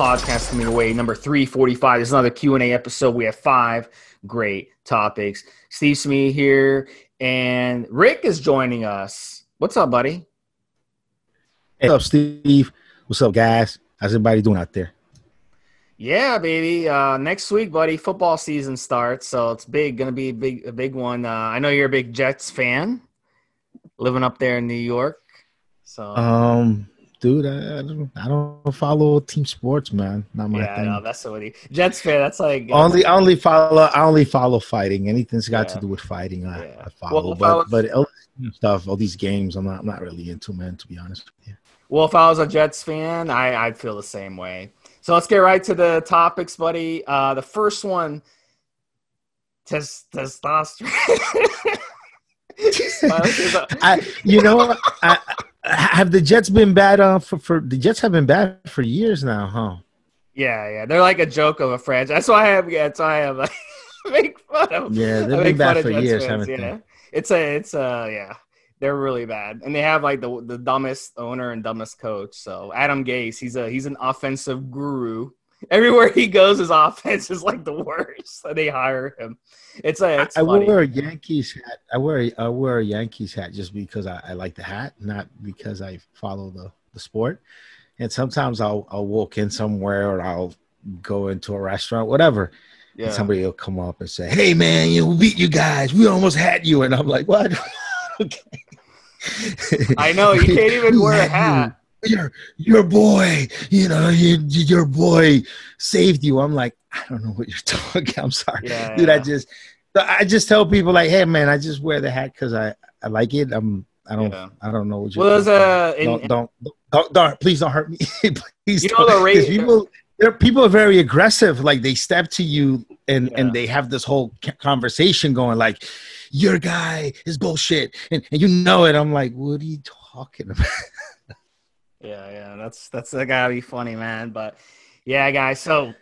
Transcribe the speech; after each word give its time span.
podcast 0.00 0.48
coming 0.48 0.66
away, 0.66 0.94
number 0.94 1.14
345. 1.14 2.00
This 2.00 2.08
is 2.08 2.12
another 2.14 2.30
Q&A 2.30 2.72
episode. 2.72 3.14
We 3.14 3.26
have 3.26 3.36
five 3.36 3.90
great 4.26 4.70
topics. 4.82 5.44
Steve 5.68 5.98
Smee 5.98 6.32
here, 6.32 6.88
and 7.20 7.86
Rick 7.90 8.20
is 8.24 8.40
joining 8.40 8.86
us. 8.86 9.44
What's 9.58 9.76
up, 9.76 9.90
buddy? 9.90 10.26
Hey, 11.76 11.90
what's 11.90 12.06
up, 12.06 12.08
Steve? 12.08 12.72
What's 13.08 13.20
up, 13.20 13.34
guys? 13.34 13.78
How's 14.00 14.14
everybody 14.14 14.40
doing 14.40 14.56
out 14.56 14.72
there? 14.72 14.92
Yeah, 15.98 16.38
baby. 16.38 16.88
Uh, 16.88 17.18
next 17.18 17.50
week, 17.50 17.70
buddy, 17.70 17.98
football 17.98 18.38
season 18.38 18.78
starts, 18.78 19.28
so 19.28 19.50
it's 19.50 19.66
big. 19.66 19.98
Going 19.98 20.08
to 20.08 20.12
be 20.12 20.30
a 20.30 20.32
big, 20.32 20.66
a 20.66 20.72
big 20.72 20.94
one. 20.94 21.26
Uh, 21.26 21.28
I 21.28 21.58
know 21.58 21.68
you're 21.68 21.84
a 21.84 21.90
big 21.90 22.14
Jets 22.14 22.50
fan, 22.50 23.02
living 23.98 24.22
up 24.22 24.38
there 24.38 24.56
in 24.56 24.66
New 24.66 24.72
York. 24.72 25.20
So, 25.84 26.04
Um, 26.04 26.88
dude, 27.20 27.46
I, 27.46 27.78
I 27.78 27.82
don't, 27.82 28.10
I 28.16 28.28
don't 28.28 28.72
follow 28.72 29.20
team 29.20 29.44
sports, 29.44 29.92
man. 29.92 30.24
Not 30.34 30.50
my 30.50 30.60
yeah, 30.60 30.76
thing. 30.76 30.84
no, 30.86 31.00
that's 31.00 31.24
what 31.24 31.42
he 31.42 31.54
Jets 31.70 32.00
fan. 32.00 32.18
That's 32.20 32.40
like 32.40 32.68
only, 32.72 33.04
I 33.04 33.14
only 33.14 33.36
follow, 33.36 33.82
I 33.82 34.02
only 34.02 34.24
follow 34.24 34.58
fighting. 34.58 35.08
Anything's 35.08 35.48
got 35.48 35.68
Yeah. 35.68 35.74
to 35.74 35.80
do 35.82 35.86
with 35.86 36.00
fighting, 36.00 36.46
I, 36.46 36.66
Yeah. 36.66 36.84
I 36.86 36.88
follow. 36.90 37.22
Well, 37.22 37.32
if 37.34 37.42
I 37.42 37.54
was- 37.54 37.66
but, 37.70 37.82
but 37.82 37.90
all 37.92 38.06
stuff, 38.52 38.88
all 38.88 38.96
these 38.96 39.16
games, 39.16 39.56
I'm 39.56 39.66
not, 39.66 39.80
I'm 39.80 39.86
not 39.86 40.00
really 40.00 40.30
into, 40.30 40.52
man. 40.52 40.76
To 40.76 40.86
be 40.88 40.98
honest 40.98 41.24
with 41.38 41.48
you. 41.48 41.54
Well, 41.90 42.04
if 42.06 42.14
I 42.14 42.28
was 42.28 42.38
a 42.38 42.46
Jets 42.46 42.82
fan, 42.82 43.28
I, 43.30 43.54
I'd 43.66 43.76
feel 43.76 43.96
the 43.96 44.02
same 44.02 44.36
way. 44.36 44.72
So 45.02 45.12
let's 45.14 45.26
get 45.26 45.38
right 45.38 45.62
to 45.64 45.74
the 45.74 46.02
topics, 46.06 46.56
buddy. 46.56 47.04
Uh, 47.06 47.34
the 47.34 47.42
first 47.42 47.84
one, 47.84 48.22
tes- 49.66 50.04
testosterone. 50.14 50.88
I, 53.82 54.06
you 54.24 54.42
know, 54.42 54.76
I, 55.02 55.18
have 55.64 56.10
the 56.10 56.20
Jets 56.20 56.48
been 56.48 56.74
bad 56.74 57.00
uh, 57.00 57.18
for, 57.18 57.38
for 57.38 57.60
the 57.60 57.76
Jets 57.76 58.00
have 58.00 58.12
been 58.12 58.26
bad 58.26 58.58
for 58.66 58.82
years 58.82 59.22
now, 59.24 59.46
huh? 59.46 59.76
yeah, 60.34 60.70
yeah, 60.70 60.86
they're 60.86 61.00
like 61.00 61.18
a 61.18 61.26
joke 61.26 61.60
of 61.60 61.70
a 61.70 61.78
franchise. 61.78 62.08
That's 62.08 62.28
why 62.28 62.44
I 62.44 62.48
have. 62.48 62.70
Yeah, 62.70 62.84
that's 62.84 63.00
why 63.00 63.18
I 63.18 63.18
have. 63.18 63.36
Like, 63.36 63.52
make 64.10 64.40
fun 64.40 64.72
of. 64.72 64.94
Yeah, 64.94 65.20
they've 65.20 65.42
been 65.42 65.56
bad 65.56 65.82
for 65.82 65.90
Jets 65.90 66.04
years, 66.04 66.26
fans, 66.26 66.46
haven't 66.46 66.60
yeah. 66.60 66.76
they? 66.76 66.82
It's 67.12 67.30
a, 67.30 67.56
it's 67.56 67.74
a, 67.74 68.08
yeah, 68.10 68.34
they're 68.78 68.96
really 68.96 69.26
bad, 69.26 69.60
and 69.64 69.74
they 69.74 69.82
have 69.82 70.02
like 70.02 70.20
the 70.20 70.42
the 70.42 70.58
dumbest 70.58 71.12
owner 71.16 71.50
and 71.50 71.62
dumbest 71.62 71.98
coach. 71.98 72.34
So 72.34 72.72
Adam 72.74 73.04
Gase, 73.04 73.38
he's 73.38 73.56
a 73.56 73.68
he's 73.68 73.86
an 73.86 73.96
offensive 74.00 74.70
guru. 74.70 75.30
Everywhere 75.70 76.08
he 76.10 76.26
goes, 76.26 76.58
his 76.58 76.70
offense 76.74 77.30
is 77.30 77.42
like 77.42 77.64
the 77.64 77.72
worst. 77.82 78.44
They 78.54 78.68
hire 78.68 79.14
him. 79.18 79.38
It's 79.84 80.00
a, 80.00 80.22
it's 80.22 80.36
I 80.36 80.40
funny. 80.44 80.64
wear 80.66 80.80
a 80.80 80.86
Yankees 80.86 81.52
hat. 81.52 81.78
I 81.92 81.98
wear 81.98 82.20
a, 82.20 82.32
I 82.38 82.48
wear 82.48 82.78
a 82.78 82.84
Yankees 82.84 83.34
hat 83.34 83.52
just 83.52 83.72
because 83.74 84.06
I, 84.06 84.20
I 84.28 84.32
like 84.32 84.54
the 84.54 84.62
hat, 84.62 84.94
not 84.98 85.28
because 85.42 85.82
I 85.82 85.98
follow 86.12 86.50
the, 86.50 86.72
the 86.94 87.00
sport. 87.00 87.42
And 87.98 88.10
sometimes 88.10 88.60
I'll 88.60 88.86
I'll 88.90 89.06
walk 89.06 89.36
in 89.38 89.50
somewhere 89.50 90.10
or 90.10 90.22
I'll 90.22 90.54
go 91.02 91.28
into 91.28 91.54
a 91.54 91.60
restaurant, 91.60 92.08
whatever. 92.08 92.50
yeah. 92.96 93.06
And 93.06 93.14
somebody 93.14 93.42
will 93.42 93.52
come 93.52 93.78
up 93.78 94.00
and 94.00 94.08
say, 94.08 94.28
"Hey 94.30 94.54
man, 94.54 94.88
you 94.90 95.14
beat 95.14 95.38
you 95.38 95.48
guys. 95.48 95.92
We 95.92 96.06
almost 96.06 96.36
had 96.36 96.66
you." 96.66 96.82
And 96.82 96.94
I'm 96.94 97.06
like, 97.06 97.28
"What?" 97.28 97.52
okay. 98.20 98.40
I 99.98 100.12
know 100.12 100.32
you 100.32 100.54
can't 100.56 100.72
even 100.72 100.98
wear 100.98 101.20
a 101.20 101.28
hat. 101.28 101.79
You. 102.04 102.16
Your 102.16 102.32
your 102.56 102.82
boy, 102.82 103.48
you 103.70 103.88
know, 103.88 104.08
your, 104.08 104.38
your 104.40 104.86
boy 104.86 105.42
saved 105.78 106.24
you. 106.24 106.40
I'm 106.40 106.54
like, 106.54 106.74
I 106.92 107.02
don't 107.08 107.22
know 107.24 107.30
what 107.32 107.48
you're 107.48 107.58
talking. 107.64 108.02
About. 108.10 108.24
I'm 108.24 108.30
sorry 108.30 108.60
Yeah, 108.64 108.96
dude. 108.96 109.08
I 109.10 109.18
just, 109.18 109.48
I 109.94 110.24
just 110.24 110.48
tell 110.48 110.64
people 110.66 110.92
like, 110.92 111.10
hey 111.10 111.24
man, 111.24 111.48
I 111.48 111.58
just 111.58 111.82
wear 111.82 112.00
the 112.00 112.10
hat 112.10 112.32
because 112.32 112.54
I, 112.54 112.74
I 113.02 113.08
like 113.08 113.34
it. 113.34 113.52
I'm, 113.52 113.84
I 114.08 114.16
don't, 114.16 114.30
Yeah. 114.32 114.48
I 114.62 114.70
don't 114.70 114.88
know 114.88 115.00
what 115.00 115.14
you're. 115.14 115.24
Well, 115.24 115.40
there's 115.42 115.46
talking 115.46 116.08
a 116.08 116.14
in, 116.22 116.28
don't, 116.28 116.50
don't, 116.62 116.74
don't, 116.92 117.12
don't, 117.12 117.40
please 117.40 117.60
don't 117.60 117.70
hurt 117.70 117.90
me. 117.90 117.98
please 118.66 118.82
You 118.84 118.90
know 118.98 119.06
the 119.18 119.22
rate- 119.24 119.46
people, 119.46 119.88
there, 120.18 120.32
people 120.32 120.64
are 120.64 120.68
very 120.68 120.98
aggressive. 120.98 121.60
Like 121.60 121.82
they 121.82 121.94
step 121.94 122.28
to 122.32 122.42
you 122.42 122.84
and 123.08 123.30
Yeah. 123.30 123.40
and 123.40 123.52
they 123.52 123.66
have 123.66 123.90
this 123.90 124.04
whole 124.04 124.32
conversation 124.58 125.32
going 125.34 125.58
like, 125.58 125.84
your 126.32 126.58
guy 126.60 127.12
is 127.26 127.36
bullshit, 127.38 127.96
and, 128.12 128.22
and 128.30 128.40
you 128.40 128.46
know 128.46 128.84
it. 128.84 128.94
I'm 128.94 129.12
like, 129.12 129.32
what 129.34 129.60
are 129.60 129.64
you 129.64 129.78
talking 130.12 130.48
about? 130.50 130.66
Yeah, 132.00 132.30
yeah. 132.30 132.56
That's 132.56 132.88
that's 132.88 133.10
that 133.12 133.26
gotta 133.26 133.54
be 133.54 133.60
funny, 133.60 133.96
man. 133.96 134.30
But 134.30 134.56
yeah, 135.04 135.30
guys. 135.30 135.60
So 135.60 135.92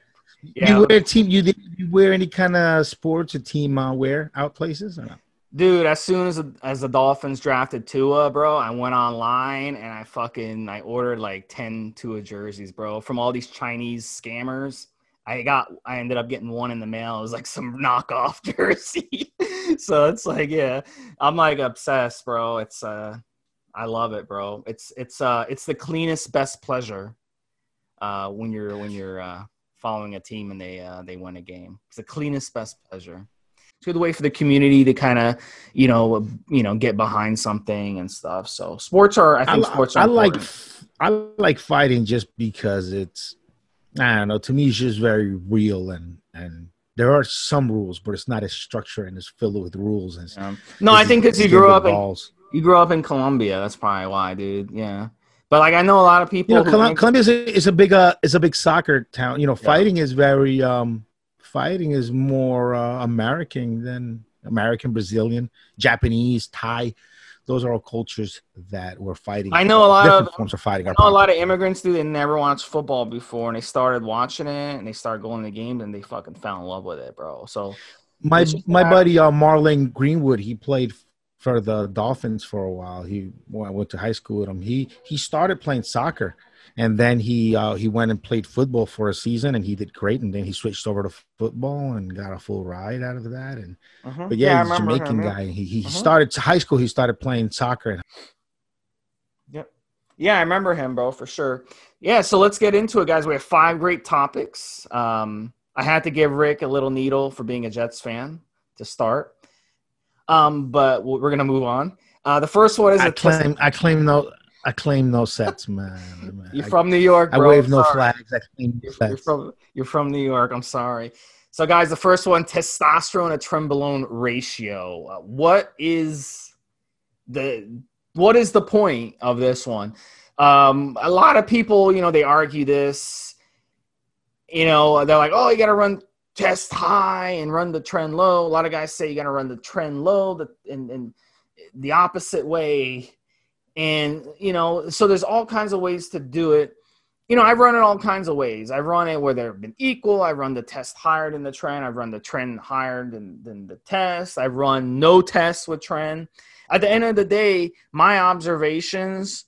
yeah, 0.42 0.78
You 0.78 0.86
wear 0.88 1.00
team? 1.00 1.28
You 1.28 1.52
you 1.76 1.90
wear 1.90 2.12
any 2.12 2.26
kind 2.26 2.56
of 2.56 2.86
sports 2.86 3.34
or 3.34 3.40
team 3.40 3.78
uh, 3.78 3.92
wear 3.92 4.30
out 4.34 4.54
places? 4.54 4.98
Or 4.98 5.06
not? 5.06 5.20
dude. 5.54 5.86
As 5.86 6.00
soon 6.00 6.26
as 6.26 6.42
as 6.62 6.80
the 6.80 6.88
Dolphins 6.88 7.40
drafted 7.40 7.86
Tua, 7.86 8.30
bro, 8.30 8.56
I 8.56 8.70
went 8.70 8.94
online 8.94 9.76
and 9.76 9.86
I 9.92 10.04
fucking 10.04 10.68
I 10.68 10.80
ordered 10.80 11.18
like 11.18 11.48
ten 11.48 11.92
Tua 11.96 12.22
jerseys, 12.22 12.72
bro, 12.72 13.00
from 13.00 13.18
all 13.18 13.32
these 13.32 13.48
Chinese 13.48 14.06
scammers. 14.06 14.86
I 15.26 15.42
got 15.42 15.70
I 15.84 15.98
ended 15.98 16.16
up 16.16 16.28
getting 16.28 16.48
one 16.48 16.70
in 16.70 16.80
the 16.80 16.86
mail. 16.86 17.18
It 17.18 17.22
was 17.22 17.32
like 17.32 17.46
some 17.46 17.78
knockoff 17.78 18.42
jersey. 18.56 19.34
so 19.78 20.06
it's 20.06 20.24
like, 20.24 20.50
yeah, 20.50 20.82
I'm 21.20 21.36
like 21.36 21.58
obsessed, 21.58 22.24
bro. 22.24 22.58
It's 22.58 22.82
uh 22.82 23.18
I 23.78 23.84
love 23.84 24.12
it, 24.12 24.26
bro. 24.26 24.64
It's 24.66 24.92
it's 24.96 25.20
uh 25.20 25.44
it's 25.48 25.64
the 25.64 25.74
cleanest 25.74 26.32
best 26.32 26.60
pleasure 26.62 27.14
uh 28.02 28.28
when 28.38 28.50
you're 28.50 28.76
when 28.76 28.90
you're 28.90 29.20
uh 29.20 29.44
following 29.76 30.16
a 30.16 30.20
team 30.20 30.50
and 30.50 30.60
they 30.60 30.80
uh 30.80 31.02
they 31.02 31.16
win 31.16 31.36
a 31.36 31.40
game. 31.40 31.78
It's 31.86 31.96
the 31.96 32.02
cleanest 32.02 32.52
best 32.52 32.76
pleasure. 32.90 33.24
It's 33.56 33.86
a 33.86 33.92
good 33.92 34.00
way 34.00 34.12
for 34.12 34.22
the 34.22 34.30
community 34.30 34.82
to 34.82 34.92
kind 34.92 35.20
of, 35.20 35.36
you 35.72 35.86
know, 35.86 36.26
you 36.50 36.64
know, 36.64 36.74
get 36.74 36.96
behind 36.96 37.38
something 37.38 38.00
and 38.00 38.10
stuff. 38.10 38.48
So 38.48 38.76
sports 38.78 39.16
are 39.16 39.36
I 39.36 39.44
think 39.44 39.58
li- 39.58 39.72
sports 39.72 39.94
are 39.94 40.02
I 40.02 40.06
like. 40.06 40.34
I 41.00 41.08
like 41.38 41.60
fighting 41.60 42.04
just 42.04 42.36
because 42.36 42.92
it's 42.92 43.36
I 44.00 44.16
don't 44.16 44.28
know. 44.28 44.38
To 44.38 44.52
me, 44.52 44.66
it's 44.66 44.76
just 44.76 44.98
very 44.98 45.36
real 45.36 45.92
and 45.92 46.18
and 46.34 46.70
there 46.96 47.12
are 47.12 47.22
some 47.22 47.70
rules, 47.70 48.00
but 48.00 48.10
it's 48.16 48.26
not 48.26 48.42
as 48.42 48.52
structured 48.52 49.06
and 49.06 49.16
it's 49.16 49.32
filled 49.38 49.62
with 49.62 49.76
rules. 49.76 50.16
And 50.16 50.28
Um, 50.44 50.58
no, 50.80 50.92
I 50.92 51.04
think 51.04 51.22
because 51.22 51.40
you 51.40 51.48
grew 51.48 51.70
up 51.70 51.84
in 51.84 51.92
balls. 51.92 52.32
You 52.52 52.60
grew 52.62 52.76
up 52.76 52.90
in 52.90 53.02
Colombia. 53.02 53.60
That's 53.60 53.76
probably 53.76 54.08
why, 54.08 54.34
dude. 54.34 54.70
Yeah, 54.70 55.08
but 55.50 55.60
like 55.60 55.74
I 55.74 55.82
know 55.82 55.98
a 56.00 56.02
lot 56.02 56.22
of 56.22 56.30
people. 56.30 56.56
You 56.56 56.64
know, 56.64 56.70
Colum- 56.70 56.96
Colombia 56.96 57.20
is 57.20 57.28
a, 57.28 57.56
is 57.56 57.66
a 57.66 57.72
big 57.72 57.92
uh 57.92 58.14
is 58.22 58.34
a 58.34 58.40
big 58.40 58.54
soccer 58.56 59.04
town. 59.12 59.40
You 59.40 59.46
know, 59.46 59.56
Yeah. 59.60 59.66
fighting 59.66 59.96
is 59.98 60.12
very 60.12 60.62
um 60.62 61.04
fighting 61.38 61.92
is 61.92 62.12
more 62.12 62.74
uh, 62.74 63.02
American 63.04 63.82
than 63.82 64.24
American, 64.44 64.92
Brazilian, 64.92 65.50
Japanese, 65.78 66.48
Thai. 66.48 66.94
Those 67.46 67.64
are 67.64 67.72
all 67.72 67.80
cultures 67.80 68.42
that 68.70 69.00
were 69.00 69.14
fighting. 69.14 69.54
I 69.54 69.62
know 69.62 69.82
a 69.82 69.88
lot 69.88 70.06
of- 70.08 70.34
forms 70.34 70.52
of 70.52 70.60
fighting. 70.60 70.86
I 70.86 70.90
know 70.98 71.08
a 71.08 71.10
lot 71.10 71.30
of 71.30 71.36
immigrants 71.36 71.80
do. 71.80 71.94
They 71.94 72.02
never 72.02 72.36
watched 72.36 72.66
football 72.66 73.06
before, 73.06 73.48
and 73.48 73.56
they 73.56 73.62
started 73.62 74.02
watching 74.02 74.46
it, 74.46 74.74
and 74.76 74.86
they 74.86 74.92
started 74.92 75.22
going 75.22 75.44
to 75.44 75.50
games, 75.50 75.82
and 75.82 75.94
they 75.94 76.02
fucking 76.02 76.34
fell 76.34 76.58
in 76.58 76.64
love 76.64 76.84
with 76.84 76.98
it, 76.98 77.16
bro. 77.16 77.46
So 77.46 77.74
my 78.20 78.44
my 78.66 78.82
buddy 78.88 79.18
uh, 79.18 79.30
Marlon 79.30 79.90
Greenwood, 79.94 80.40
he 80.40 80.54
played 80.54 80.92
for 81.38 81.60
the 81.60 81.86
Dolphins 81.86 82.44
for 82.44 82.64
a 82.64 82.70
while. 82.70 83.02
He 83.04 83.30
when 83.48 83.68
I 83.68 83.70
went 83.70 83.90
to 83.90 83.98
high 83.98 84.12
school 84.12 84.40
with 84.40 84.48
him. 84.48 84.60
He 84.60 84.88
he 85.04 85.16
started 85.16 85.60
playing 85.60 85.84
soccer, 85.84 86.34
and 86.76 86.98
then 86.98 87.20
he 87.20 87.54
uh, 87.56 87.74
he 87.74 87.88
went 87.88 88.10
and 88.10 88.22
played 88.22 88.46
football 88.46 88.86
for 88.86 89.08
a 89.08 89.14
season, 89.14 89.54
and 89.54 89.64
he 89.64 89.74
did 89.74 89.94
great. 89.94 90.20
And 90.20 90.34
then 90.34 90.44
he 90.44 90.52
switched 90.52 90.86
over 90.86 91.02
to 91.04 91.10
football 91.38 91.92
and 91.94 92.14
got 92.14 92.32
a 92.32 92.38
full 92.38 92.64
ride 92.64 93.02
out 93.02 93.16
of 93.16 93.30
that. 93.30 93.58
And 93.58 93.76
but 94.28 94.36
yeah, 94.36 94.60
I 94.60 94.64
he's 94.64 94.72
a 94.72 94.76
Jamaican 94.78 95.06
him, 95.06 95.24
yeah. 95.24 95.34
guy. 95.34 95.46
He 95.46 95.64
he 95.64 95.82
Mhm. 95.84 95.90
started 95.90 96.34
high 96.34 96.58
school. 96.58 96.78
He 96.78 96.88
started 96.88 97.20
playing 97.20 97.50
soccer. 97.52 97.90
And 97.90 98.02
Yep. 99.50 99.70
Yeah, 100.16 100.36
I 100.36 100.40
remember 100.40 100.74
him, 100.74 100.94
bro, 100.94 101.12
for 101.12 101.26
sure. 101.26 101.64
Yeah, 102.00 102.20
so 102.22 102.38
let's 102.38 102.58
get 102.58 102.74
into 102.74 103.00
it, 103.00 103.06
guys. 103.06 103.26
We 103.26 103.34
have 103.34 103.42
five 103.42 103.78
great 103.78 104.04
topics. 104.04 104.86
Um, 104.90 105.52
I 105.76 105.84
had 105.84 106.02
to 106.04 106.10
give 106.10 106.32
Rick 106.32 106.62
a 106.62 106.66
little 106.66 106.90
needle 106.90 107.30
for 107.30 107.44
being 107.44 107.64
a 107.64 107.70
Jets 107.70 108.00
fan 108.00 108.40
to 108.76 108.84
start. 108.84 109.34
Um, 110.28 110.70
but 110.70 111.04
we're 111.04 111.30
going 111.30 111.38
to 111.38 111.44
move 111.44 111.62
on. 111.62 111.96
Uh, 112.24 112.38
the 112.38 112.46
first 112.46 112.78
one 112.78 112.92
is 112.92 113.00
I 113.00 113.10
test- 113.10 113.40
claim 113.40 113.56
I 113.60 113.70
claim 113.70 114.04
no 114.04 114.30
I 114.64 114.72
claim 114.72 115.10
no 115.10 115.24
sets, 115.24 115.68
man. 115.68 115.98
You're 116.52 116.66
I, 116.66 116.68
from 116.68 116.90
New 116.90 116.98
York, 116.98 117.30
Bro. 117.30 117.44
I 117.44 117.48
wave 117.48 117.68
no 117.68 117.82
flags. 117.84 118.32
I 118.32 118.38
claim 118.54 118.80
no 118.82 118.90
You're, 119.00 119.08
you're 119.08 119.16
from 119.16 119.52
you're 119.74 119.84
from 119.86 120.10
New 120.10 120.22
York. 120.22 120.52
I'm 120.52 120.62
sorry. 120.62 121.12
So, 121.50 121.64
guys, 121.66 121.88
the 121.88 121.96
first 121.96 122.26
one: 122.26 122.44
testosterone 122.44 123.30
to 123.30 123.48
trenbolone 123.48 124.06
ratio. 124.10 125.06
Uh, 125.06 125.20
what 125.20 125.72
is 125.78 126.54
the 127.28 127.80
what 128.12 128.36
is 128.36 128.52
the 128.52 128.62
point 128.62 129.14
of 129.20 129.38
this 129.38 129.66
one? 129.66 129.94
Um, 130.38 130.96
a 131.00 131.10
lot 131.10 131.36
of 131.36 131.46
people, 131.46 131.92
you 131.92 132.00
know, 132.00 132.10
they 132.10 132.22
argue 132.22 132.64
this. 132.64 133.36
You 134.50 134.66
know, 134.66 135.04
they're 135.04 135.16
like, 135.16 135.32
"Oh, 135.34 135.50
you 135.50 135.56
got 135.56 135.66
to 135.66 135.74
run 135.74 136.02
test 136.38 136.72
high 136.72 137.30
and 137.30 137.52
run 137.52 137.72
the 137.72 137.80
tren 137.80 138.14
low." 138.14 138.46
A 138.46 138.48
lot 138.48 138.64
of 138.64 138.70
guys 138.70 138.94
say 138.94 139.08
you 139.08 139.14
got 139.14 139.24
to 139.24 139.30
run 139.30 139.48
the 139.48 139.56
tren 139.56 140.02
low, 140.02 140.34
the 140.34 140.48
and 140.70 141.14
the 141.74 141.92
opposite 141.92 142.46
way. 142.46 143.12
And 143.76 144.26
you 144.38 144.52
know, 144.52 144.88
so 144.88 145.06
there's 145.06 145.22
all 145.22 145.46
kinds 145.46 145.72
of 145.72 145.80
ways 145.80 146.08
to 146.10 146.20
do 146.20 146.52
it 146.52 146.74
you 147.28 147.36
know, 147.36 147.42
I've 147.42 147.58
run 147.58 147.74
it 147.74 147.80
all 147.80 147.98
kinds 147.98 148.26
of 148.28 148.36
ways. 148.36 148.70
I've 148.70 148.86
run 148.86 149.06
it 149.06 149.20
where 149.20 149.34
they've 149.34 149.60
been 149.60 149.74
equal. 149.76 150.22
I've 150.22 150.38
run 150.38 150.54
the 150.54 150.62
test 150.62 150.96
higher 150.96 151.30
than 151.30 151.42
the 151.42 151.50
tren. 151.50 151.82
I've 151.82 151.96
run 151.96 152.10
the 152.10 152.20
tren 152.20 152.58
higher 152.58 153.08
than, 153.08 153.42
than 153.42 153.66
the 153.66 153.76
test. 153.76 154.38
I've 154.38 154.54
run 154.54 154.98
no 154.98 155.20
tests 155.20 155.68
with 155.68 155.80
tren. 155.80 156.26
At 156.70 156.80
the 156.80 156.90
end 156.90 157.04
of 157.04 157.16
the 157.16 157.26
day, 157.26 157.72
my 157.92 158.18
observations 158.18 159.44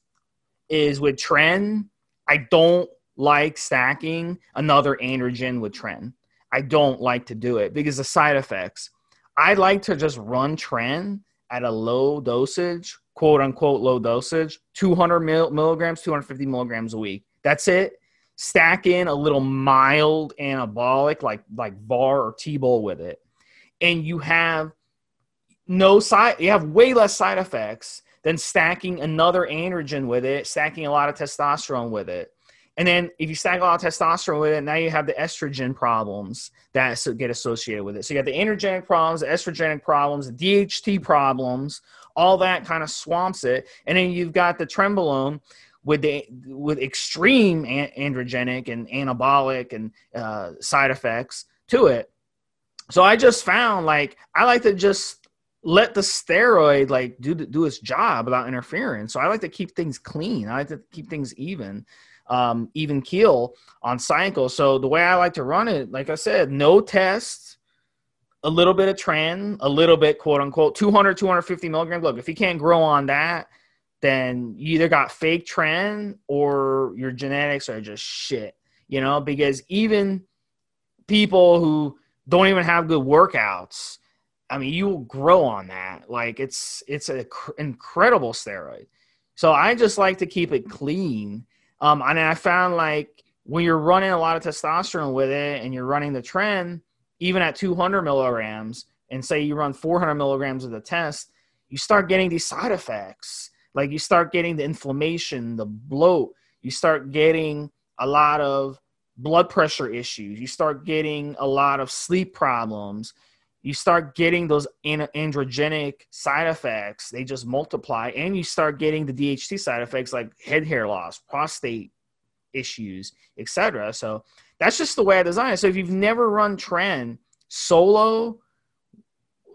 is 0.68 1.00
with 1.00 1.16
tren, 1.16 1.86
I 2.28 2.46
don't 2.50 2.88
like 3.16 3.56
stacking 3.56 4.38
another 4.54 4.96
androgen 5.02 5.60
with 5.60 5.72
tren. 5.72 6.12
I 6.52 6.62
don't 6.62 7.00
like 7.00 7.26
to 7.26 7.34
do 7.34 7.58
it 7.58 7.72
because 7.72 7.96
the 7.96 8.04
side 8.04 8.36
effects. 8.36 8.90
I 9.36 9.54
like 9.54 9.82
to 9.82 9.96
just 9.96 10.18
run 10.18 10.56
tren 10.56 11.20
at 11.50 11.62
a 11.62 11.70
low 11.70 12.20
dosage, 12.20 12.96
quote 13.14 13.40
unquote 13.40 13.80
low 13.80 13.98
dosage, 13.98 14.58
200 14.74 15.20
mil- 15.20 15.50
milligrams, 15.50 16.02
250 16.02 16.46
milligrams 16.46 16.94
a 16.94 16.98
week. 16.98 17.24
That's 17.42 17.68
it. 17.68 17.94
Stack 18.36 18.86
in 18.86 19.08
a 19.08 19.14
little 19.14 19.40
mild 19.40 20.34
anabolic 20.40 21.22
like 21.22 21.42
like 21.54 21.78
VAR 21.86 22.22
or 22.22 22.34
T-bol 22.38 22.82
with 22.82 23.00
it, 23.00 23.18
and 23.80 24.04
you 24.04 24.18
have 24.18 24.72
no 25.66 26.00
side. 26.00 26.36
You 26.38 26.50
have 26.50 26.64
way 26.64 26.94
less 26.94 27.14
side 27.14 27.36
effects 27.36 28.02
than 28.22 28.38
stacking 28.38 29.00
another 29.00 29.46
androgen 29.50 30.06
with 30.06 30.24
it, 30.24 30.46
stacking 30.46 30.86
a 30.86 30.90
lot 30.90 31.08
of 31.08 31.14
testosterone 31.14 31.90
with 31.90 32.08
it. 32.08 32.30
And 32.76 32.86
then 32.86 33.10
if 33.18 33.28
you 33.28 33.34
stack 33.34 33.60
a 33.60 33.64
lot 33.64 33.82
of 33.82 33.92
testosterone 33.92 34.40
with 34.40 34.52
it, 34.52 34.62
now 34.62 34.74
you 34.74 34.90
have 34.90 35.06
the 35.06 35.12
estrogen 35.14 35.74
problems 35.74 36.50
that 36.72 36.98
get 37.18 37.28
associated 37.30 37.84
with 37.84 37.96
it. 37.96 38.04
So 38.04 38.14
you 38.14 38.20
got 38.20 38.24
the 38.24 38.38
androgenic 38.38 38.86
problems, 38.86 39.20
the 39.20 39.26
estrogenic 39.26 39.82
problems, 39.82 40.30
the 40.30 40.32
DHT 40.66 41.02
problems, 41.02 41.82
all 42.16 42.38
that 42.38 42.64
kind 42.64 42.82
of 42.82 42.90
swamps 42.90 43.44
it. 43.44 43.68
And 43.86 43.98
then 43.98 44.12
you've 44.12 44.32
got 44.32 44.58
the 44.58 44.66
trenbolone 44.66 45.40
with 45.84 46.02
the 46.02 46.26
with 46.46 46.78
extreme 46.78 47.64
androgenic 47.64 48.68
and 48.68 48.88
anabolic 48.88 49.72
and 49.72 49.92
uh, 50.14 50.52
side 50.60 50.90
effects 50.90 51.46
to 51.68 51.86
it. 51.86 52.10
So 52.90 53.02
I 53.02 53.16
just 53.16 53.44
found 53.44 53.86
like 53.86 54.16
I 54.34 54.44
like 54.44 54.62
to 54.62 54.74
just 54.74 55.28
let 55.62 55.94
the 55.94 56.00
steroid 56.00 56.90
like 56.90 57.20
do 57.20 57.34
do 57.34 57.64
its 57.64 57.78
job 57.78 58.26
without 58.26 58.48
interfering. 58.48 59.08
So 59.08 59.20
I 59.20 59.26
like 59.26 59.40
to 59.42 59.48
keep 59.48 59.74
things 59.74 59.98
clean. 59.98 60.48
I 60.48 60.58
like 60.58 60.68
to 60.68 60.80
keep 60.90 61.08
things 61.08 61.34
even, 61.36 61.86
um, 62.30 62.70
even 62.74 63.02
keel 63.02 63.54
on 63.82 63.98
cycle. 63.98 64.48
So 64.48 64.78
the 64.78 64.88
way 64.88 65.02
I 65.02 65.14
like 65.16 65.34
to 65.34 65.44
run 65.44 65.68
it, 65.68 65.90
like 65.90 66.08
I 66.08 66.14
said, 66.14 66.50
no 66.50 66.80
test, 66.80 67.58
a 68.42 68.48
little 68.48 68.72
bit 68.72 68.88
of 68.88 68.96
tren, 68.96 69.58
a 69.60 69.68
little 69.68 69.96
bit 69.96 70.18
quote 70.18 70.40
unquote 70.40 70.74
200 70.74 71.16
250 71.16 71.68
milligrams. 71.68 72.02
Look, 72.02 72.18
if 72.18 72.28
you 72.28 72.34
can't 72.34 72.58
grow 72.58 72.80
on 72.80 73.06
that, 73.06 73.48
then 74.00 74.54
you 74.56 74.76
either 74.76 74.88
got 74.88 75.12
fake 75.12 75.46
tren 75.46 76.16
or 76.26 76.94
your 76.96 77.12
genetics 77.12 77.68
are 77.68 77.80
just 77.82 78.02
shit. 78.02 78.56
You 78.88 79.02
know, 79.02 79.20
because 79.20 79.62
even 79.68 80.22
people 81.06 81.60
who 81.60 81.98
don't 82.28 82.46
even 82.46 82.64
have 82.64 82.88
good 82.88 83.02
workouts 83.02 83.98
I 84.50 84.58
mean, 84.58 84.74
you 84.74 84.88
will 84.88 84.98
grow 85.00 85.44
on 85.44 85.68
that. 85.68 86.10
Like 86.10 86.40
it's 86.40 86.82
it's 86.88 87.08
an 87.08 87.24
cr- 87.30 87.52
incredible 87.58 88.32
steroid. 88.32 88.86
So 89.36 89.52
I 89.52 89.74
just 89.74 89.96
like 89.96 90.18
to 90.18 90.26
keep 90.26 90.52
it 90.52 90.68
clean. 90.68 91.46
Um, 91.80 92.02
and 92.02 92.18
I 92.18 92.34
found 92.34 92.76
like 92.76 93.22
when 93.44 93.64
you're 93.64 93.78
running 93.78 94.10
a 94.10 94.18
lot 94.18 94.36
of 94.36 94.42
testosterone 94.42 95.14
with 95.14 95.30
it, 95.30 95.64
and 95.64 95.72
you're 95.72 95.86
running 95.86 96.12
the 96.12 96.22
tren, 96.22 96.80
even 97.18 97.42
at 97.42 97.56
200 97.56 98.02
milligrams, 98.02 98.86
and 99.10 99.24
say 99.24 99.40
you 99.40 99.54
run 99.54 99.72
400 99.72 100.14
milligrams 100.14 100.64
of 100.64 100.70
the 100.70 100.80
test, 100.80 101.30
you 101.68 101.78
start 101.78 102.08
getting 102.08 102.28
these 102.28 102.46
side 102.46 102.72
effects. 102.72 103.50
Like 103.74 103.90
you 103.90 103.98
start 103.98 104.32
getting 104.32 104.56
the 104.56 104.64
inflammation, 104.64 105.56
the 105.56 105.66
bloat. 105.66 106.32
You 106.62 106.70
start 106.70 107.10
getting 107.10 107.70
a 107.98 108.06
lot 108.06 108.40
of 108.40 108.78
blood 109.16 109.48
pressure 109.48 109.88
issues. 109.88 110.40
You 110.40 110.46
start 110.46 110.84
getting 110.84 111.36
a 111.38 111.46
lot 111.46 111.80
of 111.80 111.90
sleep 111.90 112.34
problems 112.34 113.14
you 113.62 113.74
start 113.74 114.14
getting 114.14 114.48
those 114.48 114.66
androgenic 114.84 115.94
side 116.10 116.46
effects 116.46 117.10
they 117.10 117.24
just 117.24 117.46
multiply 117.46 118.10
and 118.16 118.36
you 118.36 118.42
start 118.42 118.78
getting 118.78 119.06
the 119.06 119.12
dht 119.12 119.58
side 119.58 119.82
effects 119.82 120.12
like 120.12 120.30
head 120.44 120.64
hair 120.64 120.86
loss 120.86 121.18
prostate 121.18 121.92
issues 122.52 123.12
etc 123.38 123.92
so 123.92 124.24
that's 124.58 124.76
just 124.78 124.96
the 124.96 125.02
way 125.02 125.18
i 125.18 125.22
design 125.22 125.52
it. 125.52 125.56
So 125.58 125.66
if 125.66 125.76
you've 125.76 125.90
never 125.90 126.28
run 126.30 126.56
tren 126.56 127.18
solo 127.48 128.38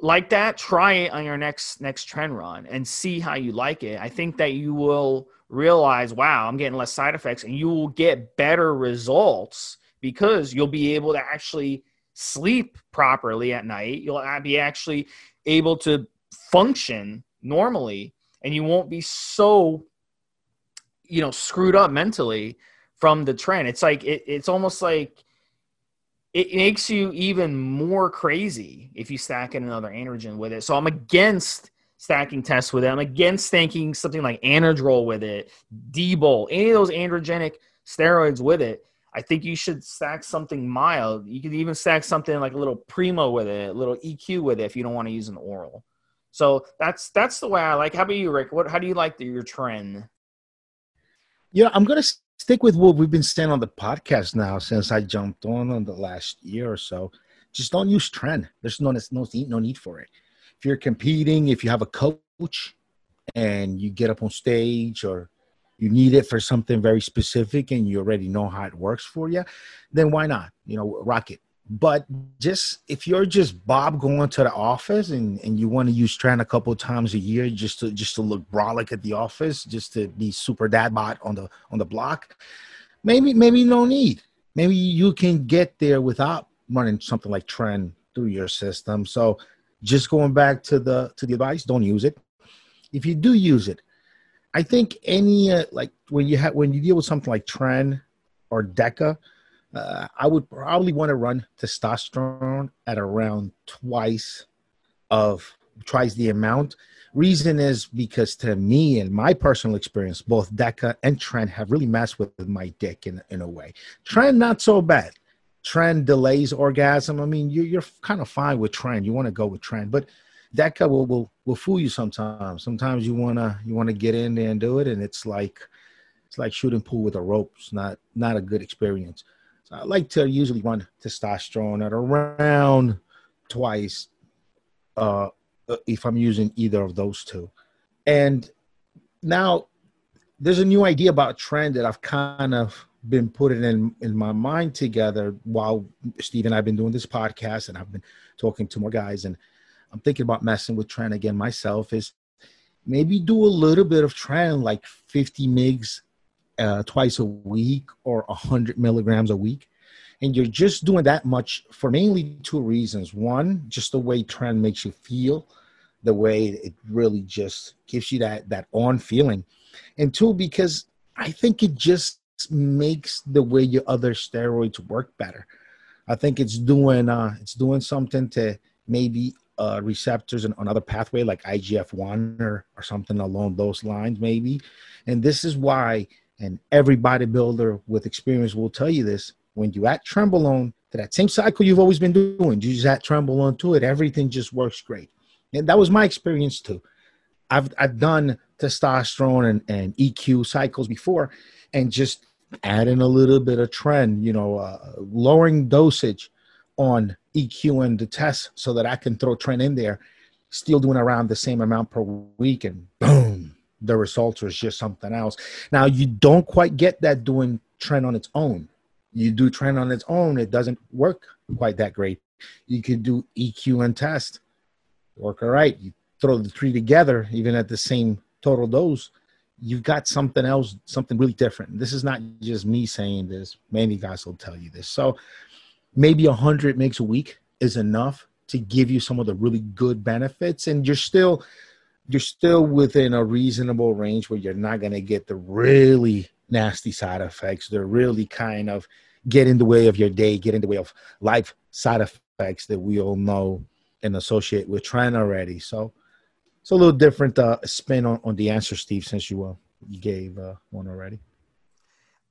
like 0.02 0.30
that 0.30 0.58
try 0.58 0.94
it 0.94 1.12
on 1.12 1.24
your 1.24 1.38
next 1.38 1.82
next 1.82 2.10
tren 2.10 2.36
run 2.36 2.66
and 2.68 2.88
see 2.88 3.20
how 3.20 3.36
you 3.36 3.52
like 3.52 3.84
it. 3.84 4.00
I 4.00 4.10
think 4.10 4.38
that 4.38 4.54
you 4.54 4.74
will 4.74 5.30
realize 5.48 6.14
wow 6.14 6.48
i'm 6.48 6.58
getting 6.58 6.78
less 6.78 6.92
side 6.92 7.14
effects 7.14 7.44
and 7.44 7.56
you 7.56 7.70
will 7.70 7.88
get 7.88 8.36
better 8.36 8.76
results 8.76 9.78
because 10.02 10.54
you'll 10.54 10.68
be 10.68 10.96
able 10.96 11.14
to 11.14 11.20
actually 11.20 11.84
sleep 12.16 12.78
properly 12.92 13.54
at 13.54 13.66
night. 13.66 14.02
You'll 14.02 14.24
be 14.42 14.58
actually 14.58 15.08
able 15.46 15.78
to 15.78 16.08
function 16.32 17.24
normally 17.44 18.14
and 18.42 18.56
you 18.56 18.64
won't 18.64 18.90
be 18.90 19.02
so 19.02 19.86
you 21.04 21.22
know 21.22 21.30
screwed 21.32 21.76
up 21.76 21.92
mentally 21.92 22.58
from 22.96 23.26
the 23.26 23.34
tren. 23.34 23.66
It's 23.66 23.84
like 23.84 24.04
it, 24.04 24.24
it's 24.26 24.50
almost 24.50 24.82
like 24.82 25.24
it 26.34 26.54
makes 26.56 26.90
you 26.90 27.12
even 27.12 27.56
more 27.56 28.10
crazy 28.10 28.92
if 28.96 29.12
you 29.12 29.18
stack 29.18 29.54
in 29.54 29.64
another 29.64 29.90
androgen 29.90 30.38
with 30.38 30.54
it. 30.54 30.64
So 30.64 30.76
i'm 30.76 30.88
against 30.88 31.72
stacking 31.98 32.44
tests 32.44 32.72
with 32.74 32.84
it. 32.84 32.88
I'm 32.88 33.00
against 33.00 33.48
stacking 33.48 33.94
something 33.94 34.22
like 34.22 34.42
anadrol 34.42 35.06
with 35.06 35.24
it 35.24 35.52
d-bol 35.92 36.48
any 36.52 36.70
of 36.70 36.76
those 36.76 36.92
androgenic 36.92 37.56
steroids 37.86 38.40
with 38.40 38.62
it 38.62 38.86
I 39.16 39.22
think 39.22 39.46
you 39.46 39.56
should 39.56 39.84
stack 39.84 40.24
something 40.24 40.68
mild. 40.68 41.26
You 41.26 41.42
could 41.42 41.54
even 41.54 41.74
stack 41.74 42.04
something 42.04 42.38
like 42.40 42.54
a 42.54 42.58
little 42.58 42.76
primo 42.76 43.32
with 43.32 43.48
it, 43.48 43.70
a 43.70 43.74
little 43.74 43.96
EQ 43.96 44.44
with 44.44 44.60
it 44.60 44.64
if 44.64 44.76
you 44.76 44.84
don't 44.84 44.94
want 44.94 45.08
to 45.08 45.14
use 45.14 45.30
an 45.30 45.38
oral. 45.38 45.86
So 46.32 46.66
that's 46.80 47.10
that's 47.12 47.40
the 47.40 47.48
way 47.48 47.62
I 47.62 47.76
like. 47.76 47.96
How 47.96 48.04
about 48.04 48.18
you, 48.18 48.30
Rick? 48.30 48.52
What 48.52 48.70
how 48.70 48.78
do 48.78 48.88
you 48.88 48.94
like 48.94 49.18
the, 49.18 49.24
your 49.24 49.44
tren? 49.44 50.10
Yeah, 51.54 51.70
I'm 51.74 51.86
gonna 51.86 52.04
stick 52.38 52.62
with 52.62 52.76
what 52.76 52.98
we've 52.98 53.10
been 53.10 53.24
saying 53.24 53.52
on 53.52 53.62
the 53.62 53.70
podcast 53.70 54.36
now 54.36 54.60
since 54.60 54.92
I 54.92 55.00
jumped 55.00 55.46
on 55.46 55.72
on 55.72 55.86
the 55.86 55.94
last 55.94 56.44
year 56.44 56.70
or 56.70 56.78
so. 56.78 57.12
Just 57.54 57.72
don't 57.72 57.88
use 57.88 58.10
tren. 58.10 58.50
There's 58.62 58.82
no 58.82 58.92
no 58.92 59.02
no 59.12 59.60
need 59.60 59.78
for 59.78 60.02
it. 60.02 60.10
If 60.58 60.66
you're 60.66 60.76
competing, 60.76 61.48
if 61.48 61.64
you 61.64 61.70
have 61.70 61.82
a 61.82 61.86
coach, 61.86 62.76
and 63.34 63.80
you 63.80 63.90
get 63.90 64.10
up 64.10 64.22
on 64.22 64.30
stage 64.30 65.04
or 65.04 65.30
you 65.78 65.90
need 65.90 66.14
it 66.14 66.28
for 66.28 66.40
something 66.40 66.82
very 66.82 67.02
specific 67.02 67.72
and 67.72 67.88
you 67.88 68.00
already 68.00 68.28
know 68.28 68.48
how 68.48 68.64
it 68.66 68.74
works 68.74 69.06
for 69.06 69.30
you, 69.30 69.44
then 69.92 70.12
why 70.12 70.28
not? 70.28 70.52
You 70.66 70.78
know, 70.78 71.02
rock 71.04 71.32
it. 71.32 71.42
But 71.68 72.06
just 72.40 72.80
if 72.88 73.08
you're 73.08 73.26
just 73.26 73.66
Bob 73.66 74.00
going 74.00 74.30
to 74.30 74.44
the 74.44 74.54
office 74.54 75.10
and, 75.10 75.40
and 75.44 75.60
you 75.60 75.68
want 75.68 75.90
to 75.90 75.94
use 75.94 76.16
tren 76.18 76.40
a 76.40 76.46
couple 76.46 76.76
times 76.76 77.16
a 77.16 77.18
year 77.18 77.50
just 77.50 77.80
to 77.80 77.92
just 77.92 78.14
to 78.16 78.22
look 78.22 78.50
brolic 78.52 78.92
at 78.92 79.02
the 79.02 79.14
office, 79.14 79.64
just 79.64 79.92
to 79.94 80.08
be 80.10 80.32
super 80.32 80.68
dad 80.68 80.94
bot 80.94 81.18
on 81.24 81.34
the 81.34 81.50
on 81.72 81.80
the 81.80 81.86
block, 81.86 82.36
maybe 83.04 83.34
maybe 83.34 83.64
no 83.64 83.84
need. 83.84 84.22
Maybe 84.54 84.76
you 84.76 85.12
can 85.14 85.48
get 85.48 85.78
there 85.80 86.02
without 86.02 86.48
running 86.70 87.00
something 87.00 87.32
like 87.32 87.48
tren 87.48 87.92
through 88.14 88.28
your 88.28 88.48
system. 88.48 89.06
So 89.06 89.40
just 89.82 90.10
going 90.10 90.34
back 90.34 90.62
to 90.64 90.80
the 90.80 91.12
to 91.18 91.26
the 91.26 91.34
advice, 91.34 91.64
don't 91.64 91.84
use 91.84 92.04
it. 92.04 92.16
If 92.94 93.08
you 93.08 93.16
do 93.16 93.34
use 93.34 93.68
it, 93.68 93.82
I 94.56 94.64
think 94.64 94.98
any 95.04 95.52
uh, 95.52 95.66
like 95.74 95.92
when 96.10 96.30
you 96.30 96.38
have 96.38 96.56
when 96.56 96.72
you 96.72 96.80
deal 96.80 96.96
with 96.96 97.04
something 97.04 97.30
like 97.30 97.46
tren 97.46 98.02
or 98.50 98.64
deca, 98.64 99.18
uh, 99.76 100.08
I 100.18 100.28
would 100.28 100.50
probably 100.50 100.94
want 100.94 101.10
to 101.10 101.16
run 101.16 101.46
testosterone 101.60 102.70
at 102.88 102.98
around 102.98 103.52
twice 103.66 104.46
of 105.12 105.58
twice 105.84 106.14
the 106.14 106.30
amount. 106.30 106.78
Reason 107.14 107.60
is 107.60 107.86
because 107.86 108.38
to 108.38 108.56
me 108.56 109.02
and 109.02 109.12
my 109.12 109.34
personal 109.34 109.76
experience, 109.76 110.22
both 110.22 110.54
Deca 110.54 110.96
and 111.04 111.20
Tren 111.20 111.50
have 111.50 111.72
really 111.72 111.86
messed 111.86 112.20
with 112.20 112.32
my 112.48 112.74
dick 112.80 113.08
in, 113.08 113.22
in 113.30 113.42
a 113.42 113.48
way. 113.48 113.74
Tren 114.06 114.36
not 114.36 114.62
so 114.62 114.82
bad. 114.82 115.12
Tren 115.66 116.04
delays 116.04 116.52
orgasm. 116.52 117.22
I 117.22 117.26
mean, 117.26 117.50
you're, 117.50 117.66
you're 117.66 117.84
kind 118.02 118.20
of 118.20 118.28
fine 118.28 118.60
with 118.60 118.74
Tren. 118.74 119.06
You 119.06 119.14
want 119.14 119.28
to 119.28 119.32
go 119.32 119.46
with 119.48 119.62
Tren, 119.62 119.90
but 119.90 120.10
Deca 120.56 120.90
will, 120.90 121.06
will 121.06 121.32
will 121.46 121.56
fool 121.56 121.80
you 121.80 121.90
sometimes. 121.90 122.64
Sometimes 122.64 123.06
you 123.06 123.14
wanna 123.14 123.60
you 123.66 123.76
wanna 123.76 123.94
get 123.94 124.16
in 124.16 124.36
there 124.36 124.50
and 124.50 124.60
do 124.60 124.80
it, 124.80 124.88
and 124.88 125.02
it's 125.02 125.26
like 125.26 125.60
it's 126.26 126.38
like 126.38 126.54
shooting 126.54 126.82
pool 126.82 127.04
with 127.04 127.16
a 127.16 127.22
rope. 127.22 127.54
It's 127.58 127.74
not 127.74 128.00
not 128.16 128.38
a 128.38 128.42
good 128.42 128.62
experience. 128.62 129.24
So 129.64 129.76
I 129.76 129.84
like 129.84 130.10
to 130.10 130.30
usually 130.30 130.62
run 130.62 130.88
testosterone 131.04 131.86
at 131.86 131.92
around 131.92 133.00
twice, 133.50 134.10
uh, 134.96 135.30
if 135.88 136.06
I'm 136.06 136.18
using 136.18 136.52
either 136.56 136.84
of 136.84 136.96
those 136.96 137.24
two. 137.24 137.50
And 138.06 138.50
now 139.24 139.68
there's 140.40 140.60
a 140.60 140.66
new 140.66 140.86
idea 140.86 141.10
about 141.10 141.40
tren 141.40 141.74
that 141.74 141.86
I've 141.86 142.02
kind 142.02 142.54
of 142.54 142.88
been 143.10 143.30
putting 143.30 143.64
in 143.64 143.96
in 144.02 144.16
my 144.16 144.32
mind 144.32 144.76
together 144.76 145.36
while 145.44 145.86
Steve 146.20 146.46
and 146.46 146.56
I've 146.56 146.66
been 146.66 146.76
doing 146.76 146.92
this 146.92 147.06
podcast, 147.06 147.70
and 147.70 147.78
I've 147.78 147.92
been 147.92 148.04
talking 148.38 148.68
to 148.68 148.80
more 148.80 148.90
guys 148.90 149.26
and 149.26 149.38
I'm 149.96 150.02
thinking 150.02 150.24
about 150.24 150.44
messing 150.44 150.76
with 150.76 150.90
tren 150.90 151.16
again 151.16 151.38
myself 151.38 151.94
is 151.94 152.12
maybe 152.86 153.18
do 153.18 153.46
a 153.46 153.48
little 153.48 153.86
bit 153.86 154.04
of 154.04 154.14
tren, 154.14 154.62
like 154.62 154.86
50 154.86 155.48
migs 155.48 156.02
uh, 156.60 156.84
twice 156.84 157.20
a 157.20 157.24
week 157.24 157.86
or 158.04 158.26
100 158.28 158.78
milligrams 158.78 159.32
a 159.32 159.38
week. 159.38 159.70
And 160.22 160.36
you're 160.36 160.48
just 160.48 160.84
doing 160.84 161.06
that 161.06 161.24
much 161.24 161.64
for 161.72 161.90
mainly 161.90 162.38
two 162.44 162.60
reasons. 162.60 163.14
One, 163.14 163.64
just 163.70 163.94
the 163.94 164.00
way 164.00 164.22
tren 164.22 164.58
makes 164.58 164.84
you 164.84 164.92
feel, 164.92 165.48
the 166.04 166.14
way 166.14 166.48
it 166.48 166.74
really 166.92 167.22
just 167.22 167.76
gives 167.88 168.12
you 168.12 168.20
that 168.20 168.50
that 168.50 168.68
on 168.74 169.00
feeling. 169.00 169.46
And 169.98 170.14
two, 170.14 170.34
because 170.34 170.88
I 171.16 171.32
think 171.32 171.64
it 171.64 171.76
just 171.76 172.20
makes 172.52 173.22
the 173.22 173.44
way 173.44 173.62
your 173.62 173.84
other 173.88 174.14
steroids 174.14 174.78
work 174.90 175.18
better. 175.18 175.48
I 176.06 176.16
think 176.16 176.42
it's 176.42 176.60
doing 176.60 177.08
uh, 177.08 177.36
it's 177.42 177.54
doing 177.54 177.80
something 177.80 178.28
to 178.32 178.60
maybe 178.90 179.34
uh, 179.58 179.80
receptors 179.84 180.46
on 180.46 180.54
another 180.58 180.82
pathway 180.82 181.24
like 181.24 181.44
IGF 181.44 181.94
one 181.94 182.38
or 182.40 182.66
or 182.78 182.84
something 182.84 183.20
along 183.20 183.56
those 183.56 183.84
lines 183.84 184.20
maybe. 184.20 184.62
And 185.08 185.22
this 185.22 185.44
is 185.44 185.56
why, 185.56 186.08
and 186.40 186.60
every 186.72 186.98
bodybuilder 186.98 187.82
with 187.88 188.06
experience 188.06 188.56
will 188.56 188.70
tell 188.70 188.90
you 188.90 189.04
this: 189.04 189.34
when 189.54 189.72
you 189.74 189.86
add 189.86 190.02
trenbolone 190.04 190.74
to 190.92 190.98
that 190.98 191.14
same 191.14 191.30
cycle 191.30 191.66
you've 191.66 191.80
always 191.80 192.00
been 192.00 192.14
doing, 192.14 192.62
you 192.62 192.74
just 192.74 192.86
add 192.86 193.04
trenbolone 193.04 193.58
to 193.60 193.76
it, 193.76 193.84
everything 193.84 194.30
just 194.30 194.54
works 194.54 194.82
great. 194.82 195.10
And 195.54 195.68
that 195.68 195.78
was 195.78 195.90
my 195.90 196.06
experience 196.06 196.62
too. 196.62 196.82
I've 197.50 197.74
I've 197.78 197.98
done 197.98 198.38
testosterone 198.60 199.50
and, 199.50 199.62
and 199.68 199.96
EQ 199.98 200.46
cycles 200.46 200.88
before, 200.88 201.32
and 201.74 201.92
just 201.92 202.26
adding 202.64 203.02
a 203.02 203.08
little 203.08 203.40
bit 203.40 203.60
of 203.60 203.70
tren, 203.70 204.24
you 204.24 204.34
know, 204.34 204.58
uh, 204.58 204.94
lowering 204.98 205.68
dosage 205.68 206.30
on 206.78 207.16
EQ 207.36 207.86
and 207.86 208.00
the 208.00 208.06
test 208.06 208.52
so 208.56 208.74
that 208.74 208.86
I 208.86 208.96
can 208.96 209.18
throw 209.18 209.36
tren 209.36 209.62
in 209.62 209.76
there, 209.76 210.00
still 210.50 210.80
doing 210.80 210.98
around 210.98 211.30
the 211.30 211.36
same 211.36 211.62
amount 211.62 211.92
per 211.92 212.02
week, 212.02 212.64
and 212.64 212.88
boom, 213.00 213.56
the 213.82 213.96
results 213.98 214.42
was 214.42 214.56
just 214.56 214.78
something 214.78 215.14
else. 215.14 215.38
Now 215.72 215.86
you 215.86 216.06
don't 216.06 216.46
quite 216.46 216.78
get 216.78 217.02
that 217.02 217.24
doing 217.24 217.60
tren 217.80 218.06
on 218.06 218.16
its 218.16 218.30
own. 218.36 218.70
You 219.14 219.32
do 219.32 219.50
tren 219.50 219.80
on 219.80 219.92
its 219.92 220.04
own, 220.08 220.38
it 220.38 220.52
doesn't 220.52 220.80
work 220.92 221.24
quite 221.58 221.78
that 221.78 221.94
great. 221.94 222.20
You 222.68 222.82
could 222.82 223.04
do 223.04 223.26
EQ 223.38 223.86
and 223.86 223.96
test, 223.96 224.42
work 225.16 225.42
all 225.42 225.50
right. 225.50 225.78
You 225.80 225.94
throw 226.20 226.38
the 226.38 226.50
three 226.50 226.74
together, 226.74 227.28
even 227.32 227.56
at 227.56 227.68
the 227.68 227.78
same 227.78 228.22
total 228.42 228.68
dose, 228.68 229.12
you've 229.60 229.84
got 229.84 230.08
something 230.08 230.46
else, 230.46 230.76
something 230.86 231.18
really 231.18 231.34
different. 231.34 231.80
This 231.80 231.94
is 231.94 232.04
not 232.04 232.22
just 232.42 232.66
me 232.66 232.86
saying 232.86 233.28
this. 233.28 233.58
Many 233.72 233.96
guys 233.96 234.26
will 234.26 234.36
tell 234.36 234.56
you 234.56 234.70
this. 234.70 234.88
So 234.88 235.18
maybe 235.96 236.26
a 236.26 236.34
hundred 236.34 236.78
makes 236.78 237.00
a 237.00 237.04
week 237.04 237.40
is 237.60 237.78
enough 237.78 238.28
to 238.48 238.60
give 238.60 238.92
you 238.92 239.00
some 239.00 239.20
of 239.20 239.26
the 239.26 239.36
really 239.36 239.60
good 239.60 240.04
benefits, 240.04 240.68
and 240.68 240.86
you're 240.86 240.96
still 240.96 241.44
you're 242.08 242.20
still 242.20 242.66
within 242.66 243.14
a 243.14 243.24
reasonable 243.24 243.94
range 243.96 244.30
where 244.30 244.40
you're 244.40 244.54
not 244.54 244.80
going 244.80 244.92
to 244.92 245.02
get 245.02 245.26
the 245.26 245.36
really 245.36 246.30
nasty 246.50 246.92
side 246.92 247.22
effects. 247.22 247.68
They're 247.68 247.88
really 247.88 248.28
kind 248.28 248.70
of 248.70 248.88
get 249.28 249.48
in 249.48 249.58
the 249.58 249.66
way 249.66 249.88
of 249.88 249.98
your 249.98 250.12
day, 250.12 250.38
get 250.38 250.54
in 250.54 250.62
the 250.62 250.68
way 250.68 250.78
of 250.78 250.94
life 251.20 251.56
side 251.72 252.02
effects 252.02 252.68
that 252.68 252.80
we 252.80 253.00
all 253.00 253.16
know 253.16 253.66
and 254.04 254.16
associate 254.16 254.70
with 254.70 254.84
tren 254.84 255.16
already. 255.16 255.58
So 255.58 255.94
it's 256.62 256.70
a 256.70 256.76
little 256.76 256.92
different 256.92 257.40
uh, 257.40 257.58
spin 257.66 258.06
on, 258.06 258.20
on 258.24 258.36
the 258.36 258.52
answer, 258.52 258.76
Steve, 258.76 259.06
since 259.06 259.32
you 259.32 259.44
uh, 259.44 259.54
gave 260.00 260.38
uh, 260.38 260.54
one 260.70 260.88
already. 260.88 261.20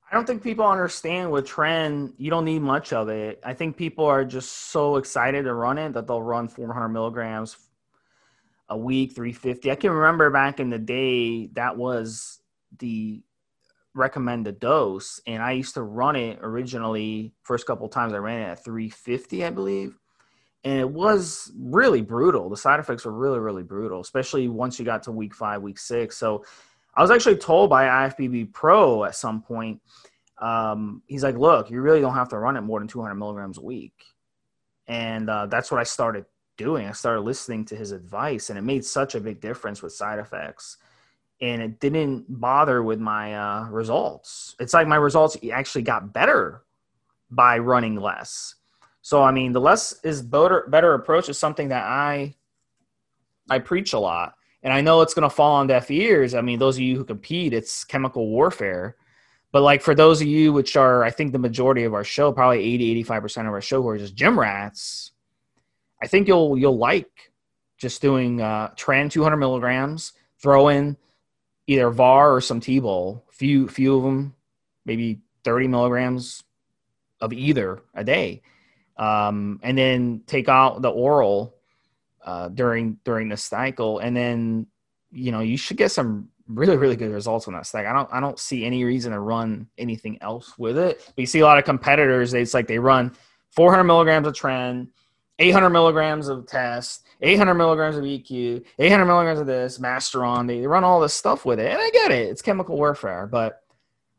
I 0.09 0.13
don't 0.13 0.25
think 0.25 0.43
people 0.43 0.65
understand 0.65 1.31
with 1.31 1.47
tren, 1.47 2.13
You 2.17 2.29
don't 2.29 2.45
need 2.45 2.61
much 2.61 2.93
of 2.93 3.09
it. 3.09 3.41
I 3.43 3.53
think 3.53 3.75
people 3.75 4.05
are 4.05 4.23
just 4.23 4.51
so 4.71 4.97
excited 4.97 5.43
to 5.43 5.53
run 5.53 5.77
it 5.77 5.93
that 5.93 6.07
they'll 6.07 6.21
run 6.21 6.47
400 6.47 6.89
milligrams 6.89 7.57
a 8.69 8.77
week, 8.77 9.15
350. 9.15 9.71
I 9.71 9.75
can 9.75 9.91
remember 9.91 10.29
back 10.29 10.59
in 10.59 10.69
the 10.69 10.79
day 10.79 11.47
that 11.53 11.75
was 11.77 12.39
the 12.79 13.21
recommended 13.93 14.59
dose, 14.59 15.21
and 15.25 15.41
I 15.41 15.51
used 15.53 15.73
to 15.75 15.83
run 15.83 16.15
it 16.15 16.39
originally. 16.41 17.33
First 17.43 17.65
couple 17.65 17.87
times 17.89 18.13
I 18.13 18.17
ran 18.17 18.41
it 18.41 18.51
at 18.51 18.63
350, 18.63 19.45
I 19.45 19.49
believe 19.49 19.97
and 20.65 20.79
it 20.79 20.89
was 20.89 21.51
really 21.55 22.01
brutal. 22.01 22.49
The 22.49 22.57
side 22.57 22.79
effects 22.79 23.05
were 23.05 23.11
really, 23.11 23.37
really 23.37 23.61
brutal, 23.61 24.01
especially 24.01 24.47
once 24.47 24.79
you 24.79 24.83
got 24.83 25.03
to 25.03 25.11
week 25.11 25.35
five, 25.35 25.61
week 25.61 25.77
six. 25.77 26.17
So 26.17 26.43
I 26.95 27.01
was 27.01 27.11
actually 27.11 27.37
told 27.37 27.69
by 27.69 27.85
IFBB 27.85 28.53
Pro 28.53 29.03
at 29.03 29.15
some 29.15 29.41
point, 29.41 29.81
um, 30.39 31.01
he's 31.07 31.23
like, 31.23 31.37
look, 31.37 31.69
you 31.69 31.81
really 31.81 32.01
don't 32.01 32.13
have 32.13 32.29
to 32.29 32.37
run 32.37 32.57
it 32.57 32.61
more 32.61 32.79
than 32.79 32.87
200 32.87 33.15
milligrams 33.15 33.57
a 33.57 33.61
week. 33.61 34.03
And 34.87 35.29
uh, 35.29 35.47
that's 35.47 35.71
what 35.71 35.79
I 35.79 35.83
started 35.83 36.25
doing. 36.57 36.87
I 36.87 36.91
started 36.91 37.21
listening 37.21 37.65
to 37.65 37.75
his 37.75 37.91
advice, 37.91 38.49
and 38.49 38.59
it 38.59 38.61
made 38.61 38.85
such 38.85 39.15
a 39.15 39.19
big 39.19 39.41
difference 39.41 39.81
with 39.81 39.93
side 39.93 40.19
effects. 40.19 40.77
And 41.41 41.61
it 41.61 41.79
didn't 41.79 42.25
bother 42.29 42.81
with 42.81 42.99
my 42.99 43.35
uh, 43.35 43.69
results. 43.69 44.55
It's 44.59 44.73
like 44.73 44.87
my 44.87 44.95
results 44.95 45.37
actually 45.51 45.81
got 45.81 46.13
better 46.13 46.63
by 47.29 47.57
running 47.57 47.95
less 47.95 48.55
so 49.05 49.21
I 49.21 49.29
mean, 49.29 49.51
the 49.51 49.61
less 49.61 49.99
is 50.03 50.23
better 50.23 50.65
better 50.67 50.95
approach 50.95 51.29
is 51.29 51.37
something 51.37 51.69
that 51.69 51.83
I 51.83 52.33
I 53.47 53.59
preach 53.59 53.93
a 53.93 53.99
lot, 53.99 54.33
and 54.65 54.73
I 54.73 54.81
know 54.81 55.01
it's 55.01 55.13
going 55.13 55.29
to 55.29 55.33
fall 55.33 55.55
on 55.55 55.67
deaf 55.67 55.91
ears. 55.91 56.33
I 56.33 56.41
mean, 56.41 56.57
those 56.57 56.75
of 56.75 56.81
you 56.81 56.97
who 56.97 57.05
compete, 57.05 57.53
it's 57.53 57.83
chemical 57.83 58.27
warfare. 58.27 58.95
But 59.51 59.61
like 59.61 59.81
for 59.81 59.93
those 59.93 60.21
of 60.21 60.27
you 60.27 60.51
which 60.51 60.75
are, 60.75 61.03
I 61.03 61.11
think 61.11 61.31
the 61.31 61.39
majority 61.39 61.83
of 61.83 61.93
our 61.93 62.03
show, 62.03 62.31
probably 62.31 62.63
80, 62.63 63.05
85% 63.05 63.41
of 63.41 63.53
our 63.53 63.61
show 63.61 63.83
who 63.83 63.89
are 63.89 63.97
just 63.99 64.15
gym 64.15 64.37
rats, 64.37 65.11
I 66.01 66.07
think 66.07 66.27
you'll 66.27 66.57
you'll 66.57 66.77
like 66.77 67.31
just 67.77 68.01
doing 68.01 68.41
uh, 68.41 68.71
Tren 68.75 69.09
200 69.09 69.37
milligrams, 69.37 70.13
throw 70.41 70.67
in 70.69 70.97
either 71.67 71.89
VAR 71.91 72.33
or 72.33 72.41
some 72.41 72.59
T-bol, 72.59 73.23
few 73.31 73.69
few 73.69 73.95
of 73.95 74.03
them, 74.03 74.33
maybe 74.83 75.21
30 75.43 75.67
milligrams 75.67 76.43
of 77.21 77.31
either 77.31 77.83
a 77.93 78.03
day 78.03 78.41
um, 78.97 79.59
and 79.63 79.77
then 79.77 80.21
take 80.27 80.49
out 80.49 80.81
the 80.81 80.89
oral 80.89 81.54
uh, 82.25 82.49
during 82.49 82.97
during 83.05 83.29
the 83.29 83.37
cycle, 83.37 83.99
and 83.99 84.17
then 84.17 84.67
you 85.11 85.31
know 85.31 85.39
you 85.39 85.57
should 85.57 85.77
get 85.77 85.91
some 85.91 86.27
really 86.47 86.75
really 86.75 86.95
good 86.95 87.11
results 87.11 87.47
on 87.47 87.53
that 87.53 87.65
stack. 87.65 87.85
I 87.85 87.93
don't 87.93 88.09
I 88.11 88.19
don't 88.19 88.39
see 88.39 88.65
any 88.65 88.83
reason 88.83 89.11
to 89.13 89.19
run 89.19 89.67
anything 89.77 90.17
else 90.21 90.57
with 90.57 90.77
it. 90.77 91.11
You 91.15 91.25
see 91.25 91.39
a 91.39 91.45
lot 91.45 91.57
of 91.57 91.65
competitors. 91.65 92.33
It's 92.33 92.53
like 92.53 92.67
they 92.67 92.79
run 92.79 93.15
400 93.51 93.83
milligrams 93.83 94.27
of 94.27 94.33
tren, 94.33 94.89
800 95.39 95.69
milligrams 95.69 96.27
of 96.27 96.47
test, 96.47 97.05
800 97.21 97.53
milligrams 97.53 97.95
of 97.95 98.03
EQ, 98.03 98.65
800 98.79 99.05
milligrams 99.05 99.39
of 99.39 99.47
this 99.47 99.77
Masteron. 99.77 100.47
They 100.47 100.65
run 100.65 100.83
all 100.83 100.99
this 100.99 101.13
stuff 101.13 101.45
with 101.45 101.59
it, 101.59 101.71
and 101.71 101.79
I 101.79 101.89
get 101.91 102.11
it. 102.11 102.29
It's 102.29 102.41
chemical 102.41 102.75
warfare, 102.75 103.27
but 103.27 103.61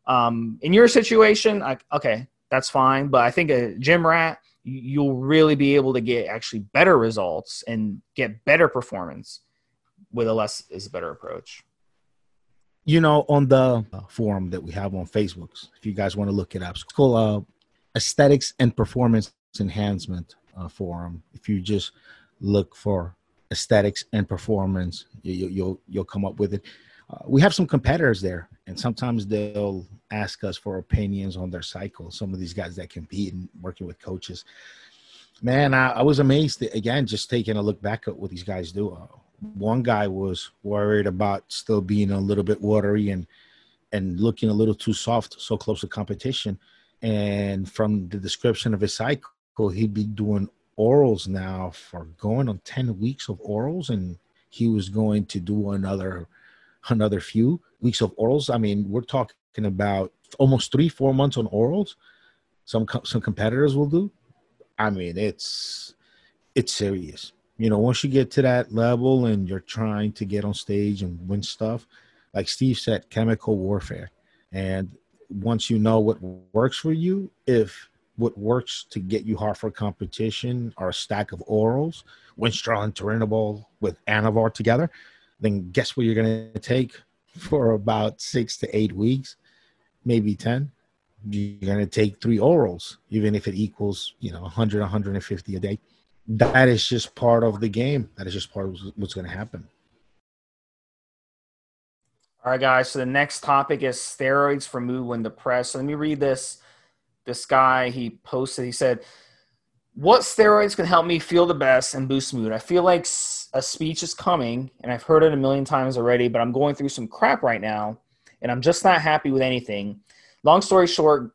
um, 0.07 0.59
in 0.63 0.73
your 0.73 0.87
situation, 0.87 1.63
I, 1.63 1.79
okay, 1.93 2.29
that's 2.51 2.71
fine. 2.71 3.09
But 3.09 3.23
I 3.23 3.33
think 3.33 3.51
a 3.51 3.75
gym 3.75 4.07
rat 4.07 4.39
you'll 4.67 5.15
really 5.15 5.55
be 5.55 5.77
able 5.77 5.95
to 5.95 6.01
get 6.01 6.27
actually 6.27 6.59
better 6.59 6.99
results 6.99 7.63
and 7.69 8.03
get 8.17 8.45
better 8.45 8.69
performance 8.69 9.41
with 10.13 10.27
a 10.27 10.33
less 10.33 10.65
is 10.71 10.87
a 10.87 10.91
better 10.91 11.11
approach. 11.11 11.63
You 12.85 13.01
know, 13.01 13.25
on 13.29 13.47
the 13.47 13.85
forum 14.09 14.51
that 14.51 14.63
we 14.63 14.73
have 14.73 14.95
on 14.95 15.07
Facebook, 15.07 15.51
if 15.79 15.87
you 15.87 15.93
guys 15.93 16.17
want 16.17 16.29
to 16.31 16.37
look 16.37 16.57
it 16.57 16.63
up, 16.63 16.75
it's 16.75 16.83
called 16.83 17.17
uh, 17.17 17.41
Aesthetics 17.97 18.55
and 18.59 18.77
Performance 18.77 19.33
Enhancement 19.61 20.35
uh, 20.57 20.69
Forum. 20.69 21.23
If 21.33 21.49
you 21.49 21.61
just 21.61 21.93
look 22.41 22.75
for 22.75 23.15
aesthetics 23.53 24.05
and 24.13 24.29
performance, 24.29 25.07
you, 25.23 25.49
you'll, 25.49 25.81
you'll 25.89 26.05
come 26.05 26.25
up 26.25 26.41
with 26.41 26.55
it. 26.55 26.63
Uh, 27.09 27.19
we 27.27 27.41
have 27.41 27.55
some 27.55 27.67
competitors 27.67 28.21
there, 28.21 28.49
and 28.67 28.79
sometimes 28.79 29.27
they'll 29.27 29.87
ask 30.11 30.45
us 30.45 30.57
for 30.57 30.79
opinions 30.79 31.37
on 31.37 31.51
their 31.51 31.63
cycle. 31.63 32.11
Some 32.11 32.33
of 32.33 32.41
these 32.41 32.55
guys 32.55 32.77
that 32.77 32.91
compete 32.91 33.33
and 33.33 33.49
working 33.61 33.87
with 33.87 34.01
coaches. 34.01 34.45
Man, 35.43 35.75
I, 35.75 35.91
I 35.91 36.03
was 36.03 36.19
amazed 36.19 36.61
that, 36.61 36.75
again, 36.75 37.07
just 37.07 37.31
taking 37.31 37.57
a 37.57 37.63
look 37.63 37.81
back 37.81 38.09
at 38.09 38.17
what 38.17 38.31
these 38.31 38.43
guys 38.43 38.73
do. 38.73 38.91
Uh, 38.91 39.07
one 39.55 39.83
guy 39.83 40.09
was 40.09 40.51
worried 40.63 41.07
about 41.07 41.45
still 41.49 41.81
being 41.81 42.11
a 42.11 42.19
little 42.19 42.45
bit 42.45 42.61
watery 42.61 43.11
and 43.11 43.27
and 43.93 44.19
looking 44.19 44.49
a 44.49 44.53
little 44.53 44.75
too 44.75 44.93
soft, 44.93 45.41
so 45.41 45.57
close 45.57 45.81
to 45.81 45.87
competition. 45.87 46.59
And 47.03 47.71
from 47.71 48.09
the 48.09 48.19
description 48.19 48.75
of 48.75 48.81
his 48.81 48.95
cycle, 48.95 49.31
he'd 49.73 49.95
be 49.95 50.05
doing 50.05 50.51
orals 50.79 51.29
now 51.29 51.71
for 51.71 52.05
going 52.19 52.49
on 52.49 52.61
10 52.65 52.99
weeks 52.99 53.29
of 53.29 53.41
orals 53.41 53.89
and 53.89 54.19
he 54.51 54.67
was 54.67 54.89
going 54.89 55.25
to 55.27 55.41
do 55.41 55.71
another 55.71 56.27
another 56.89 57.21
few 57.21 57.61
weeks 57.81 58.01
of 58.01 58.17
orals. 58.17 58.53
I 58.53 58.59
mean, 58.59 58.89
we're 58.89 59.03
talking 59.03 59.35
about 59.65 60.13
almost 60.39 60.73
three, 60.73 60.89
four 60.89 61.15
months 61.15 61.37
on 61.37 61.47
orals. 61.49 61.95
Some 62.65 62.87
some 63.05 63.21
competitors 63.21 63.77
will 63.77 63.87
do. 63.87 64.11
I 64.79 64.91
mean, 64.91 65.17
it's 65.17 65.95
it's 66.55 66.73
serious. 66.73 67.33
You 67.59 67.71
know, 67.71 67.79
once 67.79 68.05
you 68.05 68.11
get 68.11 68.31
to 68.33 68.43
that 68.43 68.73
level 68.73 69.27
and 69.27 69.49
you're 69.49 69.61
trying 69.61 70.13
to 70.13 70.25
get 70.25 70.45
on 70.45 70.53
stage 70.53 71.03
and 71.03 71.27
win 71.27 71.43
stuff, 71.43 71.87
like 72.35 72.49
Steve 72.49 72.79
said, 72.79 73.09
chemical 73.09 73.57
warfare. 73.57 74.11
And 74.53 74.91
once 75.31 75.71
you 75.71 75.79
know 75.79 76.01
what 76.01 76.21
works 76.53 76.79
for 76.79 76.93
you, 76.93 77.31
if 77.47 77.89
what 78.17 78.37
works 78.37 78.85
to 78.91 78.99
get 78.99 79.25
you 79.25 79.37
hard 79.37 79.57
for 79.57 79.71
competition 79.71 80.73
are 80.77 80.91
a 80.91 80.95
stack 80.95 81.33
of 81.33 81.43
orals, 81.49 82.05
Winstrol 82.39 82.85
and 82.85 82.95
Turinabol 82.95 83.65
with 83.81 84.05
Anavar 84.07 84.53
together, 84.53 84.91
then 85.41 85.71
guess 85.71 85.97
what 85.97 86.07
you're 86.07 86.15
going 86.15 86.53
to 86.53 86.59
take 86.59 87.01
for 87.37 87.73
about 87.73 88.21
six 88.21 88.57
to 88.59 88.77
eight 88.77 88.93
weeks, 88.93 89.37
maybe 90.05 90.35
10. 90.35 90.71
You're 91.29 91.75
going 91.75 91.85
to 91.85 91.91
take 91.91 92.21
three 92.21 92.39
orals, 92.39 92.97
even 93.11 93.35
if 93.35 93.49
it 93.49 93.55
equals, 93.55 94.15
you 94.21 94.33
know, 94.33 94.43
100, 94.43 94.81
150 94.81 95.57
a 95.57 95.61
day. 95.61 95.79
That 96.29 96.69
is 96.69 96.87
just 96.87 97.15
part 97.15 97.45
of 97.45 97.61
the 97.61 97.69
game. 97.69 98.11
That 98.17 98.27
is 98.27 98.33
just 98.33 98.53
part 98.53 98.67
of 98.67 98.77
what's 98.97 99.15
going 99.15 99.27
to 99.27 99.33
happen. 99.33 99.67
All 102.45 102.53
right, 102.53 102.61
guys. 102.61 102.91
So 102.91 103.01
the 103.01 103.07
next 103.07 103.43
topic 103.43 103.83
is 103.83 103.97
steroids 103.97 104.69
for 104.69 104.81
mood 104.81 105.05
when 105.07 105.23
depressed. 105.25 105.73
So 105.73 105.79
let 105.79 105.85
me 105.85 105.95
read 105.95 106.21
this. 106.21 106.59
This 107.25 107.45
guy 107.45 107.91
he 107.91 108.11
posted. 108.23 108.65
He 108.65 108.71
said, 108.71 109.01
"What 109.95 110.21
steroids 110.21 110.77
can 110.77 110.87
help 110.87 111.07
me 111.07 111.19
feel 111.19 111.47
the 111.47 111.55
best 111.55 111.95
and 111.95 112.09
boost 112.09 112.33
mood? 112.33 112.53
I 112.53 112.59
feel 112.59 112.85
like 112.85 113.05
a 113.53 113.63
speech 113.63 114.03
is 114.03 114.15
coming, 114.15 114.71
and 114.83 114.93
I've 114.93 115.03
heard 115.03 115.23
it 115.23 115.33
a 115.33 115.37
million 115.37 115.65
times 115.65 115.97
already, 115.97 116.29
but 116.29 116.41
I'm 116.41 116.53
going 116.53 116.75
through 116.75 116.89
some 116.91 117.09
crap 117.09 117.43
right 117.43 117.61
now, 117.61 117.99
and 118.43 118.51
I'm 118.51 118.61
just 118.61 118.85
not 118.85 119.01
happy 119.01 119.31
with 119.31 119.43
anything. 119.43 120.01
Long 120.43 120.63
story 120.63 120.87
short, 120.87 121.33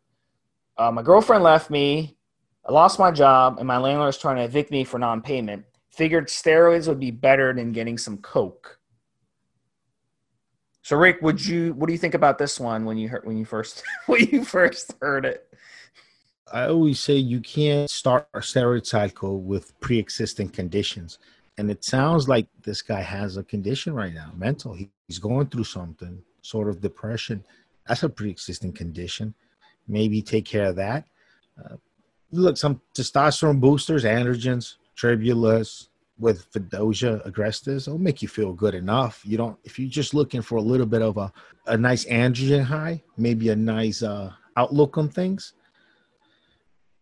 uh, 0.78 0.92
my 0.92 1.02
girlfriend 1.02 1.44
left 1.44 1.70
me. 1.70 2.18
I 2.68 2.72
lost 2.72 3.00
my 3.00 3.12
job, 3.12 3.58
and 3.58 3.68
my 3.68 3.78
landlord 3.78 4.10
is 4.10 4.18
trying 4.18 4.38
to 4.38 4.44
evict 4.44 4.72
me 4.72 4.84
for 4.84 5.00
non-payment. 5.00 5.66
Figured 5.90 6.28
steroids 6.28 6.88
would 6.88 7.00
be 7.00 7.12
better 7.12 7.54
than 7.54 7.72
getting 7.72 7.98
some 7.98 8.18
coke." 8.18 8.80
So 10.84 10.98
Rick, 10.98 11.22
would 11.22 11.44
you 11.46 11.74
what 11.74 11.88
do 11.88 11.94
you 11.94 12.00
think 12.00 12.16
about 12.16 12.38
this 12.38 12.60
one 12.60 12.86
when 12.86 12.98
you 12.98 13.10
heard 13.10 13.26
when 13.26 13.38
you 13.38 13.46
first 13.46 13.84
when 14.08 14.28
you 14.30 14.44
first 14.44 14.94
heard 15.02 15.26
it? 15.26 15.48
I 16.52 16.68
always 16.68 17.00
say 17.00 17.16
you 17.16 17.40
can't 17.40 17.90
start 17.90 18.28
a 18.34 18.40
steroid 18.40 18.86
cycle 18.86 19.42
with 19.42 19.80
pre-existing 19.80 20.50
conditions. 20.50 21.18
And 21.58 21.70
it 21.70 21.84
sounds 21.84 22.28
like 22.28 22.48
this 22.64 22.82
guy 22.82 23.02
has 23.02 23.38
a 23.38 23.44
condition 23.44 23.94
right 23.94 24.14
now, 24.14 24.32
mental. 24.36 24.74
He's 25.08 25.20
going 25.20 25.48
through 25.48 25.66
something, 25.66 26.22
sort 26.42 26.70
of 26.70 26.82
depression. 26.82 27.44
That's 27.88 28.04
a 28.04 28.10
pre-existing 28.10 28.74
condition. 28.74 29.34
Maybe 29.88 30.22
take 30.22 30.46
care 30.46 30.66
of 30.66 30.76
that. 30.78 31.06
Uh, 31.64 31.76
look, 32.32 32.58
some 32.58 32.82
testosterone 32.96 33.60
boosters, 33.60 34.06
androgens, 34.06 34.76
tribulus, 34.96 35.88
with 36.22 36.52
Vedoza 36.54 37.28
agrestis, 37.28 37.88
it'll 37.88 37.98
make 37.98 38.22
you 38.22 38.28
feel 38.28 38.54
good 38.54 38.76
enough. 38.76 39.22
You 39.26 39.38
don't 39.38 39.58
if 39.64 39.80
you're 39.80 39.90
just 39.90 40.14
looking 40.14 40.42
for 40.44 40.58
a 40.58 40.62
little 40.62 40.86
bit 40.86 41.02
of 41.02 41.18
a, 41.18 41.34
a 41.66 41.76
nice 41.76 42.06
androgen 42.06 42.64
high, 42.64 43.02
maybe 43.18 43.50
a 43.50 43.56
nice 43.56 44.04
uh, 44.04 44.32
outlook 44.56 44.98
on 44.98 45.10
things. 45.10 45.54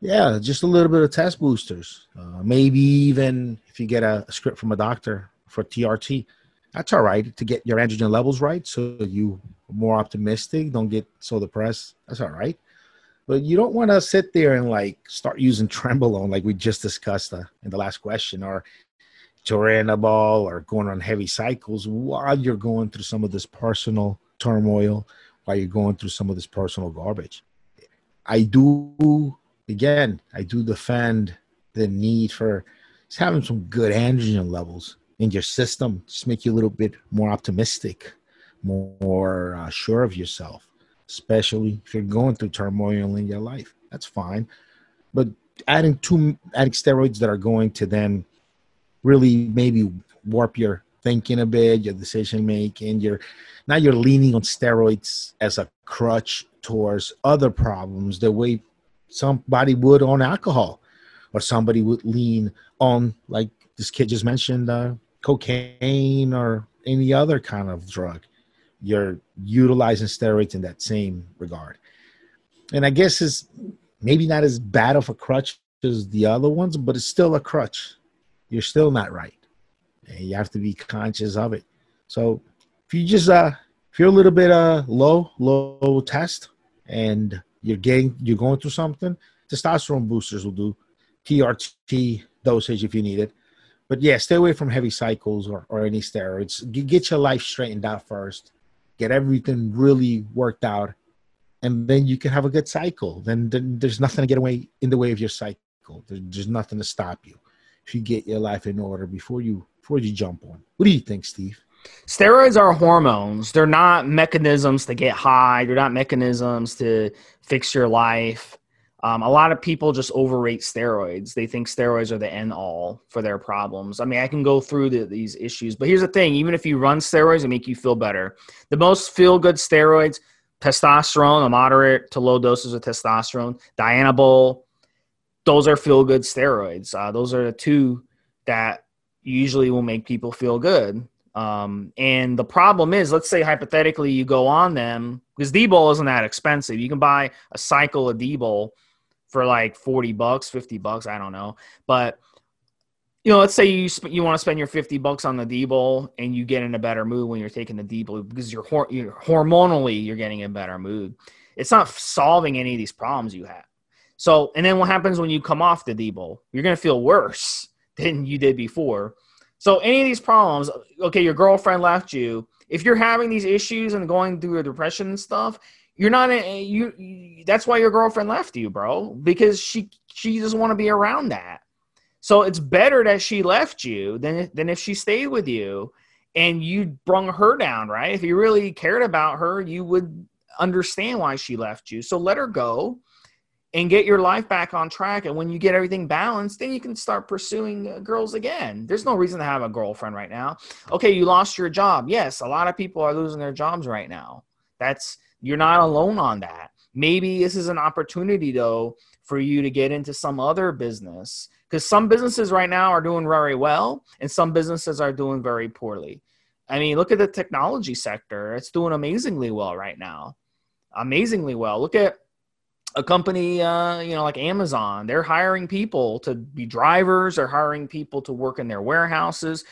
Yeah, 0.01 0.39
just 0.41 0.63
a 0.63 0.67
little 0.67 0.89
bit 0.89 1.01
of 1.01 1.11
test 1.11 1.39
boosters. 1.39 2.07
Uh, 2.17 2.41
maybe 2.41 2.79
even 2.79 3.59
if 3.79 3.83
you 3.83 3.87
get 3.87 4.03
a, 4.03 4.25
script 4.29 4.57
from 4.57 4.73
a 4.73 4.75
doctor 4.75 5.29
for 5.47 5.63
TRT, 5.63 6.25
that's 6.73 6.91
all 6.91 7.01
right 7.01 7.35
to 7.37 7.45
get 7.45 7.65
your 7.65 7.77
androgen 7.77 8.09
levels 8.09 8.41
right, 8.41 8.67
so 8.67 8.97
you 8.99 9.39
more 9.71 9.95
optimistic. 9.95 10.73
Don't 10.73 10.89
get 10.89 11.07
so 11.19 11.39
depressed. 11.39 11.95
That's 12.05 12.19
all 12.19 12.29
right. 12.29 12.59
But 13.25 13.41
you 13.41 13.55
don't 13.55 13.73
want 13.73 13.89
to 13.91 14.01
sit 14.01 14.33
there 14.33 14.55
and 14.55 14.69
like 14.69 14.97
start 15.07 15.39
using 15.39 15.67
Trenbolone 15.69 16.29
like 16.29 16.43
we 16.43 16.53
just 16.53 16.81
discussed 16.81 17.33
uh, 17.33 17.43
in 17.63 17.69
the 17.69 17.77
last 17.77 17.99
question, 17.99 18.43
or 18.43 18.65
Turinabol 19.45 20.41
or 20.41 20.59
going 20.61 20.89
on 20.89 20.99
heavy 20.99 21.27
cycles 21.27 21.87
while 21.87 22.37
you're 22.37 22.57
going 22.57 22.89
through 22.89 23.03
some 23.03 23.23
of 23.23 23.31
this 23.31 23.45
personal 23.45 24.19
turmoil, 24.39 25.07
while 25.45 25.55
you're 25.55 25.67
going 25.67 25.95
through 25.95 26.09
some 26.09 26.29
of 26.29 26.35
this 26.35 26.47
personal 26.47 26.89
garbage. 26.89 27.45
I 28.25 28.41
do, 28.41 29.37
again, 29.69 30.19
I 30.33 30.43
do 30.43 30.63
defend 30.63 31.37
the 31.73 31.87
need 31.87 32.33
for 32.33 32.65
just 33.09 33.19
having 33.19 33.41
some 33.41 33.61
good 33.61 33.91
androgen 33.91 34.49
levels 34.49 34.97
in 35.17 35.31
your 35.31 35.41
system, 35.41 36.01
just 36.07 36.27
make 36.27 36.45
you 36.45 36.53
a 36.53 36.55
little 36.55 36.69
bit 36.69 36.93
more 37.11 37.29
optimistic, 37.29 38.13
more 38.63 39.55
uh, 39.55 39.69
sure 39.69 40.03
of 40.03 40.15
yourself, 40.15 40.67
especially 41.07 41.81
if 41.85 41.93
you're 41.93 42.03
going 42.03 42.35
through 42.35 42.49
turmoil 42.49 43.15
in 43.15 43.27
your 43.27 43.39
life. 43.39 43.73
That's 43.91 44.05
fine. 44.05 44.47
But 45.13 45.27
adding 45.67 45.97
two 45.97 46.37
adding 46.53 46.71
steroids 46.71 47.17
that 47.19 47.29
are 47.29 47.37
going 47.37 47.71
to 47.71 47.85
then 47.85 48.23
really 49.03 49.49
maybe 49.53 49.91
warp 50.25 50.57
your 50.57 50.83
thinking 51.01 51.39
a 51.39 51.45
bit, 51.45 51.81
your 51.81 51.93
decision 51.93 52.45
making. 52.45 53.01
You're 53.01 53.19
now 53.67 53.77
you're 53.77 53.93
leaning 53.93 54.35
on 54.35 54.41
steroids 54.41 55.33
as 55.41 55.57
a 55.57 55.69
crutch 55.85 56.45
towards 56.61 57.13
other 57.23 57.49
problems 57.49 58.19
the 58.19 58.31
way 58.31 58.61
somebody 59.07 59.73
would 59.73 60.03
on 60.03 60.21
alcohol, 60.21 60.79
or 61.33 61.41
somebody 61.41 61.81
would 61.81 62.05
lean 62.05 62.51
on 62.79 63.15
like 63.27 63.49
this 63.77 63.91
kid 63.91 64.09
just 64.09 64.25
mentioned, 64.25 64.69
uh, 64.69 64.95
cocaine 65.21 66.33
or 66.33 66.67
any 66.85 67.13
other 67.13 67.39
kind 67.39 67.69
of 67.69 67.89
drug. 67.89 68.21
You're 68.81 69.19
utilizing 69.43 70.07
steroids 70.07 70.55
in 70.55 70.61
that 70.61 70.81
same 70.81 71.27
regard, 71.37 71.77
and 72.73 72.85
I 72.85 72.89
guess 72.89 73.21
it's 73.21 73.47
maybe 74.01 74.25
not 74.25 74.43
as 74.43 74.57
bad 74.59 74.95
of 74.95 75.09
a 75.09 75.13
crutch 75.13 75.59
as 75.83 76.07
the 76.09 76.25
other 76.25 76.49
ones, 76.49 76.77
but 76.77 76.95
it's 76.95 77.05
still 77.05 77.35
a 77.35 77.39
crutch 77.39 77.95
you're 78.49 78.61
still 78.61 78.91
not 78.91 79.11
right. 79.11 79.37
And 80.07 80.19
you 80.19 80.35
have 80.35 80.49
to 80.51 80.59
be 80.59 80.73
conscious 80.73 81.35
of 81.35 81.53
it. 81.53 81.63
So 82.07 82.41
if 82.87 82.93
you 82.93 83.05
just 83.05 83.29
uh 83.29 83.51
if 83.91 83.99
you're 83.99 84.09
a 84.09 84.11
little 84.11 84.31
bit 84.31 84.51
uh 84.51 84.83
low, 84.87 85.31
low 85.39 86.01
test 86.01 86.49
and 86.87 87.41
you're 87.61 87.77
getting 87.77 88.15
you're 88.21 88.37
going 88.37 88.59
through 88.59 88.71
something, 88.71 89.15
testosterone 89.49 90.07
boosters 90.07 90.43
will 90.43 90.51
do. 90.51 90.75
TRT 91.25 92.23
dosage 92.43 92.83
if 92.83 92.93
you 92.95 93.01
need 93.01 93.19
it. 93.19 93.33
But 93.87 94.01
yeah, 94.01 94.17
stay 94.17 94.35
away 94.35 94.53
from 94.53 94.69
heavy 94.69 94.91
cycles 94.91 95.49
or, 95.49 95.65
or 95.69 95.85
any 95.85 95.99
steroids. 95.99 96.69
Get 96.71 97.09
your 97.09 97.19
life 97.19 97.41
straightened 97.41 97.85
out 97.85 98.07
first. 98.07 98.51
Get 98.97 99.11
everything 99.11 99.71
really 99.73 100.25
worked 100.33 100.63
out. 100.63 100.93
And 101.63 101.87
then 101.87 102.05
you 102.05 102.17
can 102.17 102.31
have 102.31 102.45
a 102.45 102.49
good 102.49 102.67
cycle. 102.67 103.21
Then, 103.21 103.49
then 103.49 103.79
there's 103.79 103.99
nothing 103.99 104.23
to 104.23 104.27
get 104.27 104.37
away 104.37 104.69
in 104.81 104.89
the 104.89 104.97
way 104.97 105.11
of 105.11 105.19
your 105.19 105.29
cycle. 105.29 105.57
there's 106.07 106.47
nothing 106.47 106.77
to 106.77 106.83
stop 106.83 107.25
you 107.25 107.37
if 107.87 107.95
you 107.95 108.01
get 108.01 108.27
your 108.27 108.39
life 108.39 108.67
in 108.67 108.79
order 108.79 109.07
before 109.07 109.41
you 109.41 109.65
before 109.81 109.97
you 109.97 110.13
jump 110.13 110.43
on. 110.43 110.61
What 110.77 110.83
do 110.85 110.91
you 110.91 110.99
think, 110.99 111.25
Steve? 111.25 111.59
Steroids 112.05 112.59
are 112.59 112.73
hormones. 112.73 113.51
They're 113.51 113.65
not 113.65 114.07
mechanisms 114.07 114.85
to 114.85 114.93
get 114.93 115.13
high. 115.13 115.65
They're 115.65 115.75
not 115.75 115.93
mechanisms 115.93 116.75
to 116.75 117.09
fix 117.41 117.73
your 117.73 117.87
life. 117.87 118.58
Um, 119.01 119.21
a 119.21 119.29
lot 119.29 119.51
of 119.51 119.61
people 119.61 119.93
just 119.93 120.11
overrate 120.13 120.59
steroids. 120.59 121.33
They 121.33 121.47
think 121.47 121.67
steroids 121.67 122.11
are 122.11 122.17
the 122.17 122.31
end 122.31 122.51
all 122.51 123.01
for 123.07 123.21
their 123.21 123.37
problems. 123.37 123.99
I 123.99 124.05
mean, 124.05 124.19
I 124.19 124.27
can 124.27 124.43
go 124.43 124.59
through 124.59 124.89
the, 124.89 125.05
these 125.05 125.35
issues, 125.37 125.75
but 125.75 125.87
here's 125.87 126.01
the 126.01 126.07
thing: 126.07 126.35
even 126.35 126.53
if 126.53 126.65
you 126.65 126.77
run 126.77 126.99
steroids, 126.99 127.41
and 127.41 127.49
make 127.49 127.67
you 127.67 127.75
feel 127.75 127.95
better. 127.95 128.35
The 128.69 128.77
most 128.77 129.11
feel 129.11 129.39
good 129.39 129.55
steroids: 129.55 130.19
testosterone, 130.59 131.45
a 131.45 131.49
moderate 131.49 132.11
to 132.11 132.19
low 132.19 132.39
doses 132.39 132.73
of 132.73 132.81
testosterone, 132.81 133.59
Dianabol, 133.77 134.63
those 135.45 135.67
are 135.67 135.77
feel 135.77 136.03
good 136.03 136.23
steroids. 136.23 136.93
Uh, 136.93 137.11
those 137.11 137.33
are 137.33 137.45
the 137.45 137.51
two 137.51 138.03
that 138.45 138.85
usually 139.23 139.71
will 139.71 139.81
make 139.81 140.05
people 140.05 140.31
feel 140.31 140.59
good. 140.59 141.07
Um, 141.35 141.93
and 141.97 142.37
the 142.37 142.43
problem 142.43 142.93
is, 142.93 143.11
let's 143.11 143.29
say 143.29 143.41
hypothetically 143.41 144.11
you 144.11 144.25
go 144.25 144.47
on 144.47 144.73
them 144.73 145.21
because 145.37 145.51
D-bol 145.51 145.91
isn't 145.91 146.05
that 146.05 146.25
expensive. 146.25 146.79
You 146.79 146.89
can 146.89 146.99
buy 146.99 147.31
a 147.51 147.57
cycle 147.57 148.09
of 148.09 148.17
D-bol 148.17 148.73
for 149.29 149.45
like 149.45 149.75
40 149.75 150.11
bucks, 150.13 150.49
50 150.49 150.77
bucks. 150.79 151.07
I 151.07 151.17
don't 151.17 151.31
know. 151.31 151.55
But, 151.87 152.19
you 153.23 153.31
know, 153.31 153.39
let's 153.39 153.53
say 153.53 153.65
you, 153.65 153.87
sp- 153.87 154.09
you 154.09 154.23
want 154.23 154.35
to 154.35 154.39
spend 154.39 154.57
your 154.57 154.67
50 154.67 154.97
bucks 154.97 155.23
on 155.23 155.37
the 155.37 155.45
D-bol 155.45 156.13
and 156.17 156.35
you 156.35 156.45
get 156.45 156.63
in 156.63 156.75
a 156.75 156.79
better 156.79 157.05
mood 157.05 157.29
when 157.29 157.39
you're 157.39 157.49
taking 157.49 157.75
the 157.75 157.83
D-bol 157.83 158.23
because 158.23 158.51
you're, 158.51 158.63
hor- 158.63 158.87
you're 158.89 159.13
hormonally, 159.13 160.03
you're 160.03 160.15
getting 160.15 160.43
a 160.43 160.49
better 160.49 160.79
mood. 160.79 161.15
It's 161.55 161.71
not 161.71 161.89
solving 161.89 162.57
any 162.57 162.73
of 162.73 162.77
these 162.77 162.91
problems 162.91 163.35
you 163.35 163.45
have. 163.45 163.65
So, 164.17 164.51
and 164.55 164.65
then 164.65 164.77
what 164.77 164.89
happens 164.89 165.19
when 165.19 165.29
you 165.29 165.41
come 165.41 165.61
off 165.61 165.85
the 165.85 165.93
D-bol? 165.93 166.41
You're 166.51 166.63
going 166.63 166.75
to 166.75 166.81
feel 166.81 167.01
worse 167.01 167.67
than 167.95 168.25
you 168.25 168.37
did 168.37 168.57
before. 168.57 169.15
So, 169.59 169.79
any 169.79 170.01
of 170.01 170.05
these 170.05 170.21
problems, 170.21 170.69
okay, 171.01 171.21
your 171.21 171.33
girlfriend 171.33 171.81
left 171.81 172.13
you. 172.13 172.47
If 172.69 172.83
you're 172.83 172.95
having 172.95 173.29
these 173.29 173.45
issues 173.45 173.93
and 173.93 174.07
going 174.07 174.39
through 174.39 174.59
a 174.59 174.63
depression 174.63 175.09
and 175.09 175.19
stuff, 175.19 175.59
you're 175.99 176.09
not 176.09 176.31
a, 176.31 176.63
you, 176.63 176.93
you 176.97 177.43
that's 177.45 177.67
why 177.67 177.77
your 177.77 177.91
girlfriend 177.91 178.29
left 178.29 178.55
you, 178.55 178.69
bro, 178.69 179.13
because 179.15 179.59
she 179.59 179.89
she 180.07 180.39
doesn't 180.39 180.57
want 180.57 180.71
to 180.71 180.75
be 180.75 180.89
around 180.89 181.29
that. 181.29 181.59
So, 182.21 182.43
it's 182.43 182.57
better 182.59 183.03
that 183.03 183.21
she 183.21 183.43
left 183.43 183.83
you 183.83 184.17
than 184.17 184.49
than 184.53 184.69
if 184.69 184.79
she 184.79 184.93
stayed 184.93 185.27
with 185.27 185.45
you 185.45 185.91
and 186.35 186.63
you 186.63 186.97
brung 187.05 187.27
her 187.27 187.57
down, 187.57 187.89
right? 187.89 188.13
If 188.13 188.23
you 188.23 188.37
really 188.37 188.71
cared 188.71 189.03
about 189.03 189.39
her, 189.39 189.59
you 189.59 189.83
would 189.83 190.25
understand 190.57 191.19
why 191.19 191.35
she 191.35 191.57
left 191.57 191.91
you. 191.91 192.01
So, 192.01 192.17
let 192.17 192.37
her 192.37 192.47
go 192.47 192.99
and 193.73 193.89
get 193.89 194.05
your 194.05 194.19
life 194.19 194.47
back 194.47 194.73
on 194.73 194.89
track. 194.89 195.25
And 195.25 195.35
when 195.35 195.49
you 195.49 195.59
get 195.59 195.75
everything 195.75 196.07
balanced, 196.07 196.59
then 196.59 196.71
you 196.71 196.79
can 196.79 196.95
start 196.95 197.27
pursuing 197.27 197.91
uh, 197.91 197.99
girls 197.99 198.35
again. 198.35 198.87
There's 198.87 199.05
no 199.05 199.15
reason 199.15 199.39
to 199.39 199.45
have 199.45 199.63
a 199.63 199.69
girlfriend 199.69 200.15
right 200.15 200.29
now. 200.29 200.55
Okay, 200.93 201.11
you 201.11 201.25
lost 201.25 201.57
your 201.57 201.69
job. 201.69 202.07
Yes, 202.07 202.39
a 202.39 202.47
lot 202.47 202.69
of 202.69 202.77
people 202.77 203.01
are 203.01 203.13
losing 203.13 203.39
their 203.39 203.51
jobs 203.51 203.85
right 203.85 204.09
now. 204.09 204.45
That's 204.79 205.17
you're 205.41 205.57
not 205.57 205.79
alone 205.79 206.17
on 206.17 206.39
that. 206.41 206.71
Maybe 206.93 207.39
this 207.43 207.55
is 207.55 207.67
an 207.67 207.77
opportunity 207.77 208.51
though 208.51 208.95
for 209.23 209.39
you 209.39 209.61
to 209.61 209.69
get 209.69 209.91
into 209.91 210.13
some 210.13 210.39
other 210.39 210.71
business 210.71 211.49
because 211.69 211.85
some 211.85 212.07
businesses 212.07 212.51
right 212.51 212.69
now 212.69 212.91
are 212.91 213.01
doing 213.01 213.27
very 213.27 213.55
well 213.55 214.03
and 214.19 214.29
some 214.29 214.53
businesses 214.53 214.99
are 214.99 215.13
doing 215.13 215.41
very 215.41 215.69
poorly. 215.69 216.21
I 216.67 216.79
mean, 216.79 216.97
look 216.97 217.11
at 217.11 217.17
the 217.17 217.27
technology 217.27 217.95
sector. 217.95 218.55
It's 218.55 218.71
doing 218.71 218.93
amazingly 218.93 219.51
well 219.51 219.75
right 219.75 219.97
now. 219.97 220.35
Amazingly 220.95 221.55
well. 221.55 221.79
Look 221.79 221.95
at 221.95 222.17
a 222.95 223.03
company, 223.03 223.61
uh, 223.61 223.99
you 223.99 224.15
know, 224.15 224.23
like 224.23 224.37
Amazon, 224.37 225.05
they're 225.05 225.23
hiring 225.23 225.67
people 225.67 226.19
to 226.19 226.35
be 226.35 226.65
drivers. 226.65 227.35
They're 227.35 227.47
hiring 227.47 227.87
people 227.87 228.21
to 228.23 228.33
work 228.33 228.59
in 228.59 228.67
their 228.67 228.81
warehouses. 228.81 229.63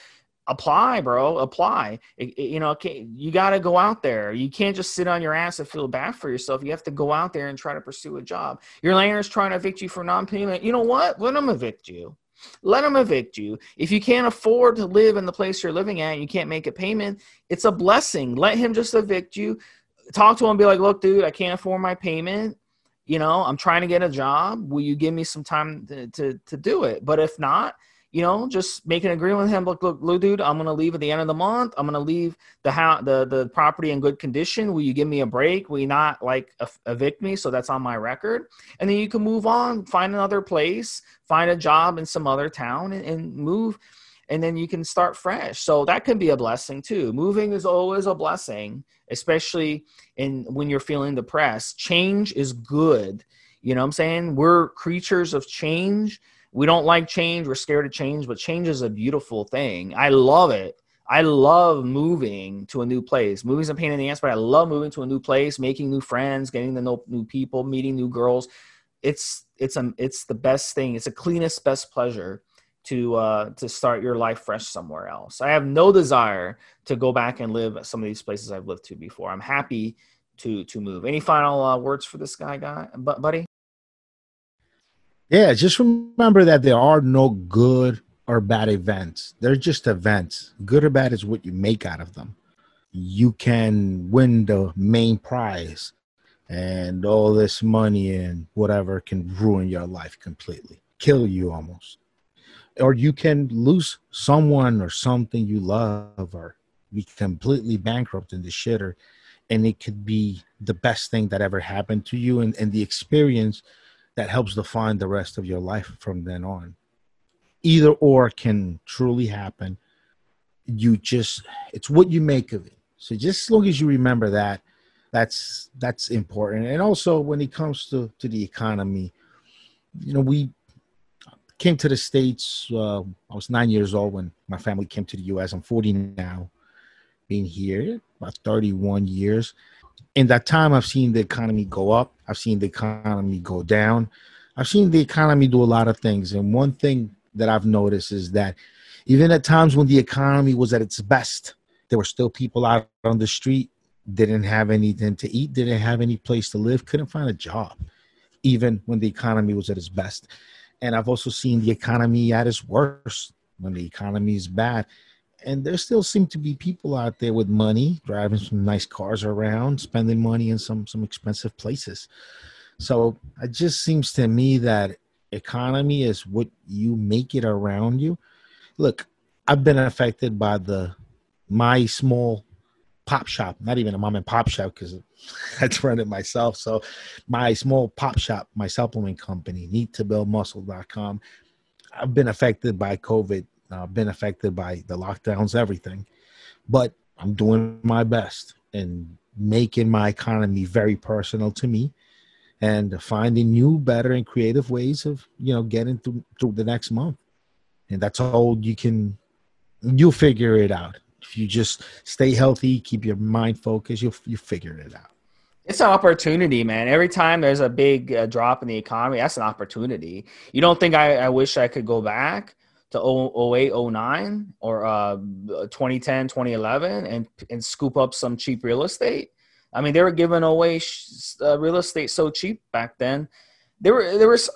Apply, 0.47 1.01
bro. 1.01 1.37
Apply. 1.39 1.99
It, 2.17 2.29
it, 2.37 2.49
you 2.49 2.59
know, 2.59 2.69
okay. 2.71 3.07
you 3.15 3.31
got 3.31 3.51
to 3.51 3.59
go 3.59 3.77
out 3.77 4.01
there. 4.01 4.31
You 4.31 4.49
can't 4.49 4.75
just 4.75 4.93
sit 4.93 5.07
on 5.07 5.21
your 5.21 5.33
ass 5.33 5.59
and 5.59 5.67
feel 5.67 5.87
bad 5.87 6.15
for 6.15 6.29
yourself. 6.29 6.63
You 6.63 6.71
have 6.71 6.83
to 6.83 6.91
go 6.91 7.11
out 7.11 7.33
there 7.33 7.47
and 7.47 7.57
try 7.57 7.73
to 7.73 7.81
pursue 7.81 8.17
a 8.17 8.21
job. 8.21 8.61
Your 8.81 8.95
landlord's 8.95 9.29
trying 9.29 9.51
to 9.51 9.57
evict 9.57 9.81
you 9.81 9.89
for 9.89 10.03
non-payment. 10.03 10.63
You 10.63 10.71
know 10.71 10.81
what? 10.81 11.19
Let 11.19 11.33
them 11.33 11.49
evict 11.49 11.87
you. 11.87 12.15
Let 12.61 12.81
them 12.81 12.95
evict 12.95 13.37
you. 13.37 13.57
If 13.77 13.91
you 13.91 13.99
can't 13.99 14.27
afford 14.27 14.75
to 14.77 14.85
live 14.85 15.17
in 15.17 15.25
the 15.25 15.31
place 15.31 15.63
you're 15.63 15.71
living 15.71 16.01
at, 16.01 16.19
you 16.19 16.27
can't 16.27 16.49
make 16.49 16.67
a 16.67 16.71
payment. 16.71 17.21
It's 17.49 17.65
a 17.65 17.71
blessing. 17.71 18.35
Let 18.35 18.57
him 18.57 18.73
just 18.73 18.93
evict 18.93 19.35
you. 19.35 19.59
Talk 20.13 20.37
to 20.37 20.45
him. 20.45 20.51
And 20.51 20.59
be 20.59 20.65
like, 20.65 20.79
look, 20.79 21.01
dude, 21.01 21.23
I 21.23 21.31
can't 21.31 21.59
afford 21.59 21.81
my 21.81 21.95
payment. 21.95 22.57
You 23.05 23.19
know, 23.19 23.43
I'm 23.43 23.57
trying 23.57 23.81
to 23.81 23.87
get 23.87 24.03
a 24.03 24.09
job. 24.09 24.71
Will 24.71 24.81
you 24.81 24.95
give 24.95 25.13
me 25.13 25.23
some 25.23 25.43
time 25.43 25.87
to, 25.87 26.07
to, 26.07 26.39
to 26.45 26.57
do 26.57 26.83
it? 26.83 27.03
But 27.03 27.19
if 27.19 27.39
not, 27.39 27.75
you 28.11 28.21
know, 28.21 28.47
just 28.47 28.87
make 28.87 29.03
an 29.03 29.11
agreement 29.11 29.43
with 29.43 29.51
him. 29.51 29.65
Look, 29.65 29.83
look, 29.83 29.99
look, 30.01 30.21
dude, 30.21 30.39
I'm 30.39 30.57
gonna 30.57 30.73
leave 30.73 30.95
at 30.95 31.01
the 31.01 31.11
end 31.11 31.19
of 31.19 31.27
the 31.27 31.33
month. 31.33 31.73
I'm 31.77 31.85
gonna 31.85 31.99
leave 31.99 32.37
the 32.63 32.71
house, 32.71 33.03
the 33.03 33.25
the 33.25 33.49
property 33.49 33.91
in 33.91 33.99
good 33.99 34.17
condition. 34.17 34.73
Will 34.73 34.81
you 34.81 34.93
give 34.93 35.07
me 35.07 35.19
a 35.19 35.25
break? 35.25 35.69
Will 35.69 35.79
you 35.79 35.87
not 35.87 36.23
like 36.23 36.53
evict 36.85 37.21
me? 37.21 37.35
So 37.35 37.51
that's 37.51 37.69
on 37.69 37.81
my 37.81 37.97
record, 37.97 38.47
and 38.79 38.89
then 38.89 38.97
you 38.97 39.09
can 39.09 39.21
move 39.21 39.45
on, 39.45 39.85
find 39.85 40.13
another 40.13 40.41
place, 40.41 41.01
find 41.27 41.51
a 41.51 41.55
job 41.55 41.97
in 41.97 42.05
some 42.05 42.27
other 42.27 42.49
town, 42.49 42.93
and, 42.93 43.03
and 43.03 43.35
move, 43.35 43.77
and 44.29 44.41
then 44.41 44.55
you 44.55 44.69
can 44.69 44.85
start 44.85 45.17
fresh. 45.17 45.59
So 45.59 45.83
that 45.85 46.05
can 46.05 46.17
be 46.17 46.29
a 46.29 46.37
blessing 46.37 46.81
too. 46.81 47.11
Moving 47.11 47.51
is 47.51 47.65
always 47.65 48.05
a 48.05 48.15
blessing, 48.15 48.85
especially 49.11 49.83
in 50.15 50.45
when 50.45 50.69
you're 50.69 50.79
feeling 50.79 51.15
depressed. 51.15 51.77
Change 51.77 52.31
is 52.33 52.53
good. 52.53 53.25
You 53.61 53.75
know 53.75 53.81
what 53.81 53.85
I'm 53.85 53.91
saying? 53.91 54.35
We're 54.35 54.69
creatures 54.69 55.33
of 55.33 55.45
change 55.45 56.21
we 56.57 56.65
don't 56.65 56.85
like 56.85 57.07
change. 57.07 57.47
We're 57.47 57.53
scared 57.53 57.85
of 57.85 57.91
change, 57.91 58.25
but 58.25 58.39
change 58.39 58.67
is 58.67 58.81
a 58.81 58.89
beautiful 58.89 59.43
thing. 59.43 59.93
I 59.95 60.09
love 60.09 60.49
it. 60.49 60.81
I 61.07 61.21
love 61.21 61.85
moving 61.85 62.65
to 62.67 62.81
a 62.81 62.85
new 62.85 62.99
place. 62.99 63.45
Moving's 63.45 63.69
a 63.69 63.75
pain 63.75 63.91
in 63.91 63.99
the 63.99 64.09
ass, 64.09 64.21
but 64.21 64.31
I 64.31 64.33
love 64.33 64.67
moving 64.67 64.89
to 64.91 65.03
a 65.03 65.05
new 65.05 65.19
place, 65.19 65.59
making 65.59 65.91
new 65.91 66.01
friends, 66.01 66.49
getting 66.49 66.73
to 66.73 66.81
know 66.81 67.03
new 67.05 67.23
people, 67.23 67.63
meeting 67.63 67.95
new 67.95 68.09
girls. 68.09 68.47
It's 69.03 69.45
it's 69.57 69.75
a 69.75 69.93
it's 69.99 70.25
the 70.25 70.33
best 70.33 70.73
thing. 70.73 70.95
It's 70.95 71.05
the 71.05 71.11
cleanest, 71.11 71.63
best 71.63 71.91
pleasure 71.91 72.41
to 72.85 73.13
uh, 73.13 73.49
to 73.51 73.69
start 73.69 74.01
your 74.01 74.15
life 74.15 74.39
fresh 74.39 74.65
somewhere 74.65 75.09
else. 75.09 75.41
I 75.41 75.49
have 75.49 75.63
no 75.63 75.91
desire 75.91 76.57
to 76.85 76.95
go 76.95 77.11
back 77.11 77.39
and 77.39 77.53
live 77.53 77.85
some 77.85 78.01
of 78.01 78.05
these 78.05 78.23
places 78.23 78.51
I've 78.51 78.67
lived 78.67 78.85
to 78.85 78.95
before. 78.95 79.29
I'm 79.29 79.41
happy 79.41 79.95
to 80.37 80.63
to 80.63 80.81
move. 80.81 81.05
Any 81.05 81.19
final 81.19 81.61
uh, 81.61 81.77
words 81.77 82.03
for 82.03 82.17
this 82.17 82.35
guy, 82.35 82.57
guy, 82.57 82.87
buddy? 82.95 83.46
Yeah, 85.29 85.53
just 85.53 85.77
remember 85.77 86.45
that 86.45 86.61
there 86.61 86.79
are 86.79 87.01
no 87.01 87.29
good 87.29 88.01
or 88.27 88.39
bad 88.39 88.69
events. 88.69 89.35
They're 89.41 89.57
just 89.57 89.85
events. 89.85 90.53
Good 90.63 90.85
or 90.85 90.89
bad 90.89 91.11
is 91.11 91.25
what 91.25 91.45
you 91.45 91.51
make 91.51 91.85
out 91.85 91.99
of 91.99 92.13
them. 92.13 92.37
You 92.93 93.33
can 93.33 94.09
win 94.09 94.45
the 94.45 94.71
main 94.77 95.17
prize, 95.17 95.91
and 96.47 97.05
all 97.05 97.33
this 97.33 97.61
money 97.61 98.15
and 98.15 98.47
whatever 98.53 99.01
can 99.01 99.35
ruin 99.35 99.67
your 99.67 99.85
life 99.85 100.17
completely, 100.17 100.79
kill 100.97 101.27
you 101.27 101.51
almost. 101.51 101.97
Or 102.79 102.93
you 102.93 103.11
can 103.11 103.49
lose 103.51 103.99
someone 104.11 104.81
or 104.81 104.89
something 104.89 105.45
you 105.45 105.59
love, 105.59 106.33
or 106.33 106.55
be 106.93 107.03
completely 107.03 107.75
bankrupt 107.75 108.31
in 108.31 108.43
the 108.43 108.49
shitter, 108.49 108.93
and 109.49 109.67
it 109.67 109.81
could 109.81 110.05
be 110.05 110.41
the 110.61 110.73
best 110.73 111.11
thing 111.11 111.27
that 111.29 111.41
ever 111.41 111.59
happened 111.59 112.05
to 112.05 112.17
you, 112.17 112.39
and, 112.39 112.55
and 112.55 112.71
the 112.71 112.81
experience 112.81 113.61
that 114.17 114.29
helps 114.29 114.55
define 114.55 114.97
the 114.97 115.07
rest 115.07 115.37
of 115.37 115.45
your 115.45 115.59
life 115.59 115.91
from 115.99 116.23
then 116.23 116.43
on. 116.43 116.75
Either 117.61 117.91
or 117.91 118.31
can 118.31 118.79
truly 118.85 119.27
happen. 119.27 119.77
You 120.65 120.97
just 120.97 121.43
it's 121.71 121.89
what 121.89 122.09
you 122.09 122.19
make 122.19 122.51
of 122.51 122.65
it. 122.65 122.77
So 122.97 123.15
just 123.15 123.45
as 123.45 123.51
long 123.51 123.67
as 123.67 123.79
you 123.79 123.87
remember 123.87 124.31
that, 124.31 124.61
that's 125.11 125.69
that's 125.77 126.09
important. 126.09 126.65
And 126.65 126.81
also 126.81 127.19
when 127.19 127.41
it 127.41 127.53
comes 127.53 127.85
to 127.91 128.11
to 128.17 128.27
the 128.27 128.43
economy, 128.43 129.13
you 129.99 130.13
know, 130.13 130.21
we 130.21 130.49
came 131.59 131.77
to 131.77 131.87
the 131.87 131.97
states. 131.97 132.67
Uh, 132.73 133.01
I 133.01 133.35
was 133.35 133.51
nine 133.51 133.69
years 133.69 133.93
old 133.93 134.13
when 134.13 134.31
my 134.47 134.57
family 134.57 134.85
came 134.85 135.05
to 135.05 135.15
the 135.15 135.23
U.S. 135.33 135.53
I'm 135.53 135.61
40 135.61 135.93
now, 135.93 136.49
being 137.27 137.45
here 137.45 138.01
about 138.19 138.37
31 138.43 139.05
years 139.05 139.53
in 140.15 140.27
that 140.27 140.45
time, 140.45 140.73
I've 140.73 140.85
seen 140.85 141.13
the 141.13 141.19
economy 141.19 141.65
go 141.65 141.91
up. 141.91 142.11
I've 142.27 142.37
seen 142.37 142.59
the 142.59 142.65
economy 142.65 143.39
go 143.39 143.61
down. 143.61 144.09
I've 144.55 144.67
seen 144.67 144.89
the 144.89 144.99
economy 144.99 145.47
do 145.47 145.61
a 145.61 145.65
lot 145.65 145.87
of 145.87 145.99
things. 145.99 146.33
And 146.33 146.51
one 146.53 146.73
thing 146.73 147.15
that 147.35 147.49
I've 147.49 147.65
noticed 147.65 148.11
is 148.11 148.31
that 148.31 148.55
even 149.05 149.31
at 149.31 149.43
times 149.43 149.75
when 149.75 149.85
the 149.85 149.99
economy 149.99 150.55
was 150.55 150.73
at 150.73 150.81
its 150.81 150.99
best, 151.01 151.53
there 151.89 151.99
were 151.99 152.03
still 152.03 152.29
people 152.29 152.65
out 152.65 152.89
on 153.03 153.19
the 153.19 153.27
street, 153.27 153.69
didn't 154.11 154.43
have 154.43 154.71
anything 154.71 155.15
to 155.17 155.31
eat, 155.31 155.53
didn't 155.53 155.79
have 155.79 156.01
any 156.01 156.17
place 156.17 156.49
to 156.49 156.57
live, 156.57 156.85
couldn't 156.85 157.05
find 157.05 157.29
a 157.29 157.33
job, 157.33 157.77
even 158.41 158.81
when 158.85 158.99
the 158.99 159.07
economy 159.07 159.53
was 159.53 159.69
at 159.69 159.77
its 159.77 159.89
best. 159.89 160.27
And 160.81 160.95
I've 160.95 161.07
also 161.07 161.29
seen 161.29 161.61
the 161.61 161.71
economy 161.71 162.33
at 162.33 162.47
its 162.47 162.67
worst 162.67 163.33
when 163.59 163.73
the 163.73 163.85
economy 163.85 164.35
is 164.35 164.47
bad 164.47 164.87
and 165.45 165.63
there 165.63 165.77
still 165.77 166.03
seem 166.03 166.27
to 166.27 166.37
be 166.37 166.55
people 166.55 166.95
out 166.95 167.19
there 167.19 167.33
with 167.33 167.47
money 167.47 168.01
driving 168.05 168.39
some 168.39 168.65
nice 168.65 168.85
cars 168.85 169.23
around 169.23 169.79
spending 169.79 170.21
money 170.21 170.49
in 170.49 170.57
some 170.57 170.87
some 170.87 171.03
expensive 171.03 171.55
places. 171.57 172.07
So 172.79 173.17
it 173.41 173.51
just 173.51 173.83
seems 173.83 174.13
to 174.13 174.27
me 174.27 174.57
that 174.59 174.97
economy 175.31 176.03
is 176.03 176.25
what 176.25 176.47
you 176.67 176.95
make 176.95 177.35
it 177.35 177.45
around 177.45 177.99
you. 178.01 178.17
Look 178.77 179.07
i've 179.49 179.63
been 179.63 179.77
affected 179.77 180.37
by 180.37 180.57
the 180.57 180.93
my 181.47 181.85
small 181.85 182.43
pop 183.05 183.25
shop 183.27 183.55
not 183.61 183.77
even 183.77 183.95
a 183.95 183.97
mom 183.97 184.17
and 184.17 184.25
pop 184.25 184.49
shop 184.49 184.73
because 184.73 184.95
i 185.61 185.69
run 185.83 185.99
it 185.99 186.07
myself. 186.07 186.57
So 186.57 186.81
my 187.27 187.53
small 187.53 187.89
pop 187.89 188.17
shop 188.17 188.49
my 188.55 188.67
supplement 188.67 189.19
company 189.19 189.67
need 189.71 189.93
to 189.93 190.03
build 190.03 190.29
muscle.com 190.29 191.21
i've 191.93 192.13
been 192.13 192.27
affected 192.27 192.77
by 192.77 192.97
covid 192.97 193.45
uh, 193.71 193.85
been 193.85 194.07
affected 194.07 194.55
by 194.55 194.83
the 194.87 194.97
lockdowns, 194.97 195.55
everything. 195.55 196.05
But 196.67 196.93
I'm 197.17 197.33
doing 197.33 197.79
my 197.83 198.03
best 198.03 198.55
and 198.73 199.17
making 199.35 199.89
my 199.89 200.09
economy 200.09 200.65
very 200.65 200.95
personal 200.95 201.51
to 201.51 201.67
me 201.67 201.93
and 202.59 203.01
finding 203.01 203.51
new, 203.51 203.77
better, 203.77 204.11
and 204.13 204.25
creative 204.25 204.71
ways 204.71 205.05
of, 205.05 205.27
you 205.37 205.53
know, 205.53 205.63
getting 205.63 205.99
through, 205.99 206.23
through 206.39 206.53
the 206.53 206.63
next 206.63 206.91
month. 206.91 207.17
And 207.89 208.01
that's 208.01 208.19
all 208.19 208.57
you 208.59 208.75
can, 208.75 209.17
you'll 209.81 210.11
figure 210.11 210.57
it 210.57 210.71
out. 210.71 210.97
If 211.21 211.37
you 211.37 211.47
just 211.47 211.83
stay 212.03 212.33
healthy, 212.33 212.79
keep 212.79 213.05
your 213.05 213.15
mind 213.15 213.61
focused, 213.61 214.01
you'll, 214.01 214.15
you 214.25 214.37
figure 214.37 214.77
it 214.77 214.95
out. 214.95 215.11
It's 215.65 215.81
an 215.81 215.87
opportunity, 215.87 216.63
man. 216.63 216.87
Every 216.87 217.09
time 217.09 217.41
there's 217.41 217.59
a 217.59 217.69
big 217.69 218.13
uh, 218.13 218.25
drop 218.25 218.61
in 218.61 218.69
the 218.69 218.77
economy, 218.77 219.17
that's 219.17 219.37
an 219.37 219.43
opportunity. 219.43 220.25
You 220.53 220.61
don't 220.61 220.79
think 220.79 220.95
I, 220.95 221.17
I 221.17 221.29
wish 221.29 221.57
I 221.57 221.67
could 221.67 221.85
go 221.85 222.01
back? 222.01 222.55
To 222.91 223.55
08, 223.55 223.73
09 223.73 224.53
or 224.59 224.85
uh, 224.85 225.15
2010, 225.15 226.27
2011 226.27 227.05
and, 227.05 227.27
and 227.49 227.63
scoop 227.63 227.97
up 227.97 228.13
some 228.13 228.37
cheap 228.37 228.63
real 228.63 228.83
estate. 228.83 229.31
I 229.73 229.81
mean, 229.81 229.93
they 229.93 230.01
were 230.01 230.11
giving 230.11 230.43
away 230.43 230.79
uh, 231.41 231.59
real 231.59 231.77
estate 231.77 232.09
so 232.09 232.29
cheap 232.29 232.61
back 232.71 232.97
then. 232.97 233.27
There 233.79 233.93
were 233.93 234.17
there 234.17 234.29
was 234.29 234.49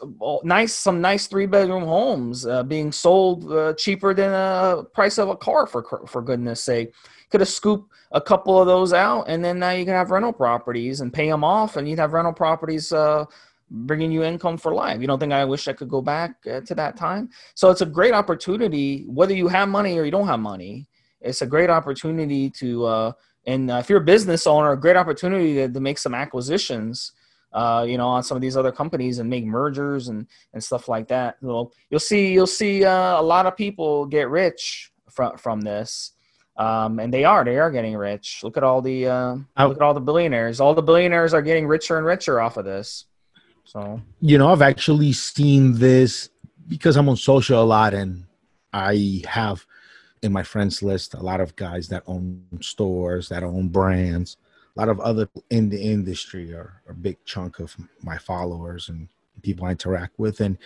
nice 0.43 0.73
some 0.73 0.99
nice 0.99 1.27
three 1.27 1.45
bedroom 1.45 1.83
homes 1.83 2.47
uh, 2.47 2.63
being 2.63 2.91
sold 2.91 3.51
uh, 3.51 3.73
cheaper 3.73 4.15
than 4.15 4.31
a 4.33 4.83
price 4.95 5.19
of 5.19 5.29
a 5.29 5.35
car 5.35 5.67
for 5.67 5.83
for 6.07 6.23
goodness 6.23 6.63
sake. 6.63 6.91
Could 7.29 7.41
have 7.41 7.49
scooped 7.49 7.91
a 8.11 8.19
couple 8.19 8.59
of 8.59 8.65
those 8.65 8.93
out, 8.93 9.25
and 9.27 9.45
then 9.45 9.59
now 9.59 9.71
you 9.71 9.85
can 9.85 9.93
have 9.93 10.09
rental 10.09 10.33
properties 10.33 11.01
and 11.01 11.13
pay 11.13 11.29
them 11.29 11.43
off, 11.43 11.77
and 11.77 11.87
you'd 11.87 11.99
have 11.99 12.13
rental 12.13 12.33
properties 12.33 12.91
uh, 12.91 13.25
bringing 13.71 14.11
you 14.11 14.23
income 14.23 14.57
for 14.57 14.73
life. 14.73 15.01
You 15.01 15.07
don't 15.07 15.19
think 15.19 15.33
I 15.33 15.45
wish 15.45 15.67
I 15.67 15.73
could 15.73 15.89
go 15.89 16.01
back 16.01 16.35
uh, 16.45 16.61
to 16.61 16.75
that 16.75 16.97
time? 16.97 17.29
So 17.55 17.69
it's 17.71 17.81
a 17.81 17.85
great 17.85 18.13
opportunity, 18.13 19.05
whether 19.07 19.33
you 19.33 19.47
have 19.47 19.69
money 19.69 19.97
or 19.97 20.03
you 20.05 20.11
don't 20.11 20.27
have 20.27 20.39
money. 20.39 20.87
It's 21.21 21.41
a 21.41 21.45
great 21.45 21.69
opportunity 21.69 22.49
to, 22.51 22.85
uh, 22.85 23.11
and 23.47 23.71
uh, 23.71 23.75
if 23.75 23.89
you're 23.89 24.01
a 24.01 24.03
business 24.03 24.45
owner, 24.45 24.71
a 24.73 24.79
great 24.79 24.97
opportunity 24.97 25.55
to, 25.55 25.69
to 25.69 25.79
make 25.79 25.97
some 25.97 26.13
acquisitions. 26.13 27.13
Uh, 27.53 27.85
you 27.85 27.97
know, 27.97 28.07
on 28.07 28.23
some 28.23 28.37
of 28.37 28.41
these 28.41 28.55
other 28.55 28.71
companies 28.71 29.19
and 29.19 29.29
make 29.29 29.43
mergers 29.43 30.07
and, 30.07 30.25
and 30.53 30.63
stuff 30.63 30.87
like 30.87 31.09
that. 31.09 31.35
So 31.41 31.69
you'll 31.89 31.99
see, 31.99 32.31
you'll 32.31 32.47
see 32.47 32.85
uh, 32.85 33.19
a 33.19 33.21
lot 33.21 33.45
of 33.45 33.57
people 33.57 34.05
get 34.05 34.29
rich 34.29 34.89
from 35.09 35.35
from 35.37 35.59
this, 35.59 36.13
um, 36.55 36.99
and 36.99 37.13
they 37.13 37.25
are, 37.25 37.43
they 37.43 37.59
are 37.59 37.69
getting 37.69 37.97
rich. 37.97 38.39
Look 38.41 38.55
at 38.55 38.63
all 38.63 38.81
the, 38.81 39.05
uh, 39.05 39.35
look 39.67 39.75
at 39.75 39.81
all 39.81 39.93
the 39.93 39.99
billionaires. 39.99 40.61
All 40.61 40.73
the 40.73 40.81
billionaires 40.81 41.33
are 41.33 41.41
getting 41.41 41.67
richer 41.67 41.97
and 41.97 42.05
richer 42.05 42.39
off 42.39 42.55
of 42.55 42.63
this. 42.63 43.07
So 43.71 44.01
you 44.19 44.37
know, 44.37 44.51
I've 44.51 44.61
actually 44.61 45.13
seen 45.13 45.79
this 45.79 46.29
because 46.67 46.97
I'm 46.97 47.07
on 47.07 47.15
social 47.15 47.61
a 47.61 47.63
lot, 47.63 47.93
and 47.93 48.25
I 48.73 49.23
have 49.25 49.65
in 50.21 50.33
my 50.33 50.43
friends 50.43 50.83
list 50.83 51.13
a 51.13 51.23
lot 51.23 51.39
of 51.39 51.55
guys 51.55 51.87
that 51.87 52.03
own 52.05 52.43
stores, 52.59 53.29
that 53.29 53.43
own 53.43 53.69
brands. 53.69 54.35
A 54.75 54.79
lot 54.79 54.89
of 54.89 54.99
other 54.99 55.29
in 55.49 55.69
the 55.69 55.81
industry 55.81 56.53
are 56.53 56.81
a 56.89 56.93
big 56.93 57.23
chunk 57.23 57.59
of 57.59 57.73
my 58.03 58.17
followers 58.17 58.89
and 58.89 59.07
people 59.41 59.65
I 59.65 59.71
interact 59.71 60.19
with, 60.19 60.41
and 60.41 60.57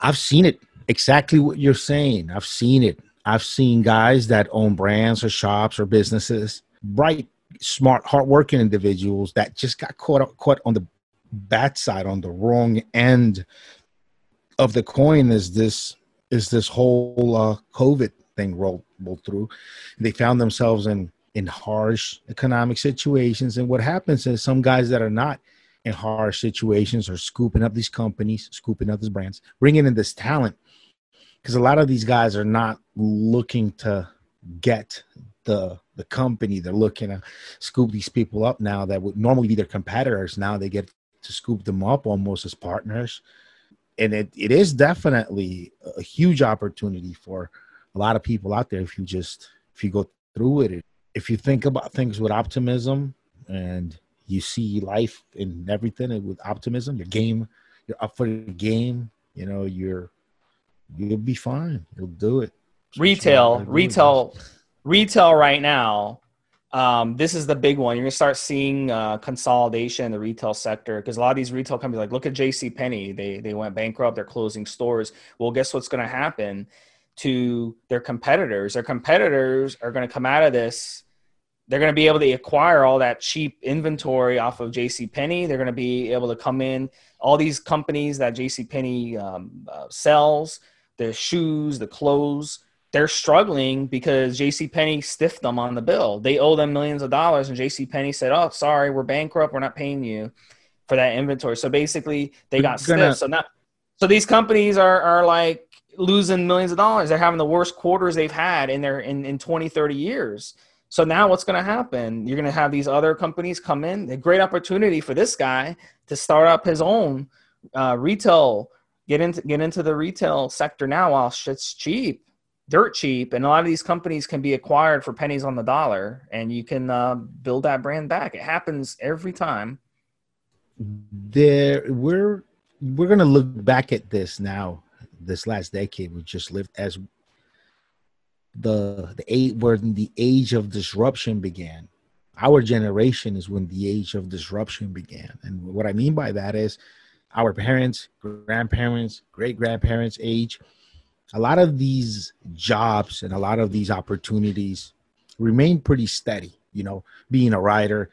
I've 0.00 0.16
seen 0.16 0.46
it 0.46 0.58
exactly 0.88 1.38
what 1.38 1.58
you're 1.58 1.74
saying. 1.74 2.30
I've 2.30 2.46
seen 2.46 2.82
it. 2.82 2.98
I've 3.26 3.42
seen 3.42 3.82
guys 3.82 4.28
that 4.28 4.48
own 4.52 4.74
brands 4.74 5.22
or 5.22 5.28
shops 5.28 5.78
or 5.78 5.84
businesses, 5.84 6.62
bright, 6.82 7.28
smart, 7.60 8.06
hardworking 8.06 8.58
individuals 8.58 9.34
that 9.34 9.54
just 9.54 9.78
got 9.78 9.98
caught 9.98 10.22
up, 10.22 10.34
caught 10.38 10.60
on 10.64 10.72
the 10.72 10.86
bad 11.32 11.76
side, 11.78 12.06
on 12.06 12.20
the 12.20 12.30
wrong 12.30 12.82
end 12.94 13.44
of 14.58 14.72
the 14.72 14.82
coin. 14.82 15.30
Is 15.30 15.52
this 15.54 15.96
is 16.30 16.48
this 16.50 16.68
whole 16.68 17.36
uh, 17.36 17.56
COVID 17.74 18.12
thing 18.36 18.54
rolled, 18.56 18.84
rolled 19.02 19.24
through? 19.24 19.48
They 19.98 20.10
found 20.10 20.40
themselves 20.40 20.86
in 20.86 21.10
in 21.34 21.46
harsh 21.46 22.18
economic 22.28 22.78
situations, 22.78 23.58
and 23.58 23.68
what 23.68 23.80
happens 23.80 24.26
is 24.26 24.42
some 24.42 24.62
guys 24.62 24.90
that 24.90 25.02
are 25.02 25.10
not 25.10 25.40
in 25.84 25.92
harsh 25.92 26.40
situations 26.40 27.08
are 27.08 27.16
scooping 27.16 27.62
up 27.62 27.74
these 27.74 27.88
companies, 27.88 28.48
scooping 28.52 28.88
up 28.88 29.00
these 29.00 29.08
brands, 29.08 29.42
bringing 29.58 29.86
in 29.86 29.94
this 29.94 30.14
talent 30.14 30.56
because 31.42 31.54
a 31.56 31.60
lot 31.60 31.78
of 31.78 31.88
these 31.88 32.04
guys 32.04 32.36
are 32.36 32.44
not 32.44 32.78
looking 32.96 33.72
to 33.72 34.08
get 34.60 35.02
the 35.44 35.78
the 35.96 36.04
company 36.04 36.60
they're 36.60 36.72
looking 36.72 37.08
to 37.08 37.20
scoop 37.58 37.90
these 37.90 38.08
people 38.08 38.44
up 38.44 38.60
now 38.60 38.86
that 38.86 39.02
would 39.02 39.16
normally 39.16 39.48
be 39.48 39.54
their 39.54 39.64
competitors 39.64 40.38
now 40.38 40.56
they 40.56 40.68
get 40.68 40.90
to 41.22 41.32
scoop 41.32 41.64
them 41.64 41.82
up 41.82 42.06
almost 42.06 42.44
as 42.44 42.54
partners 42.54 43.22
and 43.98 44.12
it, 44.14 44.32
it 44.36 44.50
is 44.50 44.72
definitely 44.72 45.72
a 45.96 46.02
huge 46.02 46.42
opportunity 46.42 47.12
for 47.12 47.50
a 47.94 47.98
lot 47.98 48.16
of 48.16 48.22
people 48.22 48.52
out 48.54 48.70
there 48.70 48.80
if 48.80 48.98
you 48.98 49.04
just 49.04 49.48
if 49.74 49.84
you 49.84 49.90
go 49.90 50.08
through 50.34 50.62
it 50.62 50.84
if 51.14 51.28
you 51.28 51.36
think 51.36 51.64
about 51.64 51.92
things 51.92 52.20
with 52.20 52.32
optimism 52.32 53.14
and 53.48 53.98
you 54.26 54.40
see 54.40 54.80
life 54.80 55.24
in 55.34 55.66
everything 55.68 56.26
with 56.26 56.40
optimism 56.44 56.96
your 56.96 57.06
game 57.06 57.48
you're 57.86 58.02
up 58.02 58.16
for 58.16 58.26
the 58.26 58.52
game 58.52 59.10
you 59.34 59.46
know 59.46 59.64
you're 59.64 60.10
you'll 60.96 61.18
be 61.18 61.34
fine. 61.34 61.86
You'll 61.96 62.08
do 62.08 62.40
it. 62.40 62.52
Retail, 62.98 63.60
retail, 63.60 64.36
retail 64.84 65.34
right 65.34 65.62
now. 65.62 66.20
Um, 66.72 67.16
this 67.16 67.34
is 67.34 67.46
the 67.46 67.54
big 67.54 67.76
one. 67.76 67.96
You're 67.96 68.04
gonna 68.04 68.10
start 68.10 68.36
seeing 68.36 68.90
uh, 68.90 69.18
consolidation 69.18 70.06
in 70.06 70.12
the 70.12 70.18
retail 70.18 70.54
sector 70.54 71.00
because 71.00 71.18
a 71.18 71.20
lot 71.20 71.30
of 71.30 71.36
these 71.36 71.52
retail 71.52 71.78
companies, 71.78 71.98
like 71.98 72.12
look 72.12 72.24
at 72.24 72.32
J.C. 72.32 72.70
Penney, 72.70 73.12
they 73.12 73.40
they 73.40 73.52
went 73.52 73.74
bankrupt. 73.74 74.14
They're 74.14 74.24
closing 74.24 74.64
stores. 74.64 75.12
Well, 75.38 75.50
guess 75.50 75.74
what's 75.74 75.88
gonna 75.88 76.08
happen 76.08 76.66
to 77.16 77.76
their 77.88 78.00
competitors? 78.00 78.72
Their 78.72 78.82
competitors 78.82 79.76
are 79.82 79.92
gonna 79.92 80.08
come 80.08 80.24
out 80.24 80.44
of 80.44 80.54
this. 80.54 81.02
They're 81.68 81.80
gonna 81.80 81.92
be 81.92 82.06
able 82.06 82.20
to 82.20 82.32
acquire 82.32 82.84
all 82.84 82.98
that 83.00 83.20
cheap 83.20 83.58
inventory 83.62 84.38
off 84.38 84.60
of 84.60 84.70
J.C. 84.70 85.06
Penney. 85.06 85.44
They're 85.44 85.58
gonna 85.58 85.72
be 85.72 86.10
able 86.10 86.28
to 86.28 86.36
come 86.36 86.62
in 86.62 86.88
all 87.20 87.36
these 87.36 87.60
companies 87.60 88.16
that 88.18 88.30
J.C. 88.30 88.64
Penney 88.64 89.18
um, 89.18 89.66
uh, 89.70 89.88
sells 89.90 90.58
the 90.96 91.12
shoes, 91.12 91.78
the 91.78 91.86
clothes, 91.86 92.60
they're 92.92 93.08
struggling 93.08 93.86
because 93.86 94.36
J.C. 94.36 94.68
Penney 94.68 95.00
stiffed 95.00 95.42
them 95.42 95.58
on 95.58 95.74
the 95.74 95.82
bill. 95.82 96.20
They 96.20 96.38
owe 96.38 96.56
them 96.56 96.72
millions 96.72 97.02
of 97.02 97.10
dollars, 97.10 97.48
and 97.48 97.56
J.C. 97.56 97.86
Penney 97.86 98.12
said, 98.12 98.32
"Oh, 98.32 98.50
sorry, 98.50 98.90
we're 98.90 99.02
bankrupt. 99.02 99.52
We're 99.52 99.60
not 99.60 99.74
paying 99.74 100.04
you 100.04 100.30
for 100.88 100.96
that 100.96 101.14
inventory." 101.14 101.56
So 101.56 101.68
basically, 101.68 102.32
they 102.50 102.60
got 102.60 102.84
gonna... 102.86 103.14
stiffed. 103.14 103.20
So 103.20 103.26
now, 103.26 103.44
so 103.96 104.06
these 104.06 104.26
companies 104.26 104.76
are 104.76 105.00
are 105.00 105.24
like 105.24 105.66
losing 105.96 106.46
millions 106.46 106.70
of 106.70 106.76
dollars. 106.76 107.08
They're 107.08 107.18
having 107.18 107.38
the 107.38 107.46
worst 107.46 107.76
quarters 107.76 108.14
they've 108.14 108.30
had 108.30 108.68
in 108.68 108.82
their 108.82 109.00
in, 109.00 109.24
in 109.24 109.38
20, 109.38 109.68
30 109.68 109.94
years. 109.94 110.54
So 110.90 111.04
now 111.04 111.28
what's 111.28 111.44
going 111.44 111.56
to 111.56 111.64
happen? 111.64 112.26
You're 112.26 112.36
going 112.36 112.44
to 112.44 112.52
have 112.52 112.70
these 112.70 112.86
other 112.86 113.14
companies 113.14 113.58
come 113.58 113.82
in. 113.82 114.10
A 114.10 114.16
great 114.16 114.42
opportunity 114.42 115.00
for 115.00 115.14
this 115.14 115.34
guy 115.36 115.74
to 116.08 116.16
start 116.16 116.48
up 116.48 116.66
his 116.66 116.82
own 116.82 117.28
uh, 117.74 117.96
retail 117.98 118.68
get 119.08 119.20
into 119.20 119.40
get 119.42 119.60
into 119.60 119.82
the 119.82 119.94
retail 119.94 120.48
sector 120.48 120.86
now 120.86 121.12
while 121.12 121.30
shit's 121.30 121.74
cheap 121.74 122.24
dirt 122.68 122.94
cheap 122.94 123.32
and 123.32 123.44
a 123.44 123.48
lot 123.48 123.60
of 123.60 123.66
these 123.66 123.82
companies 123.82 124.26
can 124.26 124.40
be 124.40 124.54
acquired 124.54 125.04
for 125.04 125.12
pennies 125.12 125.44
on 125.44 125.56
the 125.56 125.62
dollar 125.62 126.28
and 126.30 126.52
you 126.52 126.64
can 126.64 126.90
uh, 126.90 127.14
build 127.14 127.64
that 127.64 127.82
brand 127.82 128.08
back. 128.08 128.34
It 128.34 128.42
happens 128.42 128.96
every 129.00 129.32
time. 129.32 129.78
There 130.78 131.84
we're 131.88 132.44
we're 132.80 133.08
gonna 133.08 133.24
look 133.24 133.46
back 133.64 133.92
at 133.92 134.10
this 134.10 134.40
now 134.40 134.82
this 135.20 135.46
last 135.46 135.72
decade 135.72 136.12
we 136.12 136.22
just 136.22 136.50
lived 136.50 136.70
as 136.76 136.98
the 138.54 139.14
the 139.16 139.24
age 139.28 139.54
where 139.54 139.76
the 139.76 140.10
age 140.16 140.52
of 140.52 140.70
disruption 140.70 141.40
began. 141.40 141.88
Our 142.38 142.62
generation 142.62 143.36
is 143.36 143.48
when 143.48 143.66
the 143.68 143.88
age 143.88 144.14
of 144.14 144.28
disruption 144.28 144.92
began 144.92 145.38
and 145.42 145.62
what 145.62 145.86
i 145.86 145.92
mean 145.92 146.14
by 146.14 146.32
that 146.32 146.54
is 146.54 146.78
our 147.34 147.52
parents, 147.52 148.08
grandparents, 148.20 149.22
great 149.32 149.56
grandparents' 149.56 150.18
age, 150.20 150.60
a 151.32 151.40
lot 151.40 151.58
of 151.58 151.78
these 151.78 152.32
jobs 152.52 153.22
and 153.22 153.32
a 153.32 153.38
lot 153.38 153.58
of 153.58 153.72
these 153.72 153.90
opportunities 153.90 154.92
remain 155.38 155.80
pretty 155.80 156.06
steady. 156.06 156.52
You 156.72 156.84
know, 156.84 157.04
being 157.30 157.52
a 157.52 157.60
writer, 157.60 158.10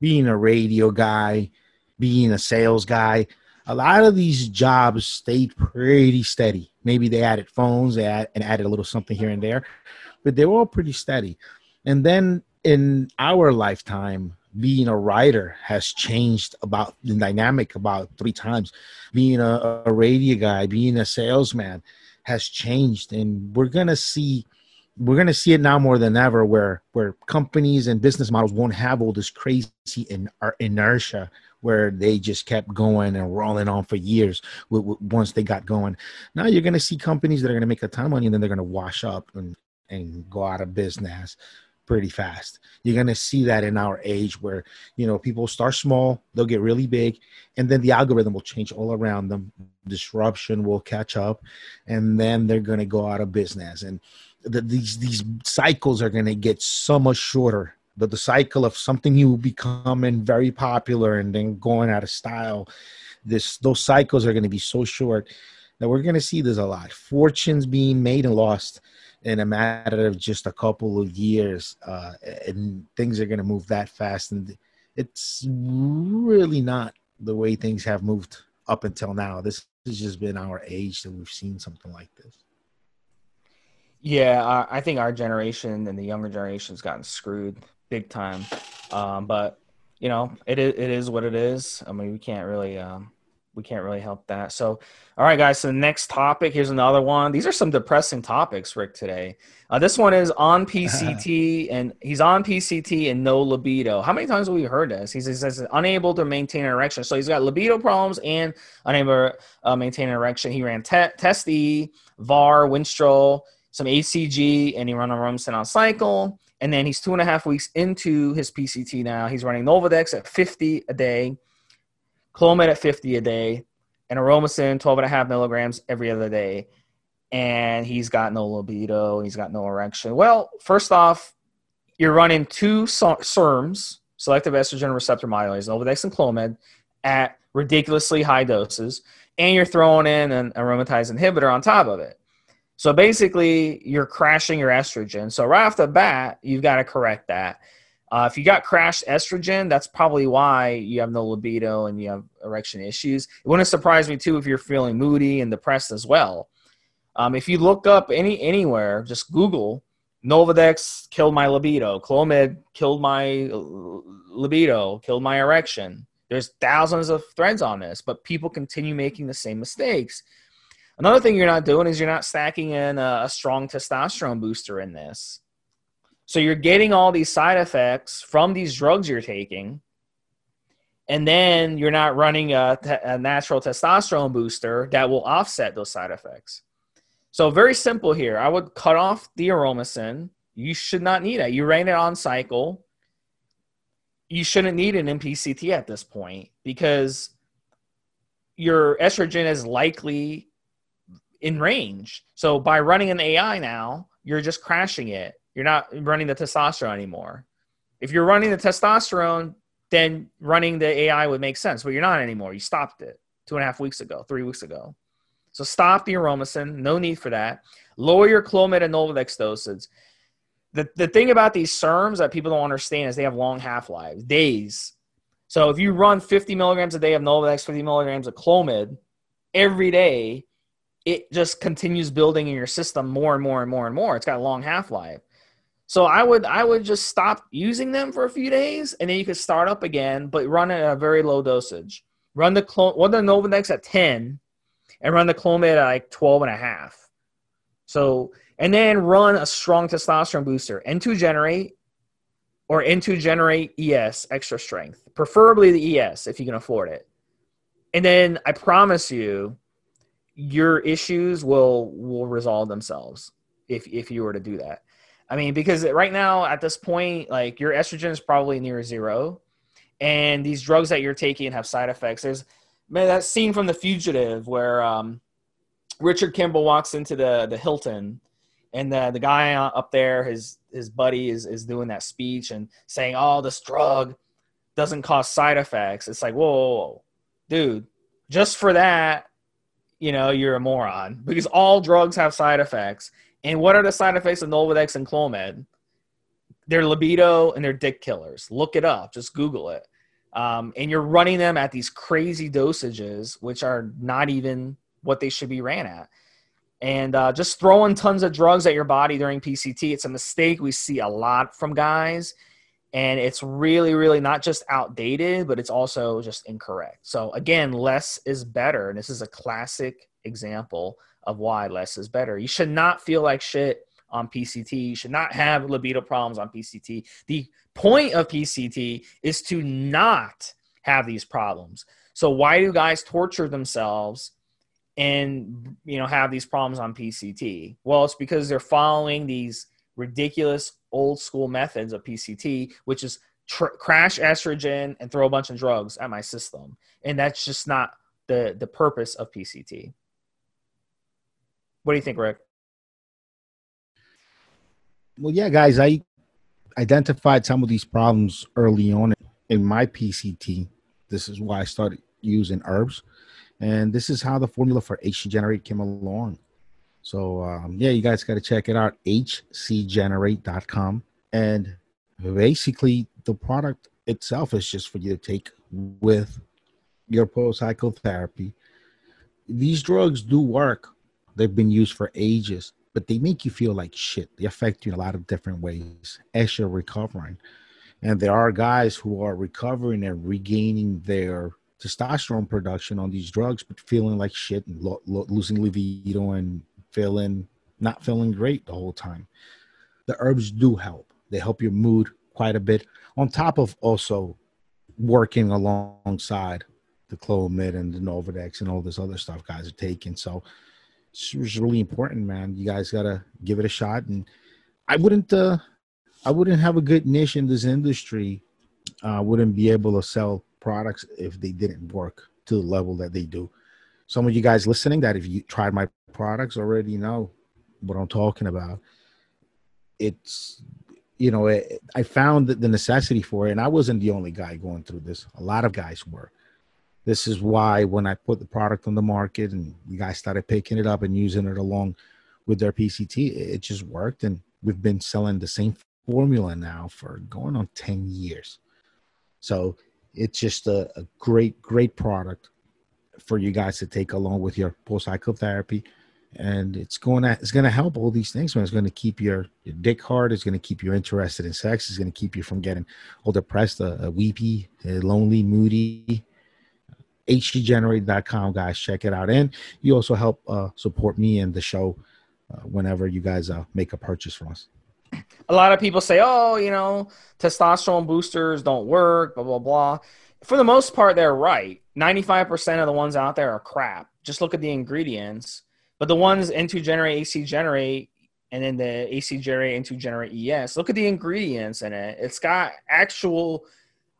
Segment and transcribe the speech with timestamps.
[0.00, 1.50] being a radio guy,
[1.98, 3.26] being a sales guy,
[3.66, 6.72] a lot of these jobs stayed pretty steady.
[6.84, 9.64] Maybe they added phones, they add, and added a little something here and there,
[10.24, 11.36] but they were all pretty steady.
[11.84, 18.32] And then in our lifetime, being a writer has changed about the dynamic about three
[18.32, 18.72] times.
[19.12, 21.82] Being a, a radio guy, being a salesman
[22.28, 24.46] has changed, and we're gonna see
[24.96, 28.74] we're gonna see it now more than ever, where where companies and business models won't
[28.74, 29.70] have all this crazy
[30.08, 35.42] in, uh, inertia where they just kept going and rolling on for years once they
[35.42, 35.96] got going.
[36.34, 38.26] Now you're going to see companies that are going to make a ton of money
[38.26, 39.56] and then they're going to wash up and,
[39.88, 41.36] and go out of business
[41.88, 42.60] pretty fast.
[42.84, 44.62] You're going to see that in our age where,
[44.96, 47.18] you know, people start small, they'll get really big,
[47.56, 49.50] and then the algorithm will change all around them.
[49.88, 51.42] Disruption will catch up,
[51.86, 53.82] and then they're going to go out of business.
[53.82, 54.00] And
[54.44, 57.74] the, these these cycles are going to get so much shorter.
[57.96, 62.68] But the cycle of something new becoming very popular and then going out of style,
[63.24, 65.28] this those cycles are going to be so short
[65.78, 66.92] that we're going to see this a lot.
[66.92, 68.80] Fortunes being made and lost
[69.22, 72.12] in a matter of just a couple of years, uh,
[72.46, 74.32] and things are going to move that fast.
[74.32, 74.56] And
[74.96, 78.36] it's really not the way things have moved
[78.68, 79.40] up until now.
[79.40, 82.44] This has just been our age that we've seen something like this.
[84.00, 87.56] Yeah, I think our generation and the younger generation has gotten screwed
[87.88, 88.44] big time.
[88.92, 89.58] Um, but
[89.98, 91.82] you know, it is, it is what it is.
[91.86, 93.10] I mean, we can't really um,
[93.54, 94.52] we can't really help that.
[94.52, 94.78] So,
[95.16, 95.58] all right, guys.
[95.58, 97.32] So, the next topic here's another one.
[97.32, 98.94] These are some depressing topics, Rick.
[98.94, 99.36] Today,
[99.70, 104.00] uh, this one is on PCT, and he's on PCT and no libido.
[104.00, 105.12] How many times have we heard this?
[105.12, 107.02] He says unable to maintain an erection.
[107.02, 109.34] So he's got libido problems and unable to
[109.64, 110.52] uh, maintain an erection.
[110.52, 113.40] He ran te- Test E, VAR, Winstrol,
[113.72, 116.38] some HCG, and he ran Aromasin on cycle.
[116.60, 119.28] And then he's two and a half weeks into his PCT now.
[119.28, 121.36] He's running Nolvadex at 50 a day
[122.38, 123.64] Clomid at 50 a day,
[124.08, 126.68] and Aromasin 12 and a half milligrams every other day.
[127.32, 129.20] And he's got no libido.
[129.20, 130.14] He's got no erection.
[130.14, 131.34] Well, first off,
[131.98, 136.56] you're running two SERMs, selective estrogen receptor modulators, Nolvadex and Clomid,
[137.02, 139.02] at ridiculously high doses,
[139.36, 142.18] and you're throwing in an aromatase inhibitor on top of it.
[142.76, 145.32] So basically, you're crashing your estrogen.
[145.32, 147.60] So right off the bat, you've got to correct that.
[148.10, 152.08] Uh, if you got crashed estrogen, that's probably why you have no libido and you
[152.08, 153.24] have erection issues.
[153.24, 156.48] It wouldn't surprise me too if you're feeling moody and depressed as well.
[157.16, 159.84] Um, if you look up any anywhere, just Google
[160.24, 166.06] Nolvadex killed my libido, Clomid killed my libido, killed my erection.
[166.28, 170.22] There's thousands of threads on this, but people continue making the same mistakes.
[170.98, 174.80] Another thing you're not doing is you're not stacking in a, a strong testosterone booster
[174.80, 175.40] in this.
[176.28, 179.80] So you're getting all these side effects from these drugs you're taking,
[181.08, 186.10] and then you're not running a, a natural testosterone booster that will offset those side
[186.10, 186.64] effects.
[187.30, 188.36] So very simple here.
[188.36, 190.28] I would cut off the aromasin.
[190.54, 191.52] You should not need it.
[191.52, 192.84] You ran it on cycle.
[194.28, 197.30] You shouldn't need an MPCT at this point because
[198.58, 200.48] your estrogen is likely
[201.40, 202.26] in range.
[202.34, 205.37] So by running an AI now, you're just crashing it.
[205.54, 207.44] You're not running the testosterone anymore.
[208.00, 209.54] If you're running the testosterone,
[209.90, 212.52] then running the AI would make sense, but you're not anymore.
[212.52, 214.94] You stopped it two and a half weeks ago, three weeks ago.
[215.52, 216.76] So stop the aromasin.
[216.76, 217.62] No need for that.
[217.96, 219.86] Lower your Clomid and Nolvadex dosage.
[220.74, 223.88] The, the thing about these SERMs that people don't understand is they have long half
[223.88, 224.92] lives, days.
[225.48, 228.98] So if you run 50 milligrams a day of Nolvadex, 50 milligrams of Clomid
[229.54, 230.44] every day,
[231.06, 234.14] it just continues building in your system more and more and more and more.
[234.14, 235.20] It's got a long half life.
[235.88, 239.16] So I would I would just stop using them for a few days, and then
[239.16, 242.04] you could start up again, but run it at a very low dosage.
[242.34, 244.38] Run the clone, run the Nolvadex at ten,
[245.00, 247.08] and run the Clomid at like 12 and a half.
[247.86, 251.72] So and then run a strong testosterone booster, N2 generate
[252.68, 257.08] or N2 generate ES extra strength, preferably the ES if you can afford it.
[257.94, 259.56] And then I promise you,
[260.34, 263.32] your issues will will resolve themselves
[263.70, 264.82] if if you were to do that.
[265.30, 269.40] I mean, because right now at this point, like your estrogen is probably near zero,
[270.00, 272.22] and these drugs that you're taking have side effects.
[272.22, 272.44] There's
[272.88, 275.20] man that scene from The Fugitive where um,
[276.00, 278.20] Richard Kimble walks into the the Hilton,
[278.72, 282.68] and the the guy up there, his his buddy is is doing that speech and
[282.86, 284.14] saying, "Oh, this drug
[284.76, 287.02] doesn't cause side effects." It's like, whoa, whoa, whoa.
[287.50, 287.86] dude,
[288.30, 289.26] just for that,
[289.98, 293.10] you know, you're a moron because all drugs have side effects
[293.44, 295.64] and what are the side effects of Nolvadex and Clomid?
[296.66, 298.50] They're libido and they're dick killers.
[298.50, 299.12] Look it up.
[299.12, 299.86] Just Google it.
[300.34, 305.30] Um, and you're running them at these crazy dosages, which are not even what they
[305.30, 306.08] should be ran at.
[306.80, 310.60] And uh, just throwing tons of drugs at your body during PCT, it's a mistake
[310.60, 312.34] we see a lot from guys.
[312.92, 316.98] And it's really, really not just outdated, but it's also just incorrect.
[317.02, 318.88] So, again, less is better.
[318.88, 320.96] And this is a classic example
[321.28, 322.38] of why less is better.
[322.38, 324.72] You should not feel like shit on PCT.
[324.72, 327.04] You should not have libido problems on PCT.
[327.26, 331.84] The point of PCT is to not have these problems.
[332.14, 334.32] So why do guys torture themselves
[334.96, 337.76] and you know have these problems on PCT?
[337.84, 343.66] Well, it's because they're following these ridiculous old school methods of PCT, which is tr-
[343.78, 347.90] crash estrogen and throw a bunch of drugs at my system, and that's just not
[348.28, 349.92] the the purpose of PCT.
[351.84, 352.38] What do you think, Rick?
[355.18, 356.00] Well, yeah, guys, I
[356.76, 359.14] identified some of these problems early on
[359.48, 360.68] in my PCT.
[361.08, 363.02] This is why I started using herbs,
[363.60, 366.38] and this is how the formula for HC Generate came along.
[367.02, 371.02] So, um, yeah, you guys got to check it out, hcgenerate.com.
[371.32, 371.76] And
[372.22, 376.38] basically, the product itself is just for you to take with
[377.08, 378.52] your post cycle therapy.
[379.48, 380.88] These drugs do work
[381.38, 384.28] They've been used for ages, but they make you feel like shit.
[384.36, 387.38] They affect you in a lot of different ways as you're recovering.
[388.02, 393.62] And there are guys who are recovering and regaining their testosterone production on these drugs,
[393.62, 397.46] but feeling like shit and lo- lo- losing libido and feeling
[397.80, 399.28] not feeling great the whole time.
[400.06, 401.12] The herbs do help.
[401.30, 402.86] They help your mood quite a bit,
[403.16, 404.36] on top of also
[404.98, 406.64] working alongside
[407.08, 410.16] the Clomid and the Nolvadex and all this other stuff guys are taking.
[410.16, 410.42] So
[411.12, 412.54] it's really important, man.
[412.56, 414.04] You guys gotta give it a shot.
[414.06, 414.26] And
[414.86, 415.58] I wouldn't, uh,
[416.24, 418.42] I wouldn't have a good niche in this industry.
[419.02, 422.96] I uh, wouldn't be able to sell products if they didn't work to the level
[422.96, 423.50] that they do.
[424.06, 427.30] Some of you guys listening, that if you tried my products already know
[427.80, 428.80] what I'm talking about.
[429.98, 430.62] It's,
[431.16, 434.56] you know, it, I found the necessity for it, and I wasn't the only guy
[434.56, 435.26] going through this.
[435.36, 436.30] A lot of guys were
[437.08, 440.46] this is why when I put the product on the market and you guys started
[440.46, 441.96] picking it up and using it along
[442.44, 443.34] with their PCT.
[443.34, 448.04] It just worked, and we've been selling the same formula now for going on 10
[448.08, 448.58] years.
[449.40, 449.78] So
[450.12, 452.50] it's just a, a great, great product
[453.18, 455.84] for you guys to take along with your post cycle therapy.
[456.36, 458.54] And it's going to it's going to help all these things.
[458.54, 460.30] Man, it's going to keep your, your dick hard.
[460.30, 461.88] It's going to keep you interested in sex.
[461.88, 462.84] It's going to keep you from getting
[463.24, 466.22] all depressed, uh, uh, weepy, uh, lonely, moody.
[467.28, 469.30] HCGenerate.com, guys, check it out.
[469.30, 471.96] And you also help uh, support me and the show
[472.52, 474.68] uh, whenever you guys uh, make a purchase from us
[475.48, 477.08] a lot of people say, oh, you know,
[477.38, 479.98] testosterone boosters don't work, blah, blah, blah.
[480.44, 481.80] For the most part, they're right.
[481.96, 484.08] 95% of the ones out there are crap.
[484.22, 485.62] Just look at the ingredients.
[485.98, 488.10] But the ones N2 generate, HC generate,
[488.52, 492.18] and then the HC generate, N2 generate ES, look at the ingredients in it.
[492.20, 493.64] It's got actual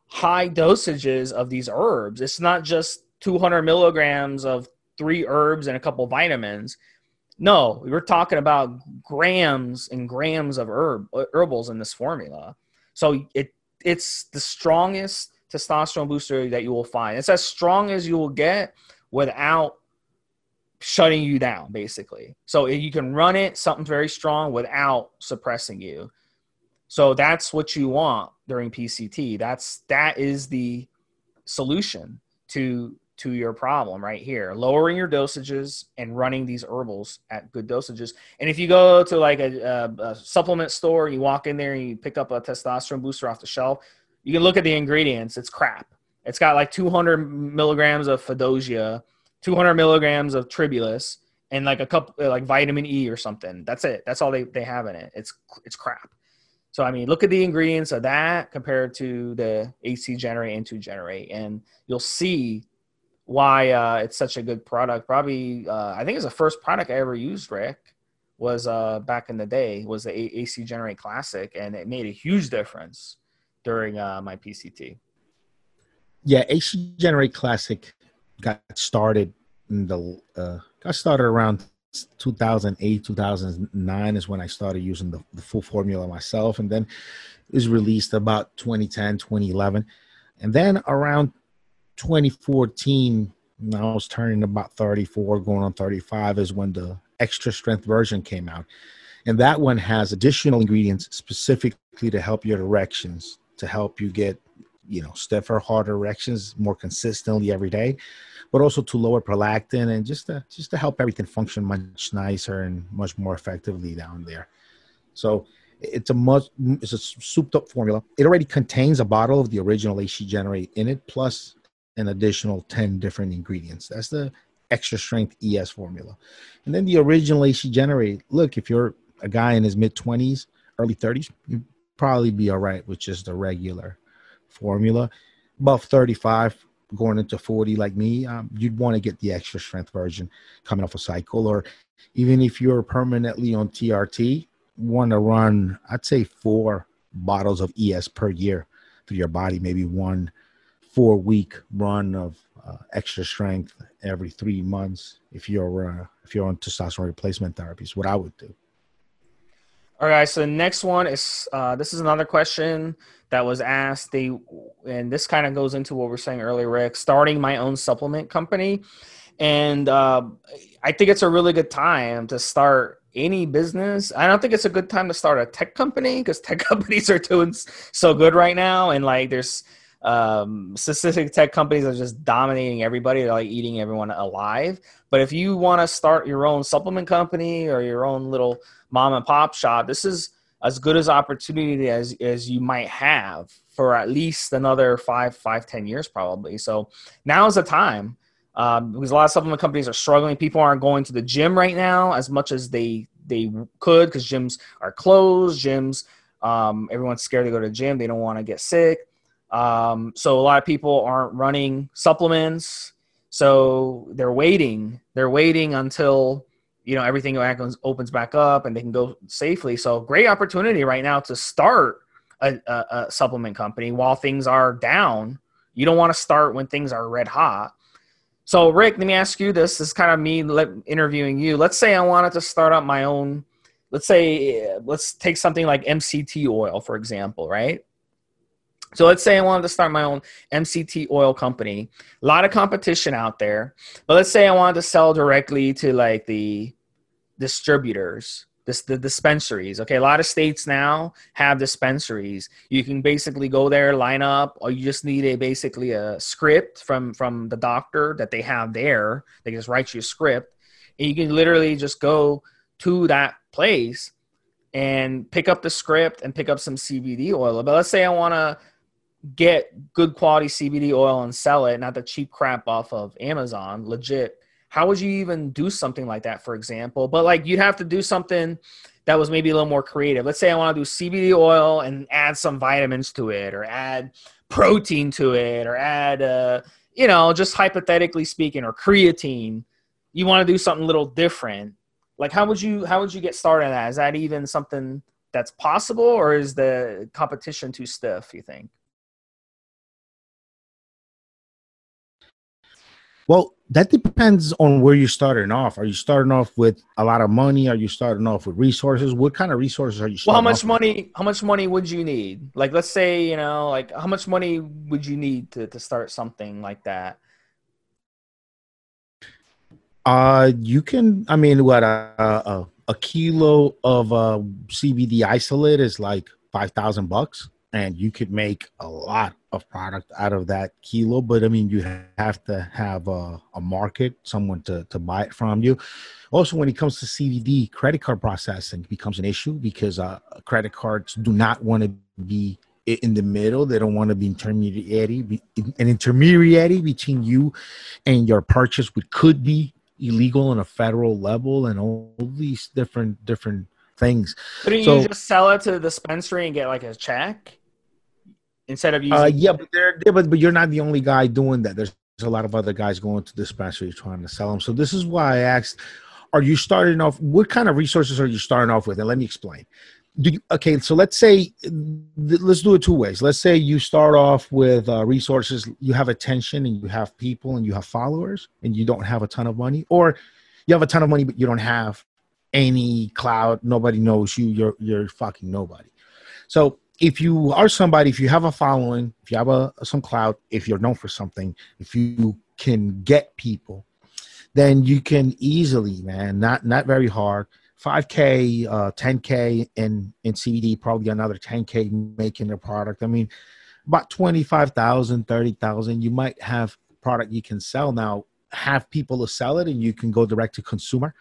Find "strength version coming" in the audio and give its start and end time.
139.59-140.83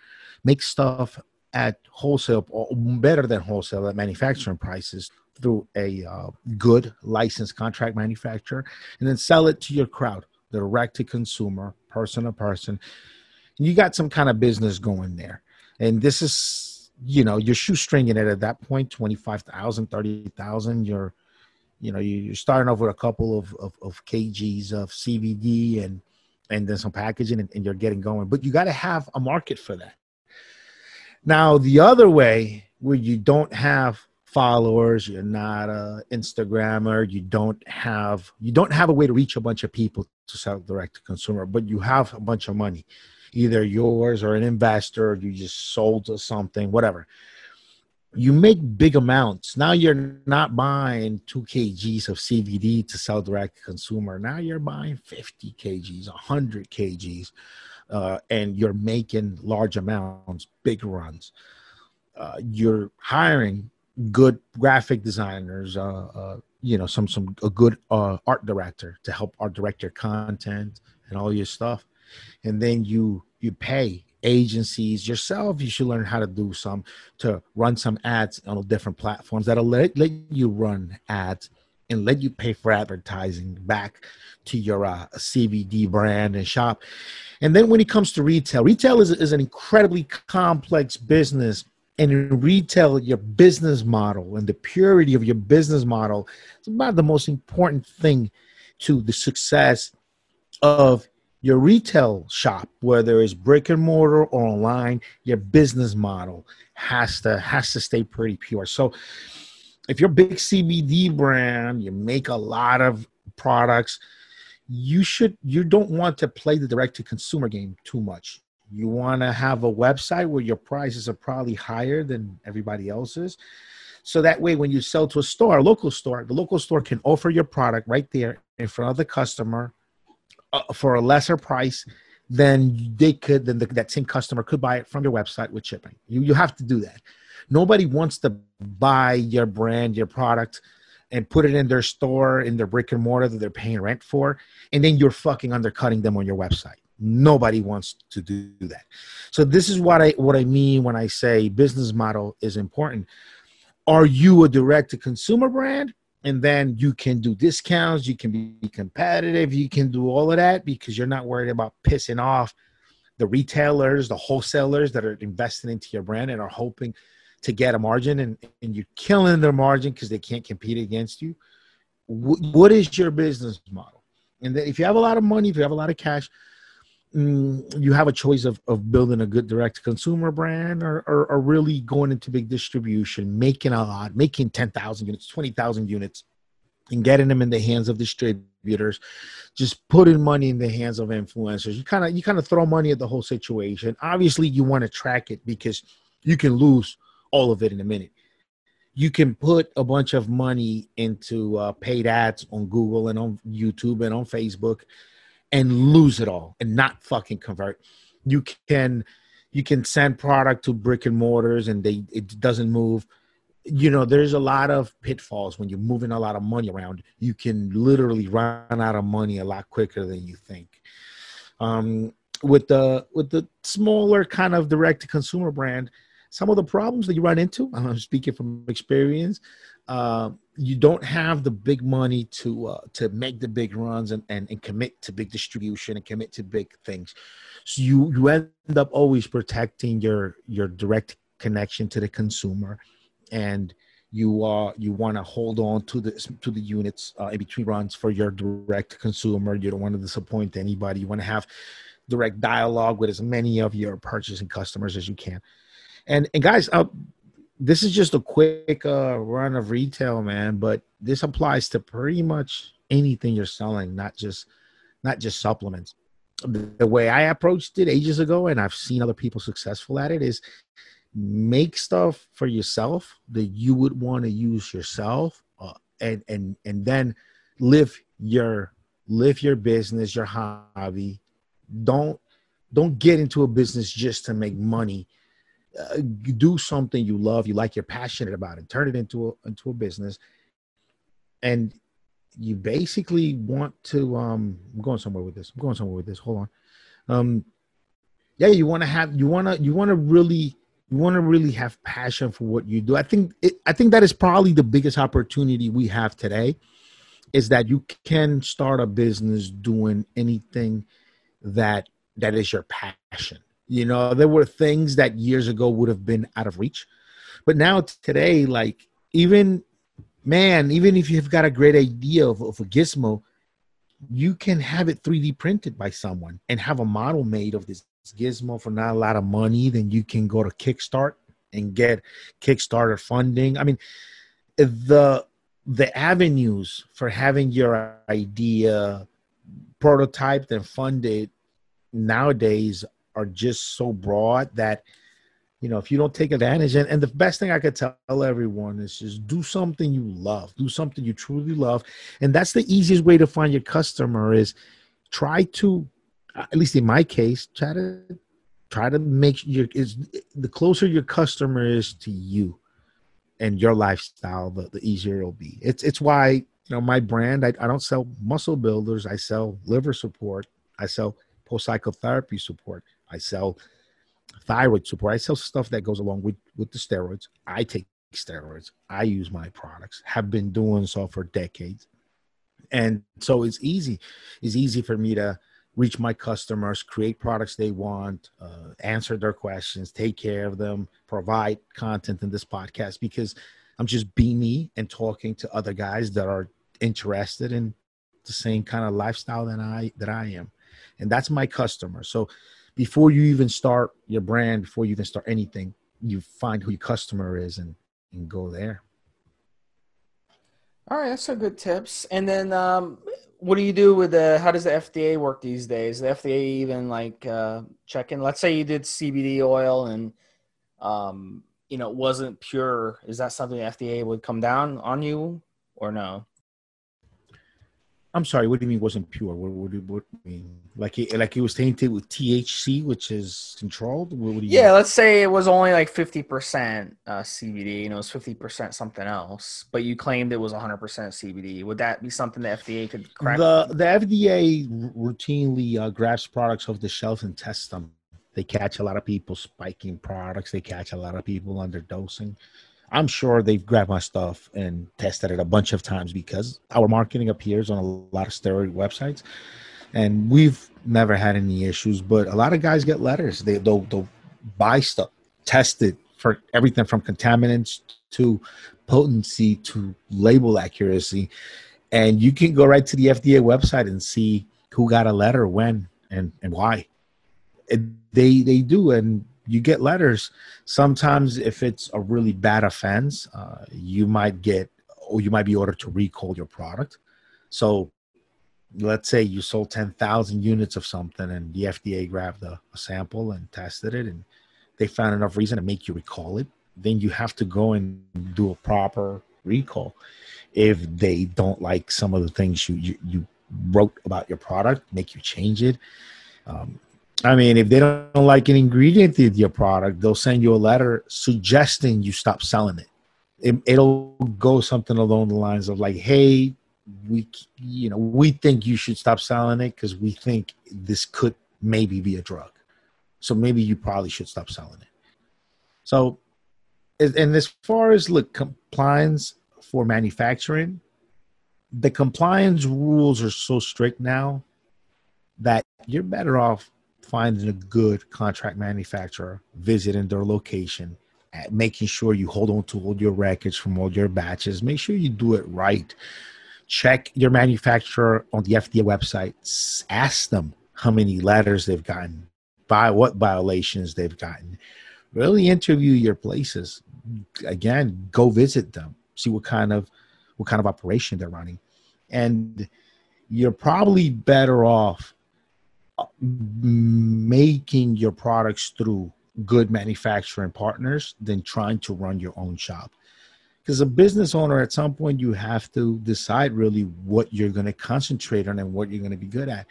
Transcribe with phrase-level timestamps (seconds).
[0.44, 1.20] make stuff
[1.52, 7.96] at wholesale or better than wholesale at manufacturing prices through a uh, good licensed contract
[7.96, 8.64] manufacturer
[8.98, 12.78] and then sell it to your crowd direct to consumer person to person.
[13.56, 15.42] You got some kind of business going there.
[15.80, 21.14] And this is you know you're shoestringing it at that point 25000 30000 you're
[21.80, 26.00] you know you're starting off with a couple of, of, of kgs of cbd and
[26.50, 28.28] and then some packaging and, and you're getting going.
[28.28, 29.94] But you got to have a market for that
[31.28, 37.60] now the other way where you don't have followers you're not a instagrammer you don't
[37.68, 40.94] have you don't have a way to reach a bunch of people to sell direct
[40.96, 42.84] to consumer but you have a bunch of money
[43.32, 47.06] either yours or an investor or you just sold to something whatever.
[48.14, 49.56] You make big amounts.
[49.56, 54.18] Now you're not buying 2 kgs of cbd to sell direct to consumer.
[54.18, 57.32] Now you're buying 50 kgs 100 kgs
[57.90, 61.32] uh, and you're making large amounts big runs
[62.18, 63.70] uh, you're hiring
[64.10, 69.12] good graphic designers, uh, uh, you know, some some a good uh, art director to
[69.12, 71.86] help art direct your content and all your stuff,
[72.44, 75.62] and then you you pay agencies yourself.
[75.62, 76.84] You should learn how to do some
[77.18, 81.50] to run some ads on different platforms that'll let let you run ads
[81.90, 84.04] and let you pay for advertising back
[84.44, 86.82] to your uh, CBD brand and shop.
[87.40, 91.64] And then when it comes to retail, retail is, is an incredibly complex business.
[91.98, 96.28] And in retail your business model and the purity of your business model
[96.60, 98.30] is about the most important thing
[98.80, 99.90] to the success
[100.62, 101.08] of
[101.40, 107.38] your retail shop whether it's brick and mortar or online your business model has to
[107.38, 108.66] has to stay pretty pure.
[108.66, 108.92] So
[109.88, 113.98] if you're a big cbd brand you make a lot of products
[114.68, 118.88] you should you don't want to play the direct to consumer game too much you
[118.88, 123.38] want to have a website where your prices are probably higher than everybody else's.
[124.02, 126.80] So that way, when you sell to a store, a local store, the local store
[126.80, 129.72] can offer your product right there in front of the customer
[130.52, 131.84] uh, for a lesser price
[132.30, 135.66] than they could then the, that same customer could buy it from your website with
[135.66, 135.94] shipping.
[136.06, 137.00] You you have to do that.
[137.50, 140.60] Nobody wants to buy your brand, your product,
[141.10, 144.02] and put it in their store in their brick and mortar that they're paying rent
[144.02, 144.38] for,
[144.72, 146.76] and then you're fucking undercutting them on your website.
[146.98, 148.84] Nobody wants to do that.
[149.30, 153.06] So this is what I what I mean when I say business model is important.
[153.86, 155.94] Are you a direct to consumer brand?
[156.24, 160.36] And then you can do discounts, you can be competitive, you can do all of
[160.36, 162.52] that because you're not worried about pissing off
[163.18, 166.92] the retailers, the wholesalers that are investing into your brand and are hoping
[167.42, 171.22] to get a margin and, and you're killing their margin because they can't compete against
[171.22, 171.36] you.
[172.08, 174.02] W- what is your business model?
[174.42, 175.96] And then if you have a lot of money, if you have a lot of
[175.96, 176.28] cash,
[177.14, 181.26] mm, you have a choice of, of building a good direct consumer brand or, or,
[181.26, 186.24] or really going into big distribution, making a lot, making 10,000 units, 20,000 units,
[186.90, 189.00] and getting them in the hands of distributors
[189.54, 192.64] just putting money in the hands of influencers you kind of you kind of throw
[192.64, 195.82] money at the whole situation obviously you want to track it because
[196.22, 196.96] you can lose
[197.30, 198.10] all of it in a minute.
[198.94, 203.40] You can put a bunch of money into uh, paid ads on Google and on
[203.46, 204.80] YouTube and on Facebook
[205.52, 207.80] and lose it all and not fucking convert.
[208.24, 209.04] You can
[209.52, 213.06] you can send product to brick and mortars and they it doesn't move.
[213.64, 217.02] You know, there's a lot of pitfalls when you're moving a lot of money around.
[217.18, 220.80] You can literally run out of money a lot quicker than you think.
[221.60, 225.90] Um, with the with the smaller kind of direct to consumer brand,
[226.30, 229.40] some of the problems that you run into, I'm speaking from experience,
[229.88, 234.22] uh, you don't have the big money to uh, to make the big runs and,
[234.28, 237.14] and, and commit to big distribution and commit to big things.
[237.64, 242.78] So you you end up always protecting your your direct connection to the consumer,
[243.32, 243.72] and
[244.10, 246.12] you uh you want to hold on to the
[246.42, 249.54] to the units uh, in between runs for your direct consumer.
[249.54, 251.00] You don't want to disappoint anybody.
[251.00, 251.46] You want to have
[252.08, 255.40] direct dialogue with as many of your purchasing customers as you can.
[256.08, 256.86] And and guys, uh,
[257.60, 260.56] this is just a quick uh, run of retail, man.
[260.56, 264.46] But this applies to pretty much anything you're selling, not just
[265.04, 265.94] not just supplements.
[266.44, 270.22] The way I approached it ages ago, and I've seen other people successful at it,
[270.22, 270.40] is
[271.14, 276.84] make stuff for yourself that you would want to use yourself, uh, and and and
[276.84, 277.14] then
[277.60, 278.72] live your
[279.08, 281.20] live your business, your hobby.
[281.84, 282.18] Don't
[282.72, 285.06] don't get into a business just to make money
[285.78, 285.98] uh,
[286.36, 289.70] do something you love, you like, you're passionate about, and turn it into a, into
[289.70, 290.18] a business.
[291.42, 291.72] And
[292.38, 294.16] you basically want to.
[294.16, 295.52] Um, I'm going somewhere with this.
[295.54, 296.18] I'm going somewhere with this.
[296.18, 296.48] Hold on.
[297.08, 297.44] Um,
[298.36, 299.14] yeah, you want to have.
[299.14, 299.62] You want to.
[299.62, 300.56] You want to really.
[300.90, 302.96] You want to really have passion for what you do.
[302.96, 303.34] I think.
[303.42, 306.56] It, I think that is probably the biggest opportunity we have today,
[307.32, 310.84] is that you can start a business doing anything
[311.42, 313.38] that that is your passion
[313.68, 316.86] you know, there were things that years ago would have been out of reach.
[317.44, 319.62] But now today, like even
[320.24, 323.22] man, even if you've got a great idea of, of a gizmo,
[324.10, 327.84] you can have it 3D printed by someone and have a model made of this
[328.16, 329.70] gizmo for not a lot of money.
[329.70, 331.14] Then you can go to Kickstart
[331.52, 332.02] and get
[332.40, 333.58] Kickstarter funding.
[333.58, 333.78] I mean,
[334.56, 335.26] the
[335.66, 339.06] the avenues for having your idea
[339.80, 341.30] prototyped and funded
[341.92, 342.84] nowadays
[343.18, 344.84] are just so broad that
[345.60, 348.22] you know if you don't take advantage and, and the best thing i could tell
[348.22, 351.82] everyone is just do something you love do something you truly love.
[352.20, 354.54] And that's the easiest way to find your customer is
[355.10, 355.88] try to
[356.36, 358.02] at least in my case try to
[358.70, 359.96] try to make your is
[360.34, 362.58] the closer your customer is to you
[363.40, 365.58] and your lifestyle the, the easier it'll be.
[365.60, 369.06] It's it's why you know my brand I, I don't sell muscle builders.
[369.06, 370.46] I sell liver support.
[370.78, 371.16] I sell
[371.46, 373.58] post cycle therapy support I sell
[374.46, 375.14] thyroid support.
[375.14, 377.28] I sell stuff that goes along with with the steroids.
[377.46, 378.70] I take steroids.
[378.88, 380.02] I use my products.
[380.04, 381.86] Have been doing so for decades,
[382.70, 383.98] and so it's easy.
[384.42, 385.38] It's easy for me to
[385.76, 390.88] reach my customers, create products they want, uh, answer their questions, take care of them,
[391.06, 393.36] provide content in this podcast because
[393.78, 396.48] I'm just being me and talking to other guys that are
[396.80, 397.74] interested in
[398.24, 400.50] the same kind of lifestyle that I that I am,
[400.98, 402.02] and that's my customer.
[402.02, 402.28] So
[402.78, 406.78] before you even start your brand, before you even start anything, you find who your
[406.78, 407.74] customer is and
[408.12, 408.82] and go there.
[410.88, 412.06] All right, that's some good tips.
[412.12, 412.98] And then, um,
[413.40, 414.38] what do you do with the?
[414.38, 415.98] How does the FDA work these days?
[415.98, 418.20] The FDA even like uh, checking?
[418.20, 420.12] Let's say you did CBD oil and
[420.80, 423.00] um, you know it wasn't pure.
[423.08, 425.42] Is that something the FDA would come down on you
[425.74, 426.26] or no?
[428.14, 428.48] I'm sorry.
[428.48, 429.34] What do you mean wasn't pure?
[429.34, 430.60] What, what, what, what do you mean?
[430.76, 434.18] Like it, like it was tainted with THC, which is controlled.
[434.18, 434.72] What, what Yeah, mean?
[434.74, 439.66] let's say it was only like 50% uh, CBD and it was 50% something else,
[439.72, 441.64] but you claimed it was 100% CBD.
[441.64, 443.36] Would that be something the FDA could crack?
[443.36, 447.92] The the FDA routinely uh, grabs products off the shelf and tests them.
[448.34, 450.52] They catch a lot of people spiking products.
[450.52, 452.36] They catch a lot of people underdosing.
[452.90, 456.88] I'm sure they've grabbed my stuff and tested it a bunch of times because our
[456.88, 457.82] marketing appears on a
[458.16, 459.22] lot of steroid websites,
[459.92, 462.00] and we've never had any issues.
[462.00, 463.40] But a lot of guys get letters.
[463.40, 464.08] They they'll, they'll
[464.56, 465.10] buy stuff,
[465.44, 467.80] test it for everything from contaminants
[468.12, 468.40] to
[468.86, 471.28] potency to label accuracy,
[471.92, 475.46] and you can go right to the FDA website and see who got a letter,
[475.46, 476.86] when, and and why.
[477.66, 477.80] It,
[478.14, 480.30] they they do, and you get letters.
[480.66, 484.70] Sometimes, if it's a really bad offense, uh, you might get
[485.08, 486.98] or you might be ordered to recall your product.
[487.48, 487.90] So,
[488.78, 492.78] let's say you sold ten thousand units of something, and the FDA grabbed a, a
[492.78, 494.24] sample and tested it, and
[494.76, 496.46] they found enough reason to make you recall it.
[496.76, 499.96] Then you have to go and do a proper recall.
[500.52, 503.26] If they don't like some of the things you you, you
[503.70, 505.78] wrote about your product, make you change it.
[506.46, 506.80] Um,
[507.24, 510.56] I mean, if they don't like an ingredient in your product, they'll send you a
[510.56, 512.86] letter suggesting you stop selling it.
[513.40, 516.54] it it'll go something along the lines of like, "Hey,
[517.08, 521.34] we, you know, we think you should stop selling it because we think this could
[521.60, 522.52] maybe be a drug.
[523.20, 524.88] So maybe you probably should stop selling it."
[525.82, 526.18] So,
[527.00, 530.80] and as far as look compliance for manufacturing,
[531.72, 534.44] the compliance rules are so strict now
[535.38, 536.70] that you're better off
[537.08, 540.96] finding a good contract manufacturer, visiting their location,
[541.32, 544.62] at making sure you hold on to all your records from all your batches.
[544.62, 545.94] Make sure you do it right.
[546.66, 549.34] Check your manufacturer on the FDA website.
[549.90, 552.28] Ask them how many letters they've gotten,
[552.66, 554.58] by what violations they've gotten.
[555.12, 556.82] Really interview your places.
[557.46, 558.94] Again, go visit them.
[559.14, 559.90] See what kind of
[560.36, 561.58] what kind of operation they're running,
[562.10, 562.68] and
[563.28, 565.14] you're probably better off
[566.20, 569.12] making your products through
[569.44, 572.92] good manufacturing partners than trying to run your own shop.
[573.62, 577.66] Because a business owner at some point you have to decide really what you're going
[577.66, 579.66] to concentrate on and what you're going to be good at.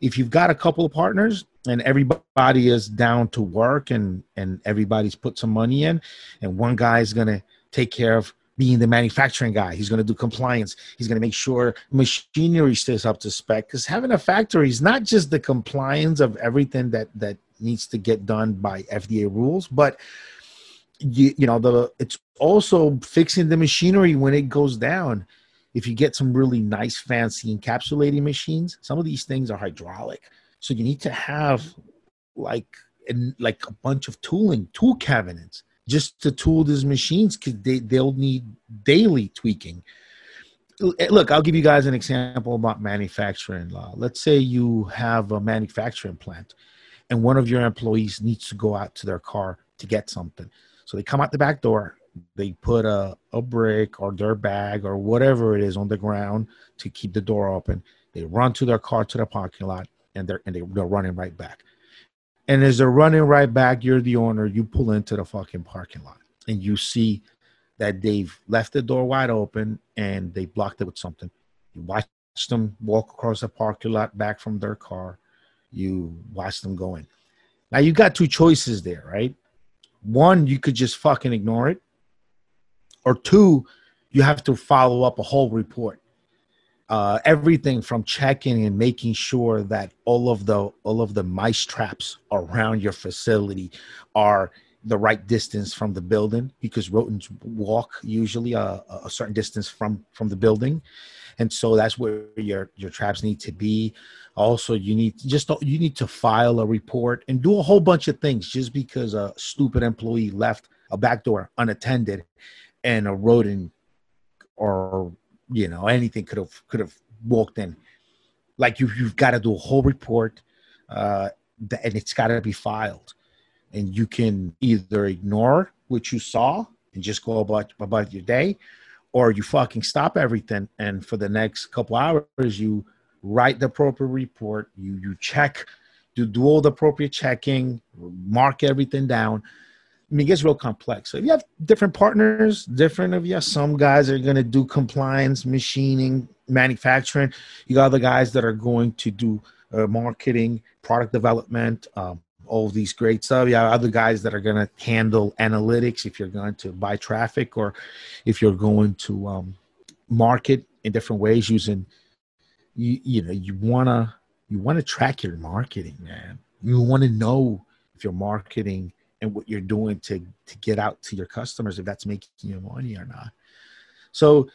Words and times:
If 0.00 0.18
you've 0.18 0.30
got 0.30 0.50
a 0.50 0.54
couple 0.54 0.84
of 0.84 0.92
partners 0.92 1.44
and 1.68 1.80
everybody 1.82 2.68
is 2.68 2.88
down 2.88 3.28
to 3.28 3.42
work 3.42 3.90
and 3.90 4.22
and 4.36 4.60
everybody's 4.64 5.14
put 5.14 5.38
some 5.38 5.50
money 5.50 5.84
in 5.84 6.02
and 6.42 6.58
one 6.58 6.76
guy 6.76 7.00
is 7.00 7.12
going 7.12 7.28
to 7.28 7.42
take 7.70 7.90
care 7.90 8.16
of 8.16 8.34
being 8.58 8.78
the 8.78 8.86
manufacturing 8.86 9.52
guy. 9.52 9.74
He's 9.74 9.88
going 9.88 9.98
to 9.98 10.04
do 10.04 10.14
compliance. 10.14 10.76
He's 10.96 11.08
going 11.08 11.16
to 11.16 11.26
make 11.26 11.34
sure 11.34 11.74
machinery 11.90 12.74
stays 12.74 13.04
up 13.04 13.20
to 13.20 13.30
spec. 13.30 13.66
Because 13.66 13.86
having 13.86 14.12
a 14.12 14.18
factory 14.18 14.68
is 14.68 14.80
not 14.80 15.02
just 15.02 15.30
the 15.30 15.40
compliance 15.40 16.20
of 16.20 16.36
everything 16.36 16.90
that 16.90 17.08
that 17.14 17.36
needs 17.60 17.86
to 17.88 17.98
get 17.98 18.26
done 18.26 18.54
by 18.54 18.82
FDA 18.84 19.24
rules, 19.24 19.66
but 19.66 19.98
you, 20.98 21.34
you 21.36 21.46
know 21.46 21.58
the 21.58 21.92
it's 21.98 22.18
also 22.40 22.98
fixing 23.02 23.48
the 23.48 23.56
machinery 23.56 24.14
when 24.14 24.34
it 24.34 24.48
goes 24.48 24.76
down. 24.76 25.26
If 25.74 25.86
you 25.86 25.94
get 25.94 26.16
some 26.16 26.32
really 26.32 26.60
nice, 26.60 26.98
fancy 26.98 27.54
encapsulating 27.54 28.22
machines, 28.22 28.78
some 28.80 28.98
of 28.98 29.04
these 29.04 29.24
things 29.24 29.50
are 29.50 29.58
hydraulic, 29.58 30.22
so 30.58 30.72
you 30.72 30.84
need 30.84 31.02
to 31.02 31.10
have 31.10 31.62
like 32.34 32.68
like 33.38 33.62
a 33.68 33.72
bunch 33.72 34.08
of 34.08 34.20
tooling, 34.22 34.68
tool 34.72 34.96
cabinets 34.96 35.62
just 35.88 36.20
to 36.22 36.32
tool 36.32 36.64
these 36.64 36.84
machines 36.84 37.36
because 37.36 37.60
they, 37.60 37.78
they'll 37.78 38.12
need 38.12 38.44
daily 38.82 39.28
tweaking. 39.28 39.82
Eh, 40.98 41.06
look, 41.10 41.30
I'll 41.30 41.42
give 41.42 41.54
you 41.54 41.62
guys 41.62 41.86
an 41.86 41.94
example 41.94 42.54
about 42.54 42.82
manufacturing 42.82 43.68
law. 43.68 43.94
Let's 43.96 44.20
say 44.20 44.36
you 44.36 44.84
have 44.84 45.32
a 45.32 45.40
manufacturing 45.40 46.16
plant 46.16 46.54
and 47.10 47.22
one 47.22 47.36
of 47.36 47.48
your 47.48 47.62
employees 47.62 48.20
needs 48.20 48.48
to 48.48 48.54
go 48.54 48.74
out 48.74 48.94
to 48.96 49.06
their 49.06 49.20
car 49.20 49.58
to 49.78 49.86
get 49.86 50.10
something. 50.10 50.50
So 50.84 50.96
they 50.96 51.02
come 51.02 51.20
out 51.20 51.32
the 51.32 51.38
back 51.38 51.62
door, 51.62 51.96
they 52.34 52.52
put 52.52 52.84
a, 52.84 53.16
a 53.32 53.42
brick 53.42 54.00
or 54.00 54.12
their 54.12 54.34
bag 54.34 54.84
or 54.84 54.96
whatever 54.96 55.56
it 55.56 55.62
is 55.62 55.76
on 55.76 55.88
the 55.88 55.96
ground 55.96 56.48
to 56.78 56.88
keep 56.88 57.12
the 57.12 57.20
door 57.20 57.48
open. 57.48 57.82
They 58.12 58.24
run 58.24 58.52
to 58.54 58.64
their 58.64 58.78
car 58.78 59.04
to 59.04 59.18
the 59.18 59.26
parking 59.26 59.66
lot 59.66 59.88
and 60.14 60.26
they're 60.26 60.40
and 60.46 60.54
they, 60.54 60.62
they're 60.72 60.86
running 60.86 61.14
right 61.14 61.36
back. 61.36 61.62
And 62.48 62.62
as 62.62 62.78
they're 62.78 62.90
running 62.90 63.22
right 63.22 63.52
back, 63.52 63.82
you're 63.82 64.00
the 64.00 64.16
owner. 64.16 64.46
You 64.46 64.64
pull 64.64 64.92
into 64.92 65.16
the 65.16 65.24
fucking 65.24 65.64
parking 65.64 66.04
lot 66.04 66.18
and 66.46 66.62
you 66.62 66.76
see 66.76 67.22
that 67.78 68.00
they've 68.00 68.38
left 68.48 68.72
the 68.72 68.82
door 68.82 69.04
wide 69.04 69.30
open 69.30 69.78
and 69.96 70.32
they 70.32 70.46
blocked 70.46 70.80
it 70.80 70.84
with 70.84 70.98
something. 70.98 71.30
You 71.74 71.82
watch 71.82 72.06
them 72.48 72.76
walk 72.80 73.10
across 73.10 73.40
the 73.40 73.48
parking 73.48 73.92
lot 73.92 74.16
back 74.16 74.38
from 74.38 74.58
their 74.58 74.76
car. 74.76 75.18
You 75.70 76.16
watch 76.32 76.60
them 76.60 76.76
go 76.76 76.94
in. 76.94 77.06
Now 77.72 77.80
you 77.80 77.92
got 77.92 78.14
two 78.14 78.28
choices 78.28 78.82
there, 78.82 79.04
right? 79.12 79.34
One, 80.02 80.46
you 80.46 80.60
could 80.60 80.74
just 80.74 80.98
fucking 80.98 81.32
ignore 81.32 81.68
it. 81.68 81.82
Or 83.04 83.16
two, 83.16 83.66
you 84.10 84.22
have 84.22 84.44
to 84.44 84.56
follow 84.56 85.02
up 85.02 85.18
a 85.18 85.22
whole 85.22 85.50
report 85.50 86.00
uh, 86.88 87.18
everything 87.24 87.82
from 87.82 88.04
checking 88.04 88.64
and 88.66 88.78
making 88.78 89.12
sure 89.12 89.62
that 89.62 89.92
all 90.04 90.30
of 90.30 90.46
the 90.46 90.70
all 90.84 91.02
of 91.02 91.14
the 91.14 91.22
mice 91.22 91.64
traps 91.64 92.18
around 92.30 92.80
your 92.80 92.92
facility 92.92 93.72
are 94.14 94.52
the 94.84 94.96
right 94.96 95.26
distance 95.26 95.74
from 95.74 95.92
the 95.92 96.00
building 96.00 96.52
because 96.60 96.90
rodents 96.90 97.28
walk 97.42 97.90
usually 98.02 98.52
a, 98.52 98.84
a 99.04 99.10
certain 99.10 99.34
distance 99.34 99.68
from 99.68 100.04
from 100.12 100.28
the 100.28 100.36
building. 100.36 100.80
And 101.38 101.52
so 101.52 101.74
that's 101.74 101.98
where 101.98 102.26
your 102.36 102.70
your 102.76 102.90
traps 102.90 103.22
need 103.22 103.40
to 103.40 103.52
be. 103.52 103.92
Also 104.36 104.74
you 104.74 104.94
need 104.94 105.18
just 105.18 105.50
you 105.60 105.78
need 105.80 105.96
to 105.96 106.06
file 106.06 106.60
a 106.60 106.66
report 106.66 107.24
and 107.26 107.42
do 107.42 107.58
a 107.58 107.62
whole 107.62 107.80
bunch 107.80 108.06
of 108.06 108.20
things 108.20 108.48
just 108.48 108.72
because 108.72 109.14
a 109.14 109.32
stupid 109.36 109.82
employee 109.82 110.30
left 110.30 110.68
a 110.92 110.96
back 110.96 111.24
door 111.24 111.50
unattended 111.58 112.24
and 112.84 113.08
a 113.08 113.12
rodent 113.12 113.72
or 114.54 115.12
you 115.50 115.68
know 115.68 115.86
anything 115.86 116.24
could 116.24 116.38
have 116.38 116.62
could 116.68 116.80
have 116.80 116.94
walked 117.26 117.58
in. 117.58 117.76
Like 118.58 118.80
you, 118.80 118.88
you've 118.96 119.16
got 119.16 119.32
to 119.32 119.40
do 119.40 119.54
a 119.54 119.58
whole 119.58 119.82
report 119.82 120.40
uh, 120.88 121.28
and 121.82 121.94
it's 121.94 122.14
got 122.14 122.28
to 122.28 122.40
be 122.40 122.52
filed. 122.52 123.14
And 123.72 123.94
you 123.94 124.06
can 124.06 124.56
either 124.60 125.06
ignore 125.06 125.72
what 125.88 126.10
you 126.10 126.18
saw 126.18 126.64
and 126.94 127.02
just 127.02 127.24
go 127.24 127.40
about 127.40 127.72
about 127.80 128.12
your 128.12 128.22
day 128.22 128.58
or 129.12 129.30
you 129.30 129.42
fucking 129.42 129.82
stop 129.82 130.16
everything. 130.16 130.68
And 130.78 131.04
for 131.04 131.16
the 131.16 131.28
next 131.28 131.66
couple 131.66 131.96
hours 131.96 132.60
you 132.60 132.84
write 133.22 133.58
the 133.58 133.66
appropriate 133.66 134.10
report. 134.10 134.70
You 134.76 134.94
you 134.96 135.16
check 135.20 135.66
you 136.14 136.26
do 136.26 136.44
all 136.44 136.62
the 136.62 136.70
appropriate 136.70 137.12
checking 137.12 137.82
mark 137.94 138.62
everything 138.62 139.06
down 139.06 139.42
I 140.10 140.14
mean, 140.14 140.26
it 140.26 140.28
gets 140.28 140.44
real 140.44 140.54
complex. 140.54 141.10
So 141.10 141.18
if 141.18 141.24
you 141.24 141.30
have 141.30 141.44
different 141.64 141.92
partners, 141.92 142.64
different 142.66 143.14
of 143.14 143.26
you, 143.26 143.40
some 143.40 143.76
guys 143.76 144.08
are 144.08 144.18
going 144.18 144.36
to 144.36 144.44
do 144.44 144.64
compliance, 144.64 145.44
machining, 145.44 146.28
manufacturing. 146.48 147.32
You 147.66 147.74
got 147.74 147.88
the 147.88 147.98
guys 147.98 148.32
that 148.32 148.44
are 148.44 148.52
going 148.52 148.92
to 148.94 149.10
do 149.10 149.42
uh, 149.72 149.88
marketing, 149.88 150.62
product 150.82 151.12
development, 151.12 151.88
um, 151.96 152.22
all 152.46 152.68
these 152.68 152.92
great 152.92 153.24
stuff. 153.24 153.48
You 153.48 153.56
have 153.56 153.72
other 153.72 153.88
guys 153.88 154.22
that 154.22 154.32
are 154.32 154.40
going 154.40 154.56
to 154.56 154.70
handle 154.84 155.34
analytics 155.40 156.06
if 156.06 156.20
you're 156.20 156.28
going 156.28 156.54
to 156.56 156.70
buy 156.70 156.96
traffic 156.96 157.56
or 157.56 157.74
if 158.24 158.40
you're 158.40 158.52
going 158.52 158.94
to 158.94 159.26
um, 159.26 159.56
market 160.08 160.64
in 160.84 160.92
different 160.92 161.20
ways 161.20 161.50
using 161.50 161.84
you 162.76 163.00
you 163.02 163.22
know 163.22 163.32
you 163.32 163.54
want 163.54 163.88
to 163.88 164.14
you 164.48 164.58
want 164.58 164.78
to 164.78 164.82
track 164.82 165.22
your 165.22 165.36
marketing 165.36 165.96
man 166.00 166.38
you 166.62 166.80
want 166.80 167.02
to 167.02 167.08
know 167.08 167.64
if 167.94 168.04
you're 168.04 168.12
marketing 168.12 168.92
and 169.26 169.34
what 169.34 169.48
you're 169.48 169.60
doing 169.60 169.98
to 170.00 170.20
to 170.46 170.58
get 170.58 170.78
out 170.78 171.00
to 171.02 171.16
your 171.16 171.26
customers 171.26 171.78
if 171.78 171.84
that's 171.84 172.06
making 172.06 172.30
you 172.40 172.60
money 172.60 172.96
or 172.96 173.04
not 173.04 173.30
so 174.12 174.48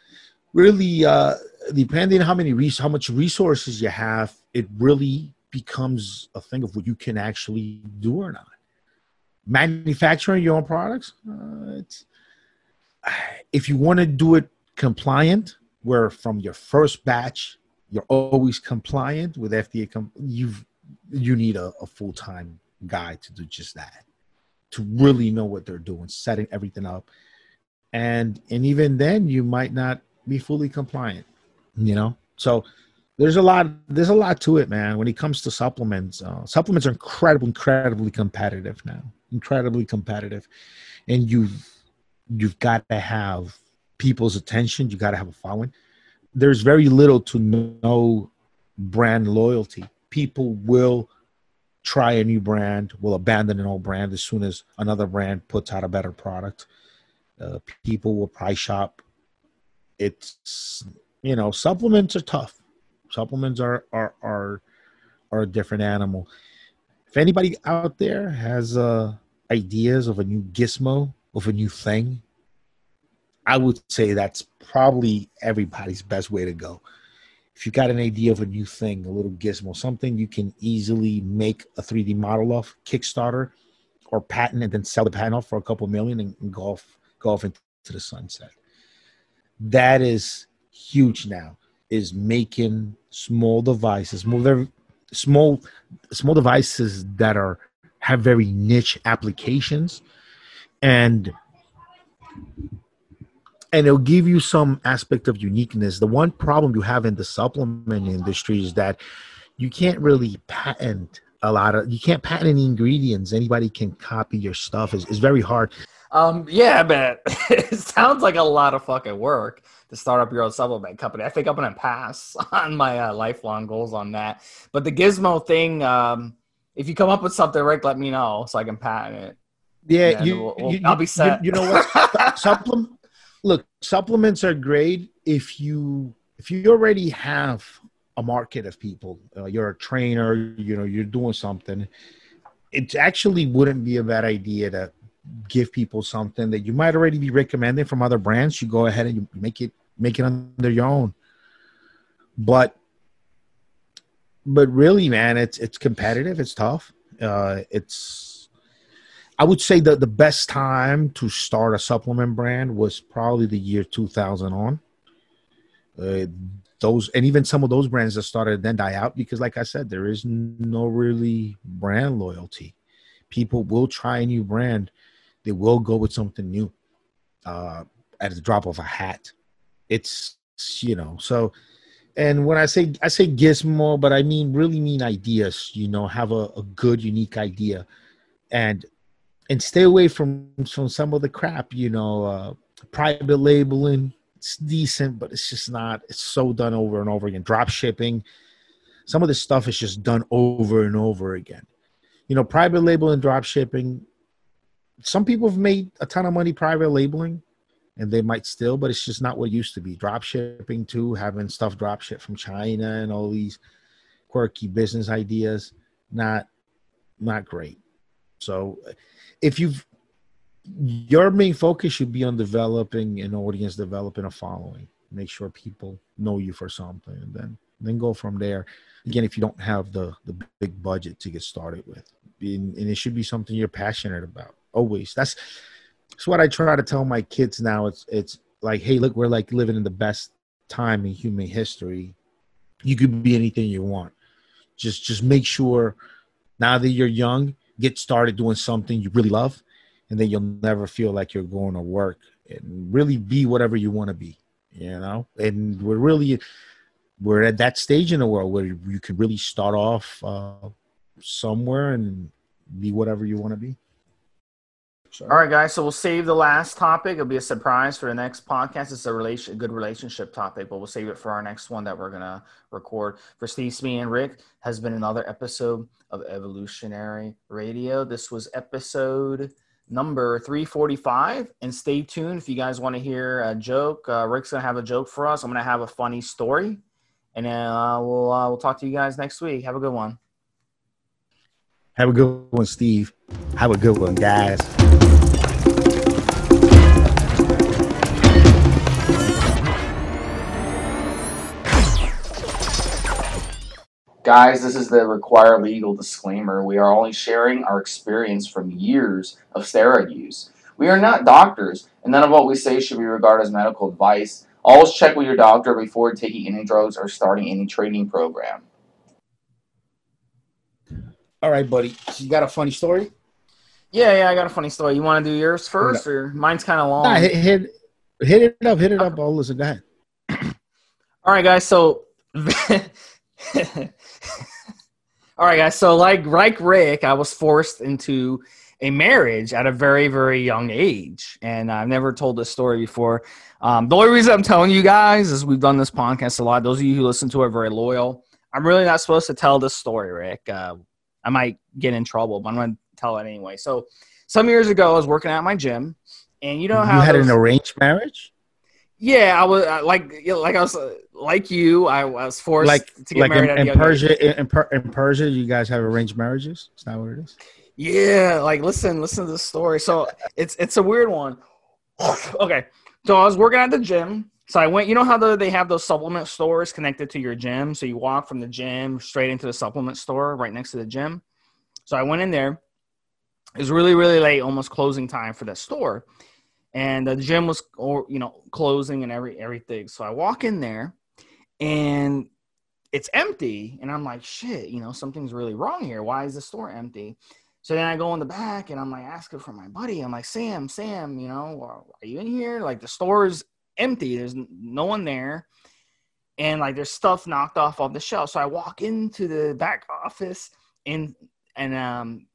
really 0.53 1.05
uh 1.05 1.35
depending 1.73 2.19
on 2.19 2.25
how 2.25 2.33
many 2.33 2.53
res- 2.53 2.77
how 2.77 2.89
much 2.89 3.09
resources 3.09 3.81
you 3.81 3.89
have 3.89 4.33
it 4.53 4.67
really 4.77 5.33
becomes 5.51 6.29
a 6.35 6.41
thing 6.41 6.63
of 6.63 6.75
what 6.75 6.87
you 6.87 6.95
can 6.95 7.17
actually 7.17 7.81
do 7.99 8.15
or 8.15 8.31
not 8.31 8.47
manufacturing 9.45 10.43
your 10.43 10.55
own 10.55 10.63
products 10.63 11.13
uh, 11.29 11.79
it's 11.79 12.05
if 13.51 13.67
you 13.67 13.75
want 13.75 13.99
to 13.99 14.05
do 14.05 14.35
it 14.35 14.47
compliant 14.75 15.57
where 15.83 16.09
from 16.09 16.39
your 16.39 16.53
first 16.53 17.03
batch 17.03 17.57
you're 17.91 18.05
always 18.07 18.57
compliant 18.57 19.37
with 19.37 19.51
FDA. 19.51 19.91
Com- 19.91 20.11
you've 20.15 20.65
you 21.11 21.35
need 21.35 21.57
a, 21.57 21.71
a 21.81 21.85
full 21.85 22.13
time 22.13 22.59
guy 22.87 23.17
to 23.21 23.33
do 23.33 23.45
just 23.45 23.75
that, 23.75 24.05
to 24.71 24.83
really 24.83 25.31
know 25.31 25.45
what 25.45 25.65
they're 25.65 25.77
doing, 25.77 26.07
setting 26.07 26.47
everything 26.51 26.85
up, 26.85 27.09
and 27.93 28.41
and 28.49 28.65
even 28.65 28.97
then 28.97 29.27
you 29.27 29.43
might 29.43 29.73
not 29.73 30.01
be 30.27 30.37
fully 30.37 30.69
compliant. 30.69 31.25
You 31.75 31.95
know, 31.95 32.17
so 32.35 32.63
there's 33.17 33.37
a 33.37 33.41
lot 33.41 33.67
there's 33.87 34.09
a 34.09 34.15
lot 34.15 34.41
to 34.41 34.57
it, 34.57 34.69
man. 34.69 34.97
When 34.97 35.07
it 35.07 35.17
comes 35.17 35.41
to 35.43 35.51
supplements, 35.51 36.21
uh, 36.21 36.45
supplements 36.45 36.85
are 36.85 36.91
incredibly 36.91 37.47
incredibly 37.47 38.11
competitive 38.11 38.83
now, 38.85 39.01
incredibly 39.31 39.85
competitive, 39.85 40.47
and 41.07 41.29
you've 41.29 41.67
you've 42.29 42.59
got 42.59 42.87
to 42.89 42.99
have 42.99 43.57
people's 43.97 44.35
attention. 44.35 44.89
You 44.89 44.97
got 44.97 45.11
to 45.11 45.17
have 45.17 45.27
a 45.27 45.33
following 45.33 45.73
there's 46.33 46.61
very 46.61 46.87
little 46.87 47.19
to 47.19 47.39
no 47.39 48.31
brand 48.77 49.27
loyalty. 49.27 49.83
People 50.09 50.53
will 50.55 51.09
try 51.83 52.13
a 52.13 52.23
new 52.23 52.39
brand, 52.39 52.93
will 53.01 53.13
abandon 53.13 53.59
an 53.59 53.65
old 53.65 53.83
brand 53.83 54.13
as 54.13 54.21
soon 54.21 54.43
as 54.43 54.63
another 54.77 55.07
brand 55.07 55.47
puts 55.47 55.71
out 55.71 55.83
a 55.83 55.87
better 55.87 56.11
product. 56.11 56.67
Uh, 57.39 57.59
people 57.83 58.15
will 58.15 58.27
price 58.27 58.59
shop. 58.59 59.01
It's 59.97 60.83
you 61.21 61.35
know 61.35 61.51
supplements 61.51 62.15
are 62.15 62.21
tough. 62.21 62.61
Supplements 63.09 63.59
are 63.59 63.85
are 63.91 64.13
are 64.21 64.61
are 65.31 65.41
a 65.41 65.47
different 65.47 65.83
animal. 65.83 66.27
If 67.07 67.17
anybody 67.17 67.57
out 67.65 67.97
there 67.97 68.29
has 68.29 68.77
uh, 68.77 69.15
ideas 69.51 70.07
of 70.07 70.19
a 70.19 70.23
new 70.23 70.41
gizmo 70.41 71.13
of 71.33 71.47
a 71.47 71.53
new 71.53 71.69
thing 71.69 72.21
I 73.45 73.57
would 73.57 73.79
say 73.91 74.13
that's 74.13 74.43
probably 74.59 75.29
everybody's 75.41 76.01
best 76.01 76.31
way 76.31 76.45
to 76.45 76.53
go. 76.53 76.81
If 77.55 77.65
you've 77.65 77.75
got 77.75 77.89
an 77.89 77.99
idea 77.99 78.31
of 78.31 78.41
a 78.41 78.45
new 78.45 78.65
thing, 78.65 79.05
a 79.05 79.09
little 79.09 79.31
gizmo, 79.31 79.75
something 79.75 80.17
you 80.17 80.27
can 80.27 80.53
easily 80.59 81.21
make 81.21 81.65
a 81.77 81.81
3D 81.81 82.15
model 82.15 82.57
of, 82.57 82.75
Kickstarter 82.85 83.51
or 84.07 84.21
patent 84.21 84.63
and 84.63 84.71
then 84.71 84.83
sell 84.83 85.03
the 85.03 85.11
patent 85.11 85.35
off 85.35 85.47
for 85.47 85.57
a 85.57 85.61
couple 85.61 85.87
million 85.87 86.19
and, 86.19 86.35
and 86.41 86.51
go 86.51 86.63
off, 86.63 86.97
go 87.19 87.31
off 87.31 87.43
into 87.43 87.59
the 87.85 87.99
sunset. 87.99 88.49
That 89.59 90.01
is 90.01 90.47
huge 90.71 91.27
now, 91.27 91.57
is 91.89 92.13
making 92.13 92.95
small 93.09 93.61
devices, 93.61 94.21
small, 94.21 94.67
small, 95.11 95.61
small 96.11 96.33
devices 96.33 97.05
that 97.15 97.37
are 97.37 97.59
have 97.99 98.21
very 98.21 98.45
niche 98.51 98.99
applications 99.05 100.01
and 100.81 101.31
and 103.71 103.87
it'll 103.87 103.97
give 103.97 104.27
you 104.27 104.39
some 104.39 104.81
aspect 104.83 105.27
of 105.27 105.37
uniqueness. 105.37 105.99
The 105.99 106.07
one 106.07 106.31
problem 106.31 106.75
you 106.75 106.81
have 106.81 107.05
in 107.05 107.15
the 107.15 107.23
supplement 107.23 108.07
industry 108.07 108.63
is 108.63 108.73
that 108.73 108.99
you 109.57 109.69
can't 109.69 109.99
really 109.99 110.37
patent 110.47 111.21
a 111.43 111.51
lot 111.51 111.73
of 111.73 111.91
you 111.91 111.99
can't 111.99 112.21
patent 112.21 112.49
any 112.49 112.65
ingredients. 112.65 113.33
Anybody 113.33 113.69
can 113.69 113.93
copy 113.93 114.37
your 114.37 114.53
stuff. 114.53 114.93
It's, 114.93 115.05
it's 115.05 115.17
very 115.17 115.41
hard. 115.41 115.73
Um, 116.11 116.45
yeah, 116.49 116.83
but 116.83 117.21
it 117.49 117.79
sounds 117.79 118.21
like 118.21 118.35
a 118.35 118.43
lot 118.43 118.73
of 118.73 118.83
fucking 118.83 119.17
work 119.17 119.63
to 119.89 119.95
start 119.95 120.21
up 120.21 120.31
your 120.31 120.43
own 120.43 120.51
supplement 120.51 120.99
company. 120.99 121.23
I 121.23 121.29
think 121.29 121.47
I'm 121.47 121.55
gonna 121.55 121.73
pass 121.73 122.35
on 122.51 122.75
my 122.75 122.99
uh, 122.99 123.13
lifelong 123.13 123.65
goals 123.65 123.93
on 123.93 124.11
that. 124.11 124.43
But 124.71 124.83
the 124.83 124.91
Gizmo 124.91 125.45
thing, 125.45 125.83
um, 125.83 126.35
if 126.75 126.87
you 126.87 126.95
come 126.95 127.09
up 127.09 127.23
with 127.23 127.33
something, 127.33 127.61
Rick, 127.63 127.83
let 127.83 127.97
me 127.97 128.11
know 128.11 128.45
so 128.47 128.59
I 128.59 128.63
can 128.63 128.77
patent 128.77 129.23
it. 129.23 129.37
Yeah, 129.87 130.23
you, 130.23 130.43
we'll, 130.43 130.55
we'll, 130.59 130.73
you, 130.73 130.81
I'll 130.85 130.95
be 130.95 131.07
set. 131.07 131.43
You, 131.43 131.47
you 131.47 131.51
know 131.53 131.71
what? 131.71 132.37
Supplement 132.37 133.00
look, 133.43 133.65
supplements 133.81 134.43
are 134.43 134.53
great 134.53 135.11
if 135.25 135.59
you 135.59 136.13
if 136.37 136.49
you 136.49 136.69
already 136.69 137.09
have 137.09 137.65
a 138.17 138.23
market 138.23 138.65
of 138.65 138.79
people. 138.79 139.19
Uh, 139.37 139.45
you're 139.45 139.69
a 139.69 139.75
trainer, 139.75 140.33
you 140.57 140.75
know, 140.75 140.83
you're 140.83 141.03
doing 141.03 141.33
something. 141.33 141.87
It 142.71 142.95
actually 142.95 143.45
wouldn't 143.45 143.83
be 143.83 143.97
a 143.97 144.03
bad 144.03 144.25
idea 144.25 144.71
to 144.71 144.91
give 145.47 145.71
people 145.71 146.01
something 146.01 146.49
that 146.49 146.59
you 146.59 146.73
might 146.73 146.95
already 146.95 147.19
be 147.19 147.29
recommending 147.29 147.85
from 147.85 148.01
other 148.01 148.17
brands. 148.17 148.61
You 148.61 148.67
go 148.67 148.87
ahead 148.87 149.05
and 149.05 149.15
you 149.15 149.27
make 149.33 149.61
it 149.61 149.71
make 149.97 150.19
it 150.19 150.23
under 150.23 150.69
your 150.69 150.85
own. 150.85 151.13
But 152.37 152.75
but 154.45 154.69
really, 154.69 155.09
man, 155.09 155.37
it's 155.37 155.57
it's 155.57 155.77
competitive. 155.77 156.39
It's 156.39 156.53
tough. 156.53 156.91
Uh, 157.19 157.61
it's 157.69 158.30
I 159.41 159.43
would 159.43 159.59
say 159.59 159.79
that 159.79 159.99
the 159.99 160.05
best 160.05 160.49
time 160.49 161.09
to 161.13 161.27
start 161.27 161.73
a 161.73 161.79
supplement 161.79 162.35
brand 162.35 162.75
was 162.77 162.99
probably 162.99 163.47
the 163.47 163.57
year 163.57 163.83
2000 163.83 164.53
on. 164.53 164.79
Uh, 165.99 166.27
those 166.79 167.09
and 167.09 167.25
even 167.25 167.43
some 167.43 167.63
of 167.63 167.71
those 167.71 167.87
brands 167.87 168.13
that 168.13 168.21
started 168.21 168.61
then 168.61 168.75
die 168.75 168.93
out 168.93 169.15
because, 169.15 169.41
like 169.41 169.57
I 169.57 169.63
said, 169.63 169.89
there 169.89 170.05
is 170.05 170.25
no 170.25 170.85
really 170.85 171.57
brand 171.65 172.19
loyalty. 172.19 172.75
People 173.31 173.63
will 173.63 173.87
try 173.87 174.19
a 174.19 174.27
new 174.27 174.43
brand, 174.43 174.91
they 175.43 175.53
will 175.53 175.79
go 175.79 175.95
with 175.95 176.13
something 176.13 176.47
new 176.47 176.71
uh, 177.43 177.85
at 178.19 178.35
the 178.35 178.41
drop 178.41 178.67
of 178.67 178.77
a 178.77 178.83
hat. 178.83 179.31
It's 179.89 180.37
you 180.81 180.95
know 180.95 181.17
so. 181.19 181.51
And 182.15 182.45
when 182.45 182.59
I 182.59 182.67
say 182.67 182.93
I 183.01 183.07
say 183.07 183.25
gizmo, 183.27 183.99
but 183.99 184.13
I 184.13 184.21
mean 184.21 184.53
really 184.53 184.79
mean 184.79 185.01
ideas. 185.01 185.71
You 185.73 185.87
know, 185.87 186.05
have 186.05 186.31
a, 186.31 186.51
a 186.55 186.63
good, 186.75 187.03
unique 187.03 187.37
idea, 187.37 187.87
and 188.51 188.85
and 189.51 189.61
stay 189.61 189.81
away 189.83 190.07
from 190.07 190.49
from 190.65 190.87
some 190.87 191.13
of 191.13 191.21
the 191.21 191.29
crap. 191.29 191.73
You 191.73 191.89
know, 191.89 192.23
uh, 192.23 192.53
private 192.91 193.37
labeling. 193.37 194.13
It's 194.37 194.55
decent, 194.55 195.19
but 195.19 195.31
it's 195.31 195.49
just 195.49 195.69
not. 195.69 196.01
It's 196.09 196.21
so 196.21 196.53
done 196.53 196.73
over 196.73 197.01
and 197.01 197.09
over 197.09 197.27
again. 197.27 197.43
Drop 197.43 197.69
shipping. 197.69 198.23
Some 199.05 199.21
of 199.21 199.27
this 199.27 199.41
stuff 199.41 199.67
is 199.67 199.77
just 199.77 200.01
done 200.01 200.23
over 200.31 200.85
and 200.85 200.95
over 200.95 201.35
again. 201.35 201.67
You 202.27 202.35
know, 202.35 202.45
private 202.45 202.79
label 202.79 203.11
and 203.11 203.21
drop 203.21 203.43
shipping. 203.43 204.05
Some 205.01 205.25
people 205.25 205.49
have 205.49 205.59
made 205.59 205.91
a 205.99 206.05
ton 206.05 206.25
of 206.25 206.33
money 206.33 206.53
private 206.53 206.89
labeling, 206.89 207.41
and 207.97 208.09
they 208.09 208.21
might 208.21 208.45
still, 208.45 208.77
but 208.77 208.89
it's 208.89 209.03
just 209.03 209.21
not 209.21 209.37
what 209.37 209.51
used 209.51 209.73
to 209.73 209.81
be. 209.81 209.97
Drop 209.97 210.23
shipping 210.23 210.85
too, 210.85 211.13
having 211.13 211.49
stuff 211.49 211.77
drop 211.77 212.01
ship 212.01 212.21
from 212.21 212.37
China 212.37 213.01
and 213.01 213.11
all 213.11 213.29
these 213.29 213.59
quirky 214.29 214.67
business 214.67 215.09
ideas. 215.09 215.73
Not, 216.09 216.47
not 217.19 217.45
great. 217.45 217.79
So 218.39 218.79
if 219.41 219.59
you've 219.59 219.85
your 220.63 221.31
main 221.31 221.53
focus 221.53 221.91
should 221.91 222.11
be 222.11 222.23
on 222.23 222.37
developing 222.37 223.19
an 223.21 223.33
audience, 223.33 223.75
developing 223.75 224.25
a 224.25 224.31
following. 224.31 224.87
Make 225.11 225.29
sure 225.29 225.49
people 225.49 225.99
know 226.17 226.37
you 226.37 226.53
for 226.53 226.69
something, 226.69 227.13
and 227.13 227.33
then 227.33 227.57
then 227.79 227.97
go 227.97 228.13
from 228.13 228.37
there. 228.37 228.65
Again, 229.05 229.23
if 229.23 229.35
you 229.35 229.41
don't 229.41 229.59
have 229.59 229.91
the 229.91 230.13
the 230.25 230.37
big 230.59 230.81
budget 230.81 231.19
to 231.19 231.29
get 231.29 231.41
started 231.41 231.83
with, 231.87 232.11
and, 232.39 232.75
and 232.75 232.89
it 232.89 232.95
should 232.95 233.15
be 233.15 233.23
something 233.23 233.55
you're 233.55 233.67
passionate 233.67 234.23
about. 234.23 234.55
Always. 234.71 235.13
That's 235.13 235.35
that's 236.11 236.27
what 236.27 236.39
I 236.39 236.47
try 236.47 236.75
to 236.75 236.83
tell 236.83 237.03
my 237.03 237.21
kids 237.23 237.59
now. 237.59 237.87
It's 237.87 238.05
it's 238.07 238.39
like, 238.61 238.81
hey, 238.81 238.99
look, 238.99 239.15
we're 239.15 239.27
like 239.27 239.51
living 239.51 239.75
in 239.75 239.83
the 239.83 239.89
best 239.89 240.31
time 240.69 241.05
in 241.05 241.11
human 241.11 241.47
history. 241.47 242.13
You 242.83 242.95
could 242.95 243.23
be 243.23 243.35
anything 243.35 243.67
you 243.69 243.83
want. 243.83 244.13
Just 244.77 245.03
just 245.03 245.23
make 245.23 245.45
sure 245.45 245.95
now 246.59 246.77
that 246.77 246.89
you're 246.89 247.07
young, 247.07 247.55
get 247.79 247.97
started 247.97 248.35
doing 248.35 248.55
something 248.55 248.99
you 248.99 249.09
really 249.13 249.29
love, 249.29 249.61
and 250.09 250.19
then 250.19 250.29
you'll 250.29 250.41
never 250.41 250.87
feel 250.87 251.11
like 251.11 251.33
you're 251.33 251.43
going 251.43 251.73
to 251.73 251.81
work 251.81 252.17
and 252.49 252.93
really 252.93 253.17
be 253.17 253.45
whatever 253.45 253.75
you 253.75 253.91
want 253.91 254.09
to 254.09 254.13
be, 254.13 254.37
you 254.71 254.99
know? 254.99 255.27
And 255.37 255.81
we're 255.81 255.97
really, 255.97 256.39
we're 257.21 257.43
at 257.43 257.57
that 257.57 257.77
stage 257.77 258.11
in 258.11 258.19
the 258.19 258.27
world 258.27 258.51
where 258.51 258.65
you 258.65 258.99
can 258.99 259.15
really 259.17 259.37
start 259.37 259.75
off 259.75 260.21
uh, 260.23 260.69
somewhere 261.21 261.93
and 261.93 262.29
be 262.79 262.91
whatever 262.91 263.25
you 263.25 263.37
want 263.37 263.53
to 263.53 263.59
be. 263.59 263.77
Sure. 265.11 265.29
All 265.29 265.39
right, 265.39 265.49
guys. 265.49 265.73
So 265.73 265.81
we'll 265.83 265.91
save 265.91 266.25
the 266.25 266.33
last 266.33 266.77
topic. 266.77 267.13
It'll 267.13 267.25
be 267.25 267.35
a 267.35 267.41
surprise 267.41 267.97
for 267.97 268.05
the 268.05 268.15
next 268.15 268.47
podcast. 268.47 268.93
It's 268.93 269.05
a 269.05 269.13
relation, 269.13 269.55
a 269.55 269.57
good 269.57 269.73
relationship 269.73 270.33
topic, 270.33 270.69
but 270.69 270.77
we'll 270.77 270.87
save 270.87 271.09
it 271.09 271.17
for 271.17 271.31
our 271.31 271.43
next 271.43 271.69
one 271.69 271.83
that 271.83 271.97
we're 271.97 272.09
gonna 272.09 272.45
record. 272.71 273.17
For 273.37 273.45
Steve, 273.45 273.73
Smee, 273.73 273.97
and 273.97 274.09
Rick 274.09 274.39
has 274.61 274.79
been 274.79 274.93
another 274.93 275.27
episode 275.29 275.85
of 276.11 276.23
Evolutionary 276.29 277.35
Radio. 277.49 278.05
This 278.05 278.31
was 278.31 278.47
episode 278.53 279.51
number 279.89 280.39
345. 280.39 281.51
And 281.61 281.75
stay 281.75 282.03
tuned 282.03 282.37
if 282.37 282.47
you 282.47 282.55
guys 282.55 282.79
want 282.79 282.95
to 282.95 283.01
hear 283.01 283.43
a 283.43 283.53
joke. 283.53 284.07
Uh, 284.07 284.25
Rick's 284.25 284.51
gonna 284.51 284.63
have 284.63 284.77
a 284.77 284.81
joke 284.81 285.09
for 285.09 285.27
us. 285.27 285.43
I'm 285.43 285.49
gonna 285.49 285.61
have 285.61 285.81
a 285.81 285.87
funny 285.87 286.21
story, 286.21 286.77
and 287.35 287.45
then 287.45 287.67
uh, 287.67 287.99
we'll 287.99 288.31
uh, 288.31 288.47
we'll 288.47 288.57
talk 288.57 288.79
to 288.79 288.87
you 288.87 288.93
guys 288.93 289.17
next 289.17 289.41
week. 289.41 289.65
Have 289.65 289.75
a 289.75 289.81
good 289.81 289.91
one. 289.91 290.17
Have 291.95 292.07
a 292.07 292.13
good 292.13 292.47
one, 292.51 292.65
Steve. 292.65 293.11
Have 293.57 293.71
a 293.71 293.77
good 293.77 293.97
one, 293.97 294.15
guys. 294.15 294.59
Guys, 304.23 304.63
this 304.63 304.75
is 304.75 304.87
the 304.87 305.05
required 305.05 305.63
legal 305.63 305.93
disclaimer. 305.93 306.63
We 306.63 306.77
are 306.77 306.93
only 306.93 307.11
sharing 307.11 307.65
our 307.65 307.81
experience 307.81 308.47
from 308.47 308.71
years 308.71 309.37
of 309.53 309.63
steroid 309.63 310.15
use. 310.15 310.51
We 310.77 310.87
are 310.87 310.97
not 310.97 311.25
doctors, 311.25 311.89
and 312.03 312.13
none 312.13 312.23
of 312.23 312.29
what 312.29 312.45
we 312.45 312.55
say 312.55 312.79
should 312.79 312.99
be 312.99 313.03
regarded 313.03 313.43
as 313.43 313.51
medical 313.51 313.89
advice. 313.89 314.47
Always 314.63 314.93
check 314.93 315.17
with 315.17 315.25
your 315.25 315.35
doctor 315.35 315.75
before 315.75 316.13
taking 316.13 316.47
any 316.47 316.63
drugs 316.63 316.95
or 316.95 317.09
starting 317.09 317.49
any 317.49 317.65
training 317.65 318.09
program. 318.09 318.61
All 321.41 321.51
right, 321.51 321.69
buddy. 321.69 321.95
So 322.11 322.23
you 322.23 322.29
got 322.29 322.43
a 322.43 322.47
funny 322.47 322.71
story? 322.71 323.11
Yeah, 323.91 324.17
yeah, 324.17 324.29
I 324.29 324.35
got 324.35 324.45
a 324.45 324.49
funny 324.49 324.69
story. 324.69 324.95
You 324.95 325.03
want 325.03 325.25
to 325.25 325.31
do 325.31 325.35
yours 325.35 325.67
first, 325.67 326.07
or 326.07 326.29
mine's 326.29 326.63
kind 326.63 326.79
of 326.79 326.89
long? 326.89 327.03
Nah, 327.03 327.15
hit, 327.15 327.35
hit, 327.35 327.69
hit 328.21 328.41
it 328.61 328.65
up, 328.65 328.79
hit 328.79 328.91
it 328.91 329.01
up. 329.01 329.19
I'll 329.19 329.35
listen. 329.35 329.57
Go 329.57 329.63
ahead. 329.63 329.83
All 331.23 331.33
right, 331.33 331.43
guys. 331.43 331.65
So 331.65 332.03
All 335.37 335.47
right, 335.47 335.57
guys. 335.57 335.75
So, 335.75 335.95
like, 335.95 336.25
like 336.25 336.59
Rick, 336.59 337.03
I 337.03 337.13
was 337.13 337.33
forced 337.33 337.81
into 337.81 338.41
a 338.79 338.89
marriage 338.89 339.53
at 339.53 339.65
a 339.67 339.71
very, 339.71 340.07
very 340.07 340.43
young 340.43 340.69
age, 340.69 341.37
and 341.41 341.71
I've 341.71 341.87
never 341.87 342.13
told 342.13 342.37
this 342.37 342.49
story 342.49 342.79
before. 342.79 343.23
Um, 343.59 343.89
the 343.89 343.95
only 343.95 344.09
reason 344.09 344.33
I'm 344.33 344.43
telling 344.43 344.71
you 344.71 344.81
guys 344.81 345.29
is 345.31 345.45
we've 345.45 345.59
done 345.59 345.77
this 345.77 345.91
podcast 345.91 346.39
a 346.39 346.43
lot. 346.43 346.63
Those 346.63 346.79
of 346.79 346.85
you 346.85 346.95
who 346.95 347.03
listen 347.03 347.29
to 347.29 347.41
it 347.41 347.47
are 347.47 347.49
very 347.49 347.69
loyal. 347.69 348.23
I'm 348.53 348.65
really 348.65 348.85
not 348.85 349.01
supposed 349.01 349.27
to 349.27 349.33
tell 349.33 349.59
this 349.59 349.75
story, 349.75 350.11
Rick. 350.11 350.47
Uh, 350.47 350.75
I 351.23 351.29
might 351.29 351.57
get 351.77 351.93
in 351.93 352.03
trouble, 352.03 352.39
but 352.39 352.49
I'm 352.49 352.55
going 352.55 352.71
to 352.73 352.77
tell 352.95 353.17
it 353.17 353.27
anyway. 353.27 353.57
So, 353.57 353.87
some 354.27 354.47
years 354.47 354.69
ago, 354.69 354.93
I 354.93 354.95
was 354.95 355.07
working 355.07 355.31
at 355.31 355.43
my 355.43 355.55
gym, 355.55 355.95
and 356.41 356.61
you 356.61 356.67
know 356.67 356.81
how 356.81 356.99
you 356.99 357.05
had 357.05 357.15
those, 357.15 357.27
an 357.27 357.35
arranged 357.35 357.79
marriage. 357.79 358.33
Yeah, 358.97 359.41
I 359.41 359.45
was 359.45 359.65
uh, 359.65 359.81
like, 359.83 360.13
like 360.25 360.55
I 360.55 360.61
was 360.61 360.75
uh, 360.75 360.93
like 361.13 361.51
you. 361.51 361.87
I 361.87 362.05
was 362.05 362.39
forced 362.39 362.67
like, 362.67 362.93
to 363.05 363.13
get 363.13 363.21
like 363.21 363.29
married 363.31 363.49
in, 363.59 363.67
in 363.67 363.77
Persia. 363.77 364.39
In, 364.39 364.47
in, 364.71 364.91
Persia, 364.91 365.29
you 365.29 365.45
guys 365.45 365.67
have 365.69 365.81
arranged 365.81 366.15
marriages. 366.15 366.69
Is 366.77 366.83
that 366.85 366.97
what 366.97 367.09
it 367.09 367.19
is? 367.19 367.35
Yeah, 367.75 368.39
like 368.41 368.61
listen, 368.61 369.01
listen 369.01 369.25
to 369.25 369.31
the 369.31 369.39
story. 369.39 369.79
So 369.79 370.07
it's 370.35 370.55
it's 370.59 370.77
a 370.77 370.83
weird 370.83 371.09
one. 371.09 371.37
okay, 372.39 372.67
so 373.05 373.17
I 373.19 373.25
was 373.25 373.37
working 373.37 373.59
at 373.59 373.71
the 373.71 373.79
gym. 373.79 374.30
So 374.51 374.59
I 374.59 374.67
went. 374.67 374.87
You 374.87 374.95
know 374.95 375.03
how 375.03 375.17
the, 375.17 375.35
they 375.35 375.49
have 375.49 375.69
those 375.69 375.85
supplement 375.85 376.27
stores 376.27 376.73
connected 376.73 377.09
to 377.11 377.19
your 377.19 377.35
gym. 377.35 377.73
So 377.73 377.85
you 377.85 377.97
walk 377.97 378.27
from 378.27 378.39
the 378.39 378.47
gym 378.47 378.99
straight 378.99 379.29
into 379.29 379.45
the 379.45 379.53
supplement 379.53 379.97
store 379.97 380.35
right 380.35 380.53
next 380.53 380.71
to 380.71 380.77
the 380.77 380.85
gym. 380.85 381.21
So 381.85 381.97
I 381.97 382.03
went 382.03 382.21
in 382.21 382.31
there. 382.31 382.61
It 383.55 383.59
was 383.59 383.71
really 383.71 383.95
really 383.95 384.19
late, 384.19 384.41
almost 384.41 384.69
closing 384.69 385.07
time 385.07 385.33
for 385.33 385.45
that 385.45 385.57
store 385.57 386.05
and 386.73 387.07
the 387.07 387.15
gym 387.15 387.47
was 387.47 387.63
you 387.77 388.19
know 388.19 388.43
closing 388.51 389.03
and 389.03 389.11
every 389.11 389.37
everything 389.39 389.87
so 389.87 390.03
i 390.03 390.09
walk 390.09 390.43
in 390.43 390.59
there 390.59 390.95
and 391.59 392.27
it's 392.91 393.09
empty 393.13 393.77
and 393.81 393.91
i'm 393.91 394.03
like 394.03 394.23
shit 394.23 394.69
you 394.69 394.79
know 394.79 394.91
something's 394.91 395.33
really 395.33 395.53
wrong 395.53 395.83
here 395.83 396.03
why 396.03 396.25
is 396.25 396.35
the 396.35 396.41
store 396.41 396.71
empty 396.71 397.17
so 397.61 397.75
then 397.75 397.85
i 397.85 397.95
go 397.97 398.13
in 398.13 398.19
the 398.19 398.25
back 398.25 398.69
and 398.69 398.79
i'm 398.79 398.91
like 398.91 399.03
asking 399.03 399.39
for 399.39 399.53
my 399.53 399.67
buddy 399.67 400.01
i'm 400.01 400.11
like 400.11 400.25
sam 400.25 400.69
sam 400.69 401.19
you 401.19 401.27
know 401.27 401.85
are 402.01 402.07
you 402.07 402.19
in 402.19 402.27
here 402.27 402.61
like 402.61 402.79
the 402.79 402.87
store 402.87 403.25
is 403.25 403.43
empty 403.77 404.17
there's 404.17 404.35
no 404.35 404.85
one 404.85 405.03
there 405.03 405.47
and 406.37 406.59
like 406.59 406.75
there's 406.75 406.91
stuff 406.91 407.27
knocked 407.27 407.57
off 407.57 407.79
of 407.79 407.93
the 407.93 407.99
shelf 407.99 408.29
so 408.29 408.39
i 408.39 408.45
walk 408.45 408.81
into 408.81 409.27
the 409.27 409.53
back 409.55 409.85
office 410.05 410.49
and 410.85 411.15
and 411.55 411.73
um 411.75 412.25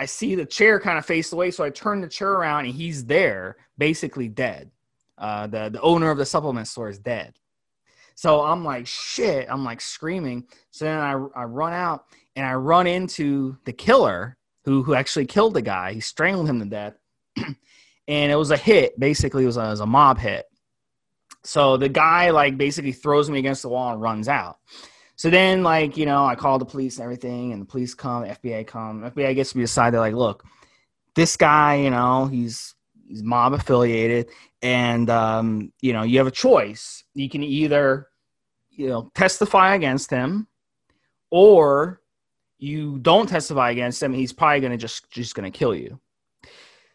I 0.00 0.06
see 0.06 0.34
the 0.34 0.46
chair 0.46 0.80
kind 0.80 0.96
of 0.96 1.04
face 1.04 1.30
away, 1.30 1.50
so 1.50 1.62
I 1.62 1.68
turn 1.68 2.00
the 2.00 2.08
chair 2.08 2.32
around 2.32 2.64
and 2.64 2.74
he's 2.74 3.04
there, 3.04 3.58
basically 3.76 4.28
dead. 4.28 4.70
Uh, 5.18 5.46
the 5.46 5.68
the 5.68 5.80
owner 5.82 6.10
of 6.10 6.16
the 6.16 6.24
supplement 6.24 6.68
store 6.68 6.88
is 6.88 6.98
dead. 6.98 7.34
So 8.14 8.40
I'm 8.40 8.64
like, 8.64 8.86
shit. 8.86 9.46
I'm 9.50 9.62
like 9.62 9.82
screaming. 9.82 10.46
So 10.70 10.86
then 10.86 10.98
I, 10.98 11.12
I 11.36 11.44
run 11.44 11.74
out 11.74 12.06
and 12.34 12.46
I 12.46 12.54
run 12.54 12.86
into 12.86 13.58
the 13.66 13.74
killer 13.74 14.38
who 14.64 14.82
who 14.82 14.94
actually 14.94 15.26
killed 15.26 15.52
the 15.52 15.60
guy. 15.60 15.92
He 15.92 16.00
strangled 16.00 16.48
him 16.48 16.60
to 16.60 16.64
death, 16.64 16.94
and 18.08 18.32
it 18.32 18.36
was 18.36 18.50
a 18.50 18.56
hit. 18.56 18.98
Basically, 18.98 19.42
it 19.42 19.46
was 19.46 19.58
a, 19.58 19.66
it 19.66 19.70
was 19.70 19.80
a 19.80 19.86
mob 19.86 20.18
hit. 20.18 20.46
So 21.44 21.76
the 21.76 21.88
guy 21.88 22.30
like 22.30 22.56
basically 22.56 22.92
throws 22.92 23.30
me 23.30 23.38
against 23.38 23.62
the 23.62 23.68
wall 23.68 23.92
and 23.92 24.00
runs 24.00 24.28
out. 24.28 24.58
So 25.16 25.28
then, 25.28 25.62
like, 25.62 25.98
you 25.98 26.06
know, 26.06 26.24
I 26.24 26.34
call 26.34 26.58
the 26.58 26.64
police 26.64 26.96
and 26.96 27.04
everything, 27.04 27.52
and 27.52 27.60
the 27.60 27.66
police 27.66 27.92
come, 27.92 28.24
FBI 28.24 28.66
come. 28.66 29.02
FBI 29.02 29.34
gets 29.34 29.54
me 29.54 29.62
aside. 29.62 29.90
They're 29.92 30.00
like, 30.00 30.14
look, 30.14 30.44
this 31.14 31.36
guy, 31.36 31.74
you 31.74 31.90
know, 31.90 32.26
he's 32.26 32.74
he's 33.06 33.22
mob 33.22 33.52
affiliated, 33.52 34.30
and 34.62 35.10
um, 35.10 35.72
you 35.82 35.92
know, 35.92 36.04
you 36.04 36.16
have 36.18 36.26
a 36.26 36.30
choice. 36.30 37.04
You 37.12 37.28
can 37.28 37.42
either, 37.42 38.08
you 38.70 38.88
know, 38.88 39.10
testify 39.14 39.74
against 39.74 40.10
him, 40.10 40.46
or 41.30 42.00
you 42.56 42.98
don't 42.98 43.28
testify 43.28 43.72
against 43.72 44.02
him. 44.02 44.14
He's 44.14 44.32
probably 44.32 44.60
gonna 44.60 44.78
just 44.78 45.10
just 45.10 45.34
gonna 45.34 45.50
kill 45.50 45.74
you. 45.74 46.00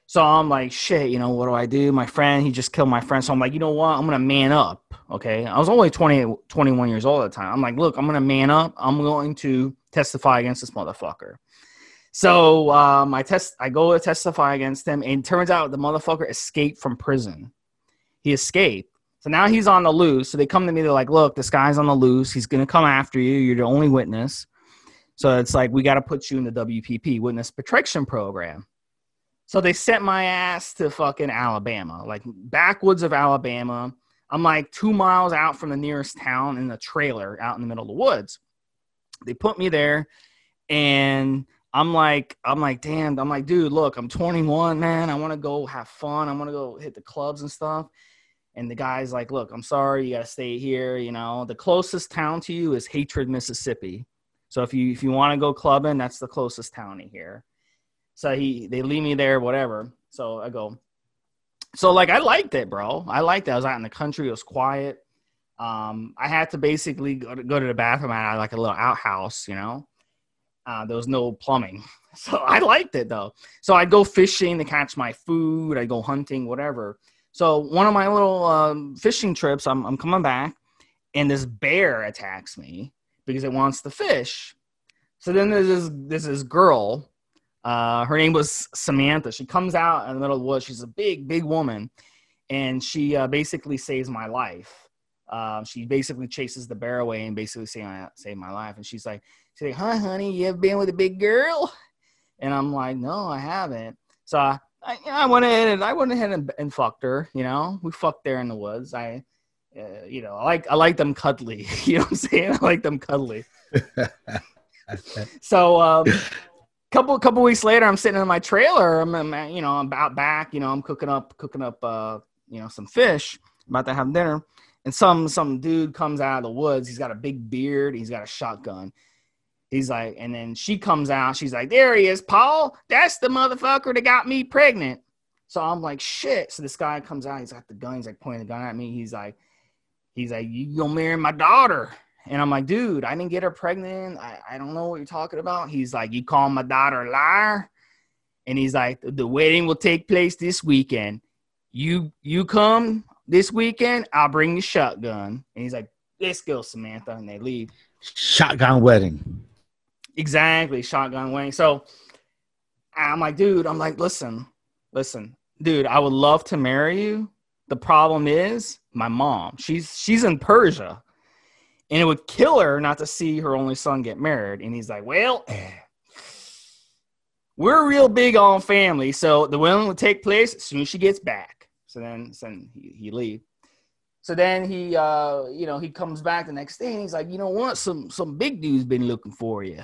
So 0.07 0.23
I'm 0.23 0.49
like, 0.49 0.71
shit, 0.71 1.09
you 1.09 1.17
know, 1.17 1.31
what 1.31 1.47
do 1.47 1.53
I 1.53 1.65
do? 1.65 1.91
My 1.91 2.05
friend, 2.05 2.45
he 2.45 2.51
just 2.51 2.71
killed 2.71 2.89
my 2.89 3.01
friend. 3.01 3.23
So 3.23 3.33
I'm 3.33 3.39
like, 3.39 3.53
you 3.53 3.59
know 3.59 3.71
what? 3.71 3.97
I'm 3.97 4.05
going 4.05 4.11
to 4.11 4.19
man 4.19 4.51
up. 4.51 4.83
Okay. 5.09 5.45
I 5.45 5.57
was 5.57 5.67
only 5.67 5.89
20, 5.89 6.35
21 6.47 6.89
years 6.89 7.05
old 7.05 7.23
at 7.23 7.31
the 7.31 7.35
time. 7.35 7.51
I'm 7.51 7.61
like, 7.61 7.75
look, 7.75 7.97
I'm 7.97 8.05
going 8.05 8.13
to 8.15 8.21
man 8.21 8.49
up. 8.49 8.73
I'm 8.77 8.97
going 8.99 9.33
to 9.35 9.75
testify 9.91 10.39
against 10.39 10.61
this 10.61 10.71
motherfucker. 10.71 11.35
So 12.11 12.71
um, 12.71 13.13
I 13.13 13.23
test, 13.23 13.55
I 13.59 13.69
go 13.69 13.91
to 13.91 13.99
testify 13.99 14.55
against 14.55 14.87
him, 14.87 15.03
and 15.03 15.25
turns 15.25 15.51
out 15.51 15.71
the 15.71 15.77
motherfucker 15.77 16.29
escaped 16.29 16.79
from 16.79 16.95
prison. 16.95 17.51
He 18.21 18.31
escaped. 18.31 18.89
So 19.19 19.29
now 19.29 19.47
he's 19.47 19.67
on 19.67 19.83
the 19.83 19.91
loose. 19.91 20.29
So 20.29 20.37
they 20.37 20.45
come 20.45 20.65
to 20.67 20.71
me, 20.71 20.81
they're 20.81 20.91
like, 20.91 21.09
look, 21.09 21.35
this 21.35 21.49
guy's 21.49 21.77
on 21.77 21.87
the 21.87 21.95
loose. 21.95 22.31
He's 22.31 22.45
going 22.45 22.61
to 22.61 22.71
come 22.71 22.85
after 22.85 23.19
you. 23.19 23.39
You're 23.39 23.57
the 23.57 23.63
only 23.63 23.89
witness. 23.89 24.45
So 25.15 25.39
it's 25.39 25.53
like, 25.53 25.71
we 25.71 25.83
got 25.83 25.95
to 25.95 26.01
put 26.01 26.29
you 26.29 26.37
in 26.37 26.43
the 26.43 26.51
WPP, 26.51 27.19
Witness 27.19 27.51
Protection 27.51 28.05
Program. 28.05 28.65
So 29.47 29.61
they 29.61 29.73
sent 29.73 30.03
my 30.03 30.25
ass 30.25 30.73
to 30.75 30.89
fucking 30.89 31.29
Alabama, 31.29 32.03
like 32.05 32.23
backwoods 32.25 33.03
of 33.03 33.13
Alabama. 33.13 33.93
I'm 34.31 34.41
like 34.41 34.71
two 34.71 34.91
miles 34.91 35.33
out 35.33 35.57
from 35.57 35.69
the 35.69 35.77
nearest 35.77 36.17
town 36.17 36.57
in 36.57 36.71
a 36.71 36.77
trailer 36.77 37.39
out 37.41 37.55
in 37.55 37.61
the 37.61 37.67
middle 37.67 37.83
of 37.83 37.87
the 37.87 37.93
woods. 37.93 38.39
They 39.25 39.33
put 39.33 39.59
me 39.59 39.69
there 39.69 40.07
and 40.69 41.45
I'm 41.73 41.93
like, 41.93 42.37
I'm 42.43 42.59
like, 42.59 42.81
damn, 42.81 43.19
I'm 43.19 43.29
like, 43.29 43.45
dude, 43.45 43.71
look, 43.71 43.97
I'm 43.97 44.07
21, 44.07 44.79
man. 44.79 45.09
I 45.09 45.15
want 45.15 45.33
to 45.33 45.37
go 45.37 45.65
have 45.65 45.89
fun. 45.89 46.27
I 46.27 46.33
want 46.33 46.47
to 46.47 46.53
go 46.53 46.77
hit 46.77 46.95
the 46.95 47.01
clubs 47.01 47.41
and 47.41 47.51
stuff. 47.51 47.87
And 48.55 48.71
the 48.71 48.75
guy's 48.75 49.11
like, 49.11 49.31
look, 49.31 49.51
I'm 49.51 49.61
sorry, 49.61 50.07
you 50.07 50.15
gotta 50.15 50.25
stay 50.25 50.57
here. 50.57 50.97
You 50.97 51.11
know, 51.11 51.43
the 51.43 51.55
closest 51.55 52.09
town 52.09 52.39
to 52.41 52.53
you 52.53 52.73
is 52.73 52.87
Hatred, 52.87 53.29
Mississippi. 53.29 54.05
So 54.47 54.63
if 54.63 54.73
you 54.73 54.91
if 54.91 55.03
you 55.03 55.11
want 55.11 55.33
to 55.33 55.37
go 55.37 55.53
clubbing, 55.53 55.97
that's 55.97 56.19
the 56.19 56.27
closest 56.27 56.73
town 56.73 56.99
to 56.99 57.03
here. 57.03 57.43
So 58.15 58.33
he 58.35 58.67
they 58.67 58.81
leave 58.81 59.03
me 59.03 59.13
there, 59.13 59.39
whatever. 59.39 59.91
So 60.09 60.39
I 60.39 60.49
go. 60.49 60.79
So 61.75 61.91
like 61.91 62.09
I 62.09 62.19
liked 62.19 62.55
it, 62.55 62.69
bro. 62.69 63.05
I 63.07 63.19
liked 63.19 63.47
it. 63.49 63.51
I 63.51 63.55
was 63.55 63.65
out 63.65 63.75
in 63.75 63.83
the 63.83 63.89
country. 63.89 64.27
It 64.27 64.31
was 64.31 64.43
quiet. 64.43 64.99
Um, 65.59 66.15
I 66.17 66.27
had 66.27 66.49
to 66.51 66.57
basically 66.57 67.15
go 67.15 67.35
to, 67.35 67.43
go 67.43 67.59
to 67.59 67.67
the 67.67 67.73
bathroom. 67.73 68.11
Had 68.11 68.37
like 68.37 68.53
a 68.53 68.57
little 68.57 68.75
outhouse, 68.75 69.47
you 69.47 69.55
know. 69.55 69.87
Uh, 70.65 70.85
there 70.85 70.97
was 70.97 71.07
no 71.07 71.33
plumbing, 71.33 71.83
so 72.15 72.37
I 72.37 72.59
liked 72.59 72.95
it 72.95 73.09
though. 73.09 73.33
So 73.61 73.75
I'd 73.75 73.91
go 73.91 74.03
fishing 74.03 74.57
to 74.57 74.63
catch 74.63 74.97
my 74.97 75.11
food. 75.11 75.77
I'd 75.77 75.89
go 75.89 76.01
hunting, 76.01 76.47
whatever. 76.47 76.97
So 77.33 77.59
one 77.59 77.85
of 77.85 77.93
my 77.93 78.07
little 78.07 78.45
um, 78.45 78.95
fishing 78.95 79.33
trips, 79.33 79.67
I'm 79.67 79.85
I'm 79.85 79.97
coming 79.97 80.21
back, 80.21 80.55
and 81.13 81.29
this 81.29 81.45
bear 81.45 82.03
attacks 82.03 82.57
me 82.57 82.93
because 83.25 83.43
it 83.43 83.51
wants 83.51 83.81
the 83.81 83.91
fish. 83.91 84.55
So 85.19 85.33
then 85.33 85.49
there's 85.49 85.67
this 85.67 85.89
there's 86.07 86.23
this 86.23 86.27
is 86.27 86.43
girl 86.43 87.11
uh, 87.65 88.05
her 88.05 88.15
name 88.15 88.31
was 88.31 88.69
Samantha. 88.75 89.31
She 89.31 89.45
comes 89.45 89.73
out 89.73 90.07
in 90.07 90.13
the 90.13 90.19
middle 90.19 90.35
of 90.35 90.41
the 90.41 90.47
woods. 90.47 90.65
She's 90.65 90.83
a 90.83 90.87
big, 90.87 91.27
big 91.27 91.43
woman, 91.43 91.89
and 92.51 92.81
she 92.81 93.15
uh, 93.15 93.25
basically 93.25 93.75
saves 93.75 94.07
my 94.07 94.27
life. 94.27 94.87
Uh, 95.27 95.63
she 95.63 95.83
basically 95.83 96.27
chases 96.27 96.67
the 96.67 96.75
bear 96.75 96.99
away 96.99 97.25
and 97.25 97.35
basically 97.35 97.65
say, 97.65 97.81
"I 97.81 98.07
saved 98.13 98.37
my 98.37 98.51
life." 98.51 98.75
And 98.75 98.85
she's 98.85 99.03
like, 99.03 99.23
"She's 99.55 99.69
like, 99.69 99.75
huh, 99.75 99.97
honey, 99.97 100.31
you 100.31 100.45
ever 100.45 100.57
been 100.57 100.77
with 100.77 100.89
a 100.89 100.93
big 100.93 101.19
girl?" 101.19 101.73
And 102.37 102.53
I'm 102.53 102.71
like, 102.71 102.97
"No, 102.97 103.27
I 103.29 103.39
haven't." 103.39 103.97
So 104.25 104.37
I, 104.37 104.59
I, 104.83 104.97
I 105.07 105.25
went 105.25 105.45
ahead 105.45 105.69
and 105.69 105.83
I 105.83 105.93
went 105.93 106.11
ahead 106.11 106.33
and, 106.33 106.51
and 106.59 106.71
fucked 106.71 107.01
her. 107.01 107.29
You 107.33 107.41
know, 107.41 107.79
we 107.81 107.91
fucked 107.91 108.25
there 108.25 108.41
in 108.41 108.47
the 108.47 108.55
woods. 108.55 108.93
I, 108.93 109.23
uh, 109.75 110.05
you 110.07 110.21
know, 110.21 110.35
I 110.35 110.43
like 110.43 110.67
I 110.69 110.75
like 110.75 110.97
them 110.97 111.15
cuddly. 111.15 111.65
You 111.85 111.97
know 111.97 112.03
what 112.03 112.11
I'm 112.11 112.17
saying? 112.17 112.51
I 112.53 112.57
like 112.61 112.83
them 112.83 112.99
cuddly. 112.99 113.43
so, 115.41 115.81
um, 115.81 116.05
couple 116.95 117.19
couple 117.19 117.43
weeks 117.43 117.63
later, 117.63 117.85
I'm 117.85 117.97
sitting 117.97 118.21
in 118.21 118.27
my 118.27 118.39
trailer. 118.39 119.01
I'm, 119.01 119.13
I'm, 119.13 119.51
you 119.53 119.61
know 119.61 119.73
I'm 119.73 119.91
out 119.91 120.15
back. 120.15 120.53
You 120.53 120.61
know, 120.61 120.71
I'm 120.71 120.81
cooking 120.81 121.09
up 121.09 121.35
cooking 121.37 121.61
up 121.61 121.83
uh 121.83 122.19
you 122.49 122.61
know 122.61 122.69
some 122.69 122.87
fish. 122.87 123.37
About 123.67 123.85
to 123.87 123.93
have 123.93 124.13
dinner, 124.13 124.45
and 124.85 124.93
some 124.93 125.27
some 125.27 125.59
dude 125.59 125.93
comes 125.93 126.21
out 126.21 126.37
of 126.37 126.43
the 126.43 126.51
woods. 126.51 126.87
He's 126.87 126.97
got 126.97 127.11
a 127.11 127.15
big 127.15 127.49
beard. 127.49 127.95
He's 127.95 128.09
got 128.09 128.23
a 128.23 128.27
shotgun. 128.27 128.93
He's 129.71 129.89
like, 129.89 130.15
and 130.17 130.33
then 130.33 130.55
she 130.55 130.77
comes 130.77 131.09
out. 131.09 131.35
She's 131.35 131.51
like, 131.51 131.69
there 131.69 131.95
he 131.95 132.07
is, 132.07 132.21
Paul. 132.21 132.77
That's 132.87 133.17
the 133.17 133.27
motherfucker 133.27 133.93
that 133.93 134.03
got 134.03 134.27
me 134.27 134.43
pregnant. 134.43 135.01
So 135.47 135.61
I'm 135.61 135.81
like, 135.81 135.99
shit. 135.99 136.51
So 136.51 136.63
this 136.63 136.77
guy 136.77 136.99
comes 137.01 137.25
out. 137.25 137.39
He's 137.39 137.51
got 137.51 137.67
the 137.67 137.73
gun. 137.73 137.95
He's 137.95 138.05
like 138.05 138.19
pointing 138.19 138.45
the 138.45 138.53
gun 138.53 138.61
at 138.61 138.75
me. 138.75 138.93
He's 138.93 139.11
like, 139.11 139.35
he's 140.13 140.31
like, 140.31 140.47
you 140.47 140.77
gonna 140.77 140.93
marry 140.93 141.17
my 141.17 141.31
daughter? 141.31 141.91
And 142.27 142.41
I'm 142.41 142.49
like, 142.49 142.65
dude, 142.65 143.05
I 143.05 143.15
didn't 143.15 143.31
get 143.31 143.43
her 143.43 143.51
pregnant. 143.51 144.17
I, 144.19 144.39
I 144.49 144.57
don't 144.57 144.73
know 144.73 144.87
what 144.87 144.97
you're 144.97 145.05
talking 145.05 145.39
about. 145.39 145.69
He's 145.69 145.93
like, 145.93 146.11
you 146.11 146.23
call 146.23 146.49
my 146.49 146.63
daughter 146.63 147.03
a 147.03 147.11
liar? 147.11 147.69
And 148.47 148.57
he's 148.57 148.73
like, 148.73 148.99
the 149.01 149.27
wedding 149.27 149.67
will 149.67 149.75
take 149.75 150.07
place 150.07 150.35
this 150.35 150.63
weekend. 150.63 151.21
You 151.71 152.11
you 152.21 152.45
come 152.45 153.03
this 153.27 153.51
weekend, 153.51 154.07
I'll 154.13 154.29
bring 154.29 154.55
the 154.55 154.61
shotgun. 154.61 155.43
And 155.55 155.63
he's 155.63 155.73
like, 155.73 155.89
let's 156.19 156.41
go, 156.41 156.61
Samantha. 156.61 157.11
And 157.11 157.27
they 157.27 157.39
leave. 157.39 157.69
Shotgun 158.01 158.81
wedding. 158.81 159.43
Exactly, 160.15 160.81
shotgun 160.81 161.31
wedding. 161.31 161.51
So 161.51 161.85
I'm 162.95 163.19
like, 163.19 163.35
dude, 163.35 163.67
I'm 163.67 163.77
like, 163.77 163.99
listen, 163.99 164.47
listen, 164.93 165.35
dude, 165.61 165.85
I 165.85 165.99
would 165.99 166.13
love 166.13 166.43
to 166.45 166.57
marry 166.57 167.01
you. 167.01 167.29
The 167.67 167.75
problem 167.75 168.27
is 168.27 168.79
my 168.93 169.07
mom. 169.07 169.57
She's 169.57 169.97
she's 169.97 170.23
in 170.23 170.37
Persia. 170.39 171.01
And 171.89 172.01
it 172.01 172.05
would 172.05 172.27
kill 172.27 172.59
her 172.59 172.81
not 172.81 172.97
to 172.97 173.05
see 173.05 173.39
her 173.39 173.55
only 173.55 173.75
son 173.75 174.01
get 174.01 174.19
married. 174.19 174.61
And 174.61 174.73
he's 174.73 174.89
like, 174.89 175.05
Well, 175.05 175.45
we're 177.57 177.87
real 177.87 178.09
big 178.09 178.35
on 178.35 178.61
family. 178.61 179.11
So 179.11 179.47
the 179.47 179.59
wedding 179.59 179.87
will 179.87 179.95
take 179.95 180.23
place 180.23 180.55
as 180.55 180.63
soon 180.63 180.81
as 180.81 180.87
she 180.87 180.97
gets 180.97 181.19
back. 181.19 181.69
So 181.87 181.99
then, 181.99 182.33
so 182.33 182.47
then 182.47 182.69
he, 182.73 182.95
he 182.99 183.11
leave. 183.11 183.41
So 184.21 184.33
then 184.33 184.67
he, 184.67 184.95
uh, 184.95 185.45
you 185.53 185.67
know, 185.67 185.77
he 185.77 185.89
comes 185.89 186.21
back 186.21 186.47
the 186.47 186.53
next 186.53 186.79
day 186.79 186.93
and 186.93 187.01
he's 187.01 187.13
like, 187.13 187.29
you 187.29 187.37
know 187.37 187.49
what? 187.49 187.77
Some 187.77 188.09
some 188.09 188.37
big 188.37 188.59
dude's 188.59 188.83
been 188.83 189.05
looking 189.05 189.31
for 189.31 189.63
you. 189.63 189.83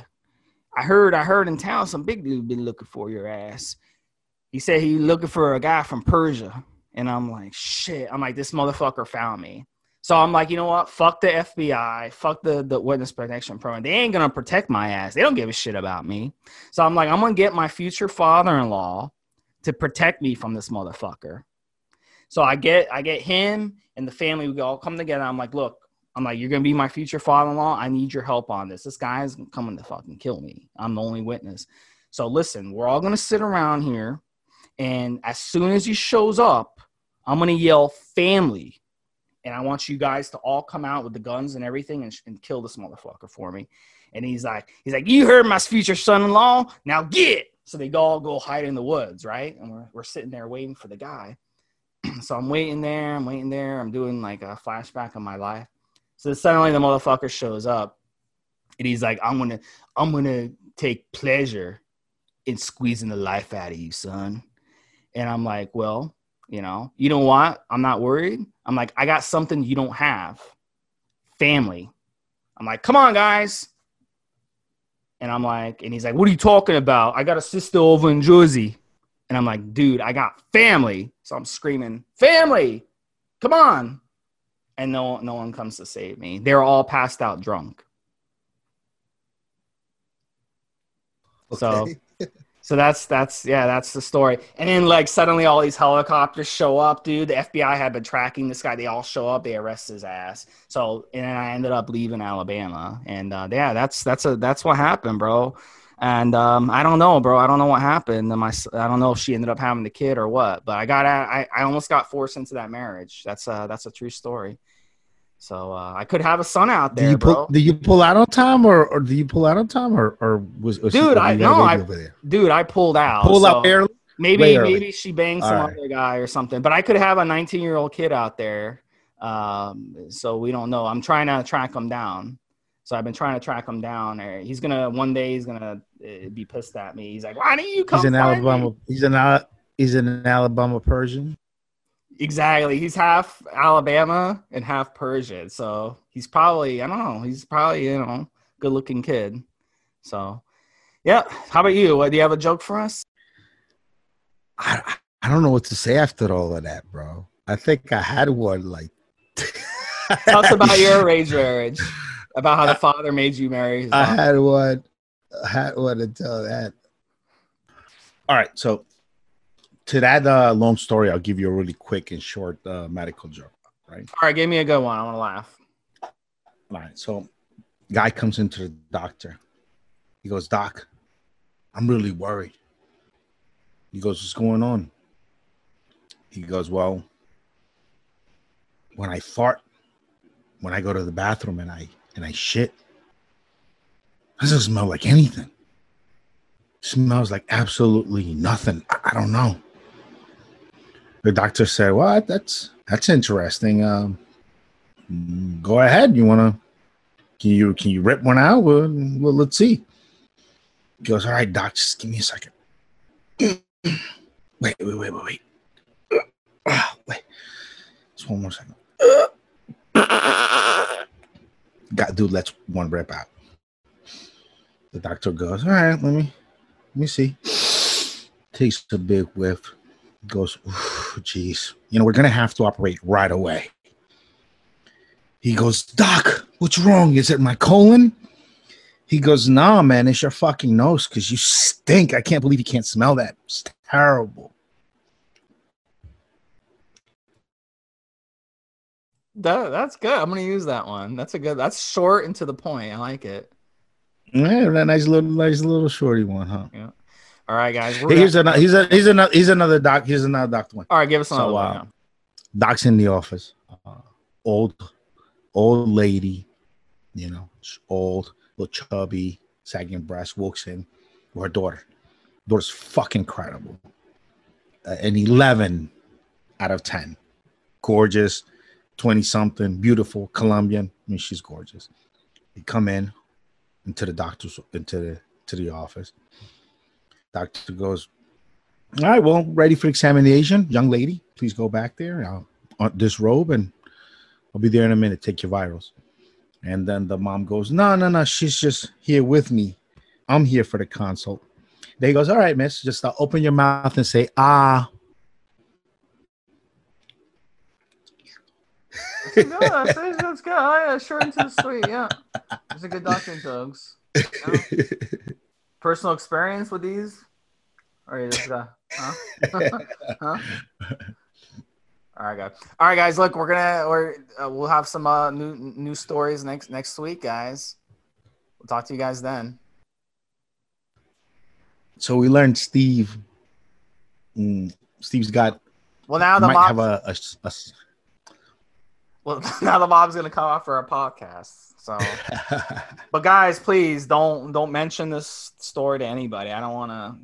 I 0.75 0.83
heard, 0.83 1.13
I 1.13 1.23
heard 1.23 1.47
in 1.47 1.57
town 1.57 1.85
some 1.85 2.03
big 2.03 2.23
dude 2.23 2.47
been 2.47 2.65
looking 2.65 2.87
for 2.87 3.09
your 3.09 3.27
ass. 3.27 3.75
He 4.51 4.59
said 4.59 4.81
he 4.81 4.97
looking 4.97 5.27
for 5.27 5.55
a 5.55 5.59
guy 5.59 5.83
from 5.83 6.01
Persia. 6.01 6.63
And 6.93 7.09
I'm 7.09 7.31
like, 7.31 7.53
shit. 7.53 8.09
I'm 8.11 8.19
like, 8.19 8.35
this 8.35 8.51
motherfucker 8.51 9.07
found 9.07 9.41
me. 9.41 9.65
So 10.03 10.15
I'm 10.15 10.31
like, 10.31 10.49
you 10.49 10.57
know 10.57 10.65
what? 10.65 10.89
Fuck 10.89 11.21
the 11.21 11.27
FBI. 11.27 12.11
Fuck 12.11 12.41
the, 12.41 12.63
the 12.63 12.79
witness 12.79 13.11
protection 13.11 13.59
program. 13.59 13.83
They 13.83 13.91
ain't 13.91 14.13
gonna 14.13 14.29
protect 14.29 14.69
my 14.69 14.89
ass. 14.89 15.13
They 15.13 15.21
don't 15.21 15.35
give 15.35 15.47
a 15.49 15.53
shit 15.53 15.75
about 15.75 16.05
me. 16.05 16.33
So 16.71 16.83
I'm 16.83 16.95
like, 16.95 17.07
I'm 17.07 17.19
gonna 17.19 17.35
get 17.35 17.53
my 17.53 17.67
future 17.67 18.07
father-in-law 18.07 19.11
to 19.63 19.73
protect 19.73 20.21
me 20.21 20.33
from 20.33 20.55
this 20.55 20.69
motherfucker. 20.69 21.43
So 22.29 22.41
I 22.41 22.55
get 22.55 22.87
I 22.91 23.03
get 23.03 23.21
him 23.21 23.75
and 23.95 24.07
the 24.07 24.11
family. 24.11 24.49
We 24.49 24.61
all 24.61 24.77
come 24.77 24.97
together. 24.97 25.23
I'm 25.23 25.37
like, 25.37 25.53
look, 25.53 25.77
I'm 26.15 26.23
like, 26.23 26.39
you're 26.39 26.49
gonna 26.49 26.61
be 26.61 26.73
my 26.73 26.87
future 26.87 27.19
father-in-law. 27.19 27.77
I 27.77 27.87
need 27.87 28.13
your 28.13 28.23
help 28.23 28.49
on 28.49 28.69
this. 28.69 28.83
This 28.83 28.97
guy 28.97 29.23
is 29.23 29.37
coming 29.51 29.77
to 29.77 29.83
fucking 29.83 30.17
kill 30.17 30.41
me. 30.41 30.69
I'm 30.77 30.95
the 30.95 31.01
only 31.01 31.21
witness. 31.21 31.67
So 32.09 32.27
listen, 32.27 32.73
we're 32.73 32.87
all 32.87 33.01
gonna 33.01 33.17
sit 33.17 33.41
around 33.41 33.83
here, 33.83 34.19
and 34.79 35.19
as 35.23 35.37
soon 35.37 35.71
as 35.71 35.85
he 35.85 35.93
shows 35.93 36.39
up, 36.39 36.81
I'm 37.25 37.37
gonna 37.37 37.51
yell 37.51 37.89
family, 38.15 38.80
and 39.43 39.53
I 39.53 39.61
want 39.61 39.89
you 39.89 39.97
guys 39.97 40.29
to 40.31 40.37
all 40.39 40.61
come 40.61 40.85
out 40.85 41.03
with 41.03 41.13
the 41.13 41.19
guns 41.19 41.55
and 41.55 41.63
everything 41.63 42.03
and, 42.03 42.15
and 42.25 42.41
kill 42.41 42.61
this 42.61 42.77
motherfucker 42.77 43.29
for 43.29 43.51
me. 43.51 43.67
And 44.13 44.25
he's 44.25 44.43
like, 44.43 44.69
he's 44.83 44.93
like, 44.93 45.07
you 45.07 45.25
heard 45.25 45.45
my 45.45 45.57
future 45.57 45.95
son-in-law. 45.95 46.71
Now 46.85 47.03
get. 47.03 47.47
So 47.65 47.77
they 47.77 47.89
all 47.91 48.19
go 48.19 48.39
hide 48.39 48.65
in 48.65 48.75
the 48.75 48.83
woods, 48.83 49.23
right? 49.23 49.57
And 49.59 49.71
we're 49.71 49.87
we're 49.93 50.03
sitting 50.03 50.29
there 50.29 50.47
waiting 50.47 50.75
for 50.75 50.87
the 50.87 50.97
guy. 50.97 51.37
so 52.21 52.35
I'm 52.35 52.49
waiting 52.49 52.81
there. 52.81 53.15
I'm 53.15 53.25
waiting 53.25 53.49
there. 53.49 53.79
I'm 53.79 53.91
doing 53.91 54.21
like 54.21 54.41
a 54.41 54.59
flashback 54.65 55.15
of 55.15 55.21
my 55.21 55.37
life. 55.37 55.67
So 56.17 56.33
suddenly 56.33 56.71
the 56.71 56.79
motherfucker 56.79 57.29
shows 57.29 57.65
up, 57.65 57.97
and 58.77 58.87
he's 58.87 59.01
like, 59.01 59.19
"I'm 59.23 59.37
gonna, 59.37 59.59
I'm 59.95 60.11
gonna 60.11 60.49
take 60.75 61.11
pleasure 61.13 61.81
in 62.45 62.57
squeezing 62.57 63.09
the 63.09 63.15
life 63.15 63.53
out 63.53 63.71
of 63.71 63.77
you, 63.77 63.91
son." 63.91 64.43
And 65.15 65.29
I'm 65.29 65.43
like, 65.43 65.73
"Well, 65.73 66.15
you 66.51 66.61
know, 66.61 66.91
you 66.97 67.09
know 67.09 67.19
what? 67.19 67.65
I'm 67.71 67.81
not 67.81 67.99
worried. 67.99 68.45
I'm 68.67 68.75
like, 68.75 68.93
I 68.95 69.07
got 69.07 69.23
something 69.23 69.63
you 69.63 69.73
don't 69.73 69.95
have, 69.95 70.39
family. 71.39 71.89
I'm 72.57 72.67
like, 72.67 72.83
come 72.83 72.95
on, 72.95 73.15
guys." 73.15 73.67
And 75.19 75.31
I'm 75.31 75.43
like, 75.43 75.81
and 75.81 75.91
he's 75.91 76.05
like, 76.05 76.13
"What 76.13 76.27
are 76.27 76.31
you 76.31 76.37
talking 76.37 76.75
about? 76.75 77.15
I 77.15 77.23
got 77.23 77.37
a 77.37 77.41
sister 77.41 77.79
over 77.79 78.11
in 78.11 78.21
Jersey." 78.21 78.77
And 79.29 79.37
I'm 79.37 79.45
like, 79.45 79.73
dude, 79.73 80.01
I 80.01 80.11
got 80.13 80.41
family. 80.51 81.11
So 81.23 81.35
I'm 81.35 81.45
screaming, 81.45 82.03
family, 82.15 82.85
come 83.39 83.53
on 83.53 84.01
and 84.81 84.91
no 84.91 85.17
no 85.17 85.35
one 85.35 85.51
comes 85.51 85.77
to 85.77 85.85
save 85.85 86.17
me. 86.17 86.39
They're 86.39 86.63
all 86.63 86.83
passed 86.83 87.21
out 87.21 87.39
drunk. 87.39 87.83
Okay. 91.51 91.59
So 91.59 91.87
so 92.61 92.75
that's 92.75 93.07
that's 93.07 93.43
yeah, 93.43 93.65
that's 93.65 93.91
the 93.91 94.01
story. 94.01 94.37
And 94.57 94.69
then 94.69 94.85
like 94.85 95.07
suddenly 95.07 95.45
all 95.45 95.61
these 95.61 95.75
helicopters 95.75 96.47
show 96.47 96.77
up, 96.77 97.03
dude. 97.03 97.27
The 97.29 97.33
FBI 97.35 97.75
had 97.75 97.93
been 97.93 98.03
tracking 98.03 98.47
this 98.47 98.61
guy. 98.61 98.75
They 98.75 98.85
all 98.85 99.03
show 99.03 99.27
up, 99.27 99.43
they 99.43 99.55
arrest 99.55 99.89
his 99.89 100.03
ass. 100.03 100.45
So 100.67 101.07
and 101.13 101.25
I 101.25 101.53
ended 101.53 101.71
up 101.71 101.89
leaving 101.89 102.21
Alabama. 102.21 103.01
And 103.05 103.33
uh, 103.33 103.47
yeah, 103.51 103.73
that's 103.73 104.03
that's 104.03 104.25
a 104.25 104.35
that's 104.35 104.63
what 104.63 104.77
happened, 104.77 105.17
bro. 105.17 105.55
And 105.97 106.33
um, 106.33 106.71
I 106.71 106.81
don't 106.81 106.97
know, 106.97 107.19
bro. 107.19 107.37
I 107.37 107.45
don't 107.45 107.59
know 107.59 107.67
what 107.67 107.81
happened. 107.81 108.29
My, 108.29 108.51
I 108.73 108.87
don't 108.87 108.99
know 108.99 109.11
if 109.11 109.19
she 109.19 109.35
ended 109.35 109.49
up 109.49 109.59
having 109.59 109.83
the 109.83 109.91
kid 109.91 110.17
or 110.17 110.27
what. 110.27 110.65
But 110.65 110.79
I 110.79 110.87
got, 110.87 111.05
I, 111.05 111.47
I 111.55 111.61
almost 111.61 111.89
got 111.89 112.09
forced 112.09 112.37
into 112.37 112.55
that 112.55 112.71
marriage. 112.71 113.21
That's 113.23 113.47
uh, 113.47 113.67
that's 113.67 113.85
a 113.85 113.91
true 113.91 114.09
story. 114.09 114.57
So 115.41 115.73
uh, 115.73 115.93
I 115.95 116.05
could 116.05 116.21
have 116.21 116.39
a 116.39 116.43
son 116.43 116.69
out 116.69 116.95
there, 116.95 117.05
do 117.05 117.11
you 117.13 117.17
pull, 117.17 117.33
bro. 117.33 117.47
Do 117.49 117.59
you 117.59 117.73
pull 117.73 118.03
out 118.03 118.15
on 118.15 118.27
time, 118.27 118.63
or, 118.63 118.85
or 118.85 118.99
do 118.99 119.15
you 119.15 119.25
pull 119.25 119.47
out 119.47 119.57
on 119.57 119.67
time, 119.67 119.99
or, 119.99 120.15
or 120.21 120.37
was, 120.59 120.79
was 120.79 120.93
dude? 120.93 121.17
I 121.17 121.35
know, 121.35 121.55
I 121.63 121.83
dude, 122.27 122.51
I 122.51 122.61
pulled 122.61 122.95
out. 122.95 123.23
Pulled 123.23 123.41
so 123.41 123.47
out 123.47 123.65
early. 123.65 123.89
Maybe 124.19 124.55
maybe 124.59 124.91
she 124.91 125.11
banged 125.11 125.41
some 125.41 125.55
right. 125.55 125.75
other 125.75 125.87
guy 125.87 126.17
or 126.17 126.27
something. 126.27 126.61
But 126.61 126.73
I 126.73 126.83
could 126.83 126.95
have 126.95 127.17
a 127.17 127.25
19 127.25 127.59
year 127.59 127.75
old 127.75 127.91
kid 127.91 128.11
out 128.11 128.37
there. 128.37 128.83
Um, 129.19 129.95
so 130.09 130.37
we 130.37 130.51
don't 130.51 130.69
know. 130.69 130.85
I'm 130.85 131.01
trying 131.01 131.25
to 131.25 131.41
track 131.41 131.75
him 131.75 131.89
down. 131.89 132.37
So 132.83 132.95
I've 132.95 133.03
been 133.03 133.11
trying 133.11 133.33
to 133.33 133.43
track 133.43 133.67
him 133.67 133.81
down. 133.81 134.19
He's 134.45 134.59
gonna 134.59 134.91
one 134.91 135.11
day 135.11 135.33
he's 135.33 135.47
gonna 135.47 135.81
uh, 136.05 136.29
be 136.31 136.45
pissed 136.45 136.75
at 136.75 136.95
me. 136.95 137.13
He's 137.13 137.23
like, 137.23 137.35
"Why 137.35 137.55
didn't 137.55 137.75
you 137.75 137.83
come?" 137.83 137.97
He's 137.97 138.05
an 138.05 138.13
Alabama. 138.13 138.69
Me? 138.69 138.75
He's 138.87 139.01
an 139.01 139.45
he's 139.75 139.95
an 139.95 140.27
Alabama 140.27 140.79
Persian. 140.79 141.35
Exactly. 142.21 142.77
He's 142.77 142.93
half 142.93 143.41
Alabama 143.51 144.43
and 144.51 144.63
half 144.63 144.93
Persian. 144.93 145.49
So 145.49 145.97
he's 146.09 146.27
probably 146.27 146.83
I 146.83 146.85
don't 146.85 146.99
know. 146.99 147.21
He's 147.23 147.43
probably 147.45 147.85
you 147.85 147.97
know 147.97 148.29
good 148.59 148.71
looking 148.71 149.01
kid. 149.01 149.41
So 150.03 150.43
yeah. 151.03 151.23
How 151.49 151.61
about 151.61 151.73
you? 151.73 151.97
What, 151.97 152.11
do 152.11 152.17
you 152.17 152.21
have 152.21 152.31
a 152.31 152.37
joke 152.37 152.61
for 152.61 152.79
us? 152.79 153.03
I 154.59 154.97
I 155.23 155.29
don't 155.29 155.41
know 155.41 155.49
what 155.49 155.63
to 155.65 155.75
say 155.75 155.97
after 155.97 156.31
all 156.31 156.55
of 156.55 156.61
that, 156.63 156.89
bro. 156.91 157.27
I 157.47 157.55
think 157.55 157.91
I 157.91 158.03
had 158.03 158.29
one 158.29 158.69
like. 158.69 158.91
Tell 160.25 160.45
us 160.45 160.51
about 160.51 160.77
your 160.77 161.03
arranged 161.03 161.33
marriage 161.33 161.79
about 162.35 162.57
how 162.59 162.67
the 162.67 162.75
father 162.75 163.11
made 163.11 163.33
you 163.33 163.49
marry. 163.49 163.91
I 163.91 164.03
had 164.03 164.37
one. 164.37 164.83
I 165.43 165.47
had 165.47 165.75
one 165.75 165.97
to 165.97 166.07
tell 166.07 166.43
that. 166.43 166.73
All 168.29 168.35
right, 168.35 168.49
so 168.53 168.85
to 169.87 169.99
that 169.99 170.25
uh, 170.25 170.53
long 170.53 170.77
story, 170.77 171.09
I'll 171.09 171.19
give 171.19 171.39
you 171.39 171.49
a 171.49 171.51
really 171.51 171.73
quick 171.73 172.11
and 172.11 172.21
short 172.21 172.65
uh, 172.65 172.87
medical 172.87 173.29
joke. 173.29 173.51
Right. 173.87 174.09
All 174.21 174.27
right, 174.27 174.35
give 174.35 174.49
me 174.49 174.59
a 174.59 174.63
good 174.63 174.79
one. 174.79 174.97
I 174.97 175.03
want 175.03 175.15
to 175.15 175.19
laugh. 175.19 175.57
All 176.03 176.79
right, 176.79 176.97
so 176.97 177.27
guy 177.91 178.09
comes 178.09 178.39
into 178.39 178.69
the 178.69 178.75
doctor. 178.91 179.37
He 180.23 180.29
goes, 180.29 180.47
Doc, 180.47 180.87
I'm 181.73 181.87
really 181.87 182.11
worried. 182.11 182.53
He 183.91 183.99
goes, 183.99 184.21
What's 184.21 184.33
going 184.33 184.63
on? 184.63 184.89
He 186.29 186.41
goes, 186.41 186.69
Well, 186.69 187.03
when 188.95 189.09
I 189.09 189.19
fart, 189.19 189.61
when 190.61 190.73
I 190.73 190.79
go 190.79 190.93
to 190.93 191.03
the 191.03 191.11
bathroom 191.11 191.59
and 191.59 191.69
I 191.69 191.89
and 192.15 192.25
I 192.25 192.31
shit. 192.31 192.73
It 194.37 194.41
doesn't 194.41 194.59
smell 194.61 194.85
like 194.85 195.05
anything. 195.05 195.45
It 195.45 196.85
smells 196.85 197.31
like 197.31 197.45
absolutely 197.49 198.33
nothing. 198.33 198.83
I, 198.89 198.97
I 199.03 199.13
don't 199.13 199.31
know. 199.31 199.61
The 201.23 201.31
doctor 201.31 201.65
said, 201.65 201.91
"Well, 201.91 202.21
that's 202.21 202.71
that's 202.87 203.09
interesting. 203.09 203.83
Um, 203.83 204.17
go 205.61 205.79
ahead. 205.79 206.15
You 206.15 206.25
want 206.25 206.55
to? 206.55 206.59
Can 207.39 207.51
you 207.51 207.73
can 207.73 207.91
you 207.91 208.01
rip 208.01 208.23
one 208.23 208.37
out? 208.37 208.59
Well, 208.59 208.89
well, 208.91 209.33
let's 209.33 209.57
see." 209.57 209.83
He 210.97 211.03
goes, 211.03 211.25
"All 211.25 211.31
right, 211.31 211.51
doc. 211.51 211.75
Just 211.75 211.99
give 211.99 212.11
me 212.11 212.19
a 212.19 212.23
second. 212.23 212.51
Wait, 214.61 214.75
wait, 214.79 214.95
wait, 214.95 215.11
wait, 215.11 215.23
wait. 215.23 215.41
Uh, 216.67 216.87
wait. 217.07 217.23
Just 218.15 218.29
one 218.29 218.43
more 218.43 218.51
second. 218.51 218.75
Got 221.95 222.15
dude, 222.15 222.31
let's 222.31 222.53
one 222.67 222.91
rip 222.91 223.11
out. 223.11 223.25
The 224.93 224.99
doctor 224.99 225.31
goes, 225.31 225.63
all 225.63 225.71
right, 225.71 225.99
let 225.99 226.03
me 226.03 226.31
let 226.93 226.95
me 226.95 227.07
see. 227.07 227.35
Takes 228.53 228.85
a 228.91 228.99
big 228.99 229.25
whiff. 229.33 229.73
Goes, 230.27 230.59
jeez. 231.19 231.73
You 231.89 231.99
know, 231.99 232.05
we're 232.05 232.13
gonna 232.13 232.29
have 232.29 232.53
to 232.55 232.63
operate 232.63 232.99
right 233.03 233.31
away. 233.31 233.69
He 235.41 235.53
goes, 235.53 235.83
Doc, 235.83 236.47
what's 236.59 236.77
wrong? 236.77 237.15
Is 237.15 237.29
it 237.29 237.39
my 237.39 237.55
colon? 237.55 238.13
He 239.07 239.19
goes, 239.19 239.49
Nah, 239.49 239.81
man, 239.81 240.07
it's 240.07 240.21
your 240.21 240.31
fucking 240.31 240.75
nose 240.75 241.07
because 241.07 241.29
you 241.29 241.35
stink. 241.35 242.13
I 242.13 242.21
can't 242.21 242.41
believe 242.41 242.59
you 242.59 242.65
can't 242.65 242.85
smell 242.85 243.15
that. 243.15 243.35
It's 243.43 243.63
terrible. 243.89 244.53
That, 249.35 249.69
that's 249.69 249.95
good. 249.95 250.13
I'm 250.13 250.29
gonna 250.29 250.41
use 250.41 250.65
that 250.65 250.85
one. 250.85 251.15
That's 251.15 251.33
a 251.33 251.39
good. 251.39 251.57
That's 251.57 251.91
short 251.91 252.25
and 252.25 252.35
to 252.37 252.45
the 252.45 252.53
point. 252.53 252.93
I 252.93 252.97
like 252.97 253.25
it. 253.25 253.51
Yeah, 254.33 254.69
that 254.69 254.85
nice 254.85 255.07
little, 255.07 255.29
nice 255.29 255.61
little 255.61 255.89
shorty 255.89 256.23
one, 256.23 256.47
huh? 256.47 256.67
Yeah. 256.73 256.89
All 257.51 257.57
right, 257.57 257.73
guys. 257.73 257.97
Hey, 257.97 258.15
here's 258.15 258.35
another. 258.35 258.57
He's 258.57 258.73
a. 258.73 258.85
He's 258.85 259.07
another. 259.07 259.33
He's 259.33 259.49
another 259.49 259.77
doc. 259.77 260.05
Here's 260.05 260.23
another 260.23 260.49
doc 260.49 260.69
one. 260.71 260.85
All 260.89 260.99
right, 260.99 261.09
give 261.09 261.19
us 261.19 261.31
another 261.31 261.49
So, 261.49 261.53
one. 261.53 261.77
uh. 261.77 261.85
Doc's 262.57 262.85
in 262.85 262.95
the 262.95 263.07
office. 263.07 263.55
Uh, 263.85 263.95
old, 264.45 264.73
old 265.53 265.89
lady, 265.89 266.47
you 267.13 267.29
know, 267.29 267.49
old, 267.89 268.31
little 268.55 268.71
chubby, 268.71 269.41
sagging 269.65 269.99
breast, 269.99 270.37
walks 270.37 270.65
in 270.65 270.85
with 271.33 271.43
her 271.43 271.49
daughter. 271.49 271.83
Daughter's 272.47 272.69
fucking 272.69 273.23
incredible. 273.23 273.77
Uh, 274.85 274.91
an 275.01 275.17
11 275.17 275.91
out 276.61 276.71
of 276.71 276.83
10. 276.83 277.17
Gorgeous, 277.81 278.43
20 278.95 279.23
something, 279.23 279.75
beautiful, 279.81 280.27
Colombian. 280.27 280.89
I 281.05 281.11
mean, 281.11 281.17
she's 281.17 281.41
gorgeous. 281.41 281.89
They 282.55 282.61
come 282.61 282.87
in 282.87 283.11
into 283.85 284.05
the 284.05 284.13
doctor's 284.13 284.57
into 284.71 284.99
the 284.99 285.21
to 285.47 285.57
the 285.57 285.69
office. 285.69 286.13
Doctor 287.33 287.73
goes, 287.73 288.09
All 289.01 289.09
right, 289.09 289.23
well, 289.23 289.45
ready 289.47 289.75
for 289.75 289.87
examination, 289.87 290.67
young 290.69 290.89
lady. 290.89 291.23
Please 291.35 291.53
go 291.53 291.69
back 291.69 291.97
there. 291.97 292.25
I'll 292.25 292.47
on 292.81 292.91
this 292.95 293.19
robe 293.19 293.51
and 293.51 293.71
I'll 294.53 294.59
be 294.59 294.67
there 294.67 294.83
in 294.83 294.91
a 294.91 294.95
minute. 294.95 295.21
Take 295.21 295.43
your 295.43 295.51
virals. 295.51 295.91
And 296.63 296.87
then 296.87 297.07
the 297.07 297.17
mom 297.17 297.45
goes, 297.45 297.71
No, 297.71 297.95
no, 297.95 298.09
no. 298.09 298.25
She's 298.25 298.59
just 298.59 298.91
here 298.99 299.23
with 299.23 299.51
me. 299.51 299.77
I'm 300.27 300.45
here 300.45 300.63
for 300.63 300.77
the 300.77 300.85
consult. 300.85 301.41
They 301.99 302.11
goes, 302.11 302.27
All 302.27 302.37
right, 302.37 302.57
miss. 302.57 302.81
Just 302.81 303.05
uh, 303.05 303.13
open 303.19 303.41
your 303.41 303.51
mouth 303.51 303.95
and 303.95 304.05
say, 304.05 304.27
Ah. 304.35 304.89
That's 309.23 309.35
good. 309.35 309.49
That's, 309.51 309.93
that's 309.95 310.41
good. 310.41 310.53
Oh, 310.53 310.85
yeah, 310.85 310.97
short 310.97 311.23
and 311.23 311.33
to 311.33 311.43
the 311.43 311.49
sweet. 311.49 311.87
Yeah, 311.87 312.09
it's 312.71 312.83
a 312.83 312.89
good 312.89 313.05
doctor 313.05 313.39
jokes. 313.39 313.95
Yeah. 314.15 314.83
Personal 315.81 316.13
experience 316.13 316.71
with 316.71 316.83
these, 316.83 317.25
or 318.07 318.19
you 318.19 318.29
just 318.29 318.47
got, 318.47 318.73
huh? 318.91 319.13
huh? 320.21 320.37
All 322.17 322.25
right, 322.27 322.37
guys. 322.37 322.51
All 322.79 322.87
right, 322.87 322.95
guys. 322.95 323.17
Look, 323.17 323.35
we're 323.35 323.47
gonna, 323.47 323.89
we're, 323.89 324.15
uh, 324.41 324.47
we'll 324.47 324.67
have 324.67 324.87
some 324.87 325.07
uh, 325.07 325.31
new 325.31 325.55
new 325.55 325.95
stories 325.95 326.43
next 326.43 326.69
next 326.69 326.99
week, 326.99 327.23
guys. 327.23 327.77
We'll 328.59 328.67
talk 328.67 328.85
to 328.85 328.93
you 328.93 328.99
guys 328.99 329.21
then. 329.23 329.57
So 331.97 332.15
we 332.15 332.29
learned 332.29 332.57
Steve. 332.57 333.17
mm, 334.37 334.71
Steve's 334.99 335.31
got 335.31 335.59
Well, 336.07 336.19
now 336.19 336.37
the 336.37 336.47
might 336.47 336.67
have 336.67 336.79
a, 336.79 337.01
a 337.05 337.15
a 337.43 337.51
well, 339.23 339.41
now 339.61 339.79
the 339.79 339.87
mom's 339.87 340.15
gonna 340.15 340.29
come 340.29 340.45
out 340.45 340.65
for 340.65 340.75
our 340.75 340.87
podcast. 340.87 341.70
So, 341.81 341.97
but 343.11 343.23
guys, 343.23 343.57
please 343.57 344.05
don't 344.05 344.51
don't 344.51 344.71
mention 344.71 345.09
this 345.09 345.53
story 345.57 345.97
to 345.97 346.05
anybody. 346.05 346.51
I 346.51 346.59
don't 346.59 346.75
want 346.75 346.91
to. 346.91 347.17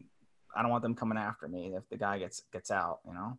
I 0.56 0.64
don't 0.64 0.72
want 0.72 0.82
them 0.82 0.96
coming 0.96 1.20
after 1.20 1.48
me 1.48 1.76
if 1.76 1.88
the 1.90 1.98
guy 1.98 2.18
gets 2.18 2.42
gets 2.52 2.72
out. 2.72 3.02
You 3.06 3.14
know. 3.14 3.38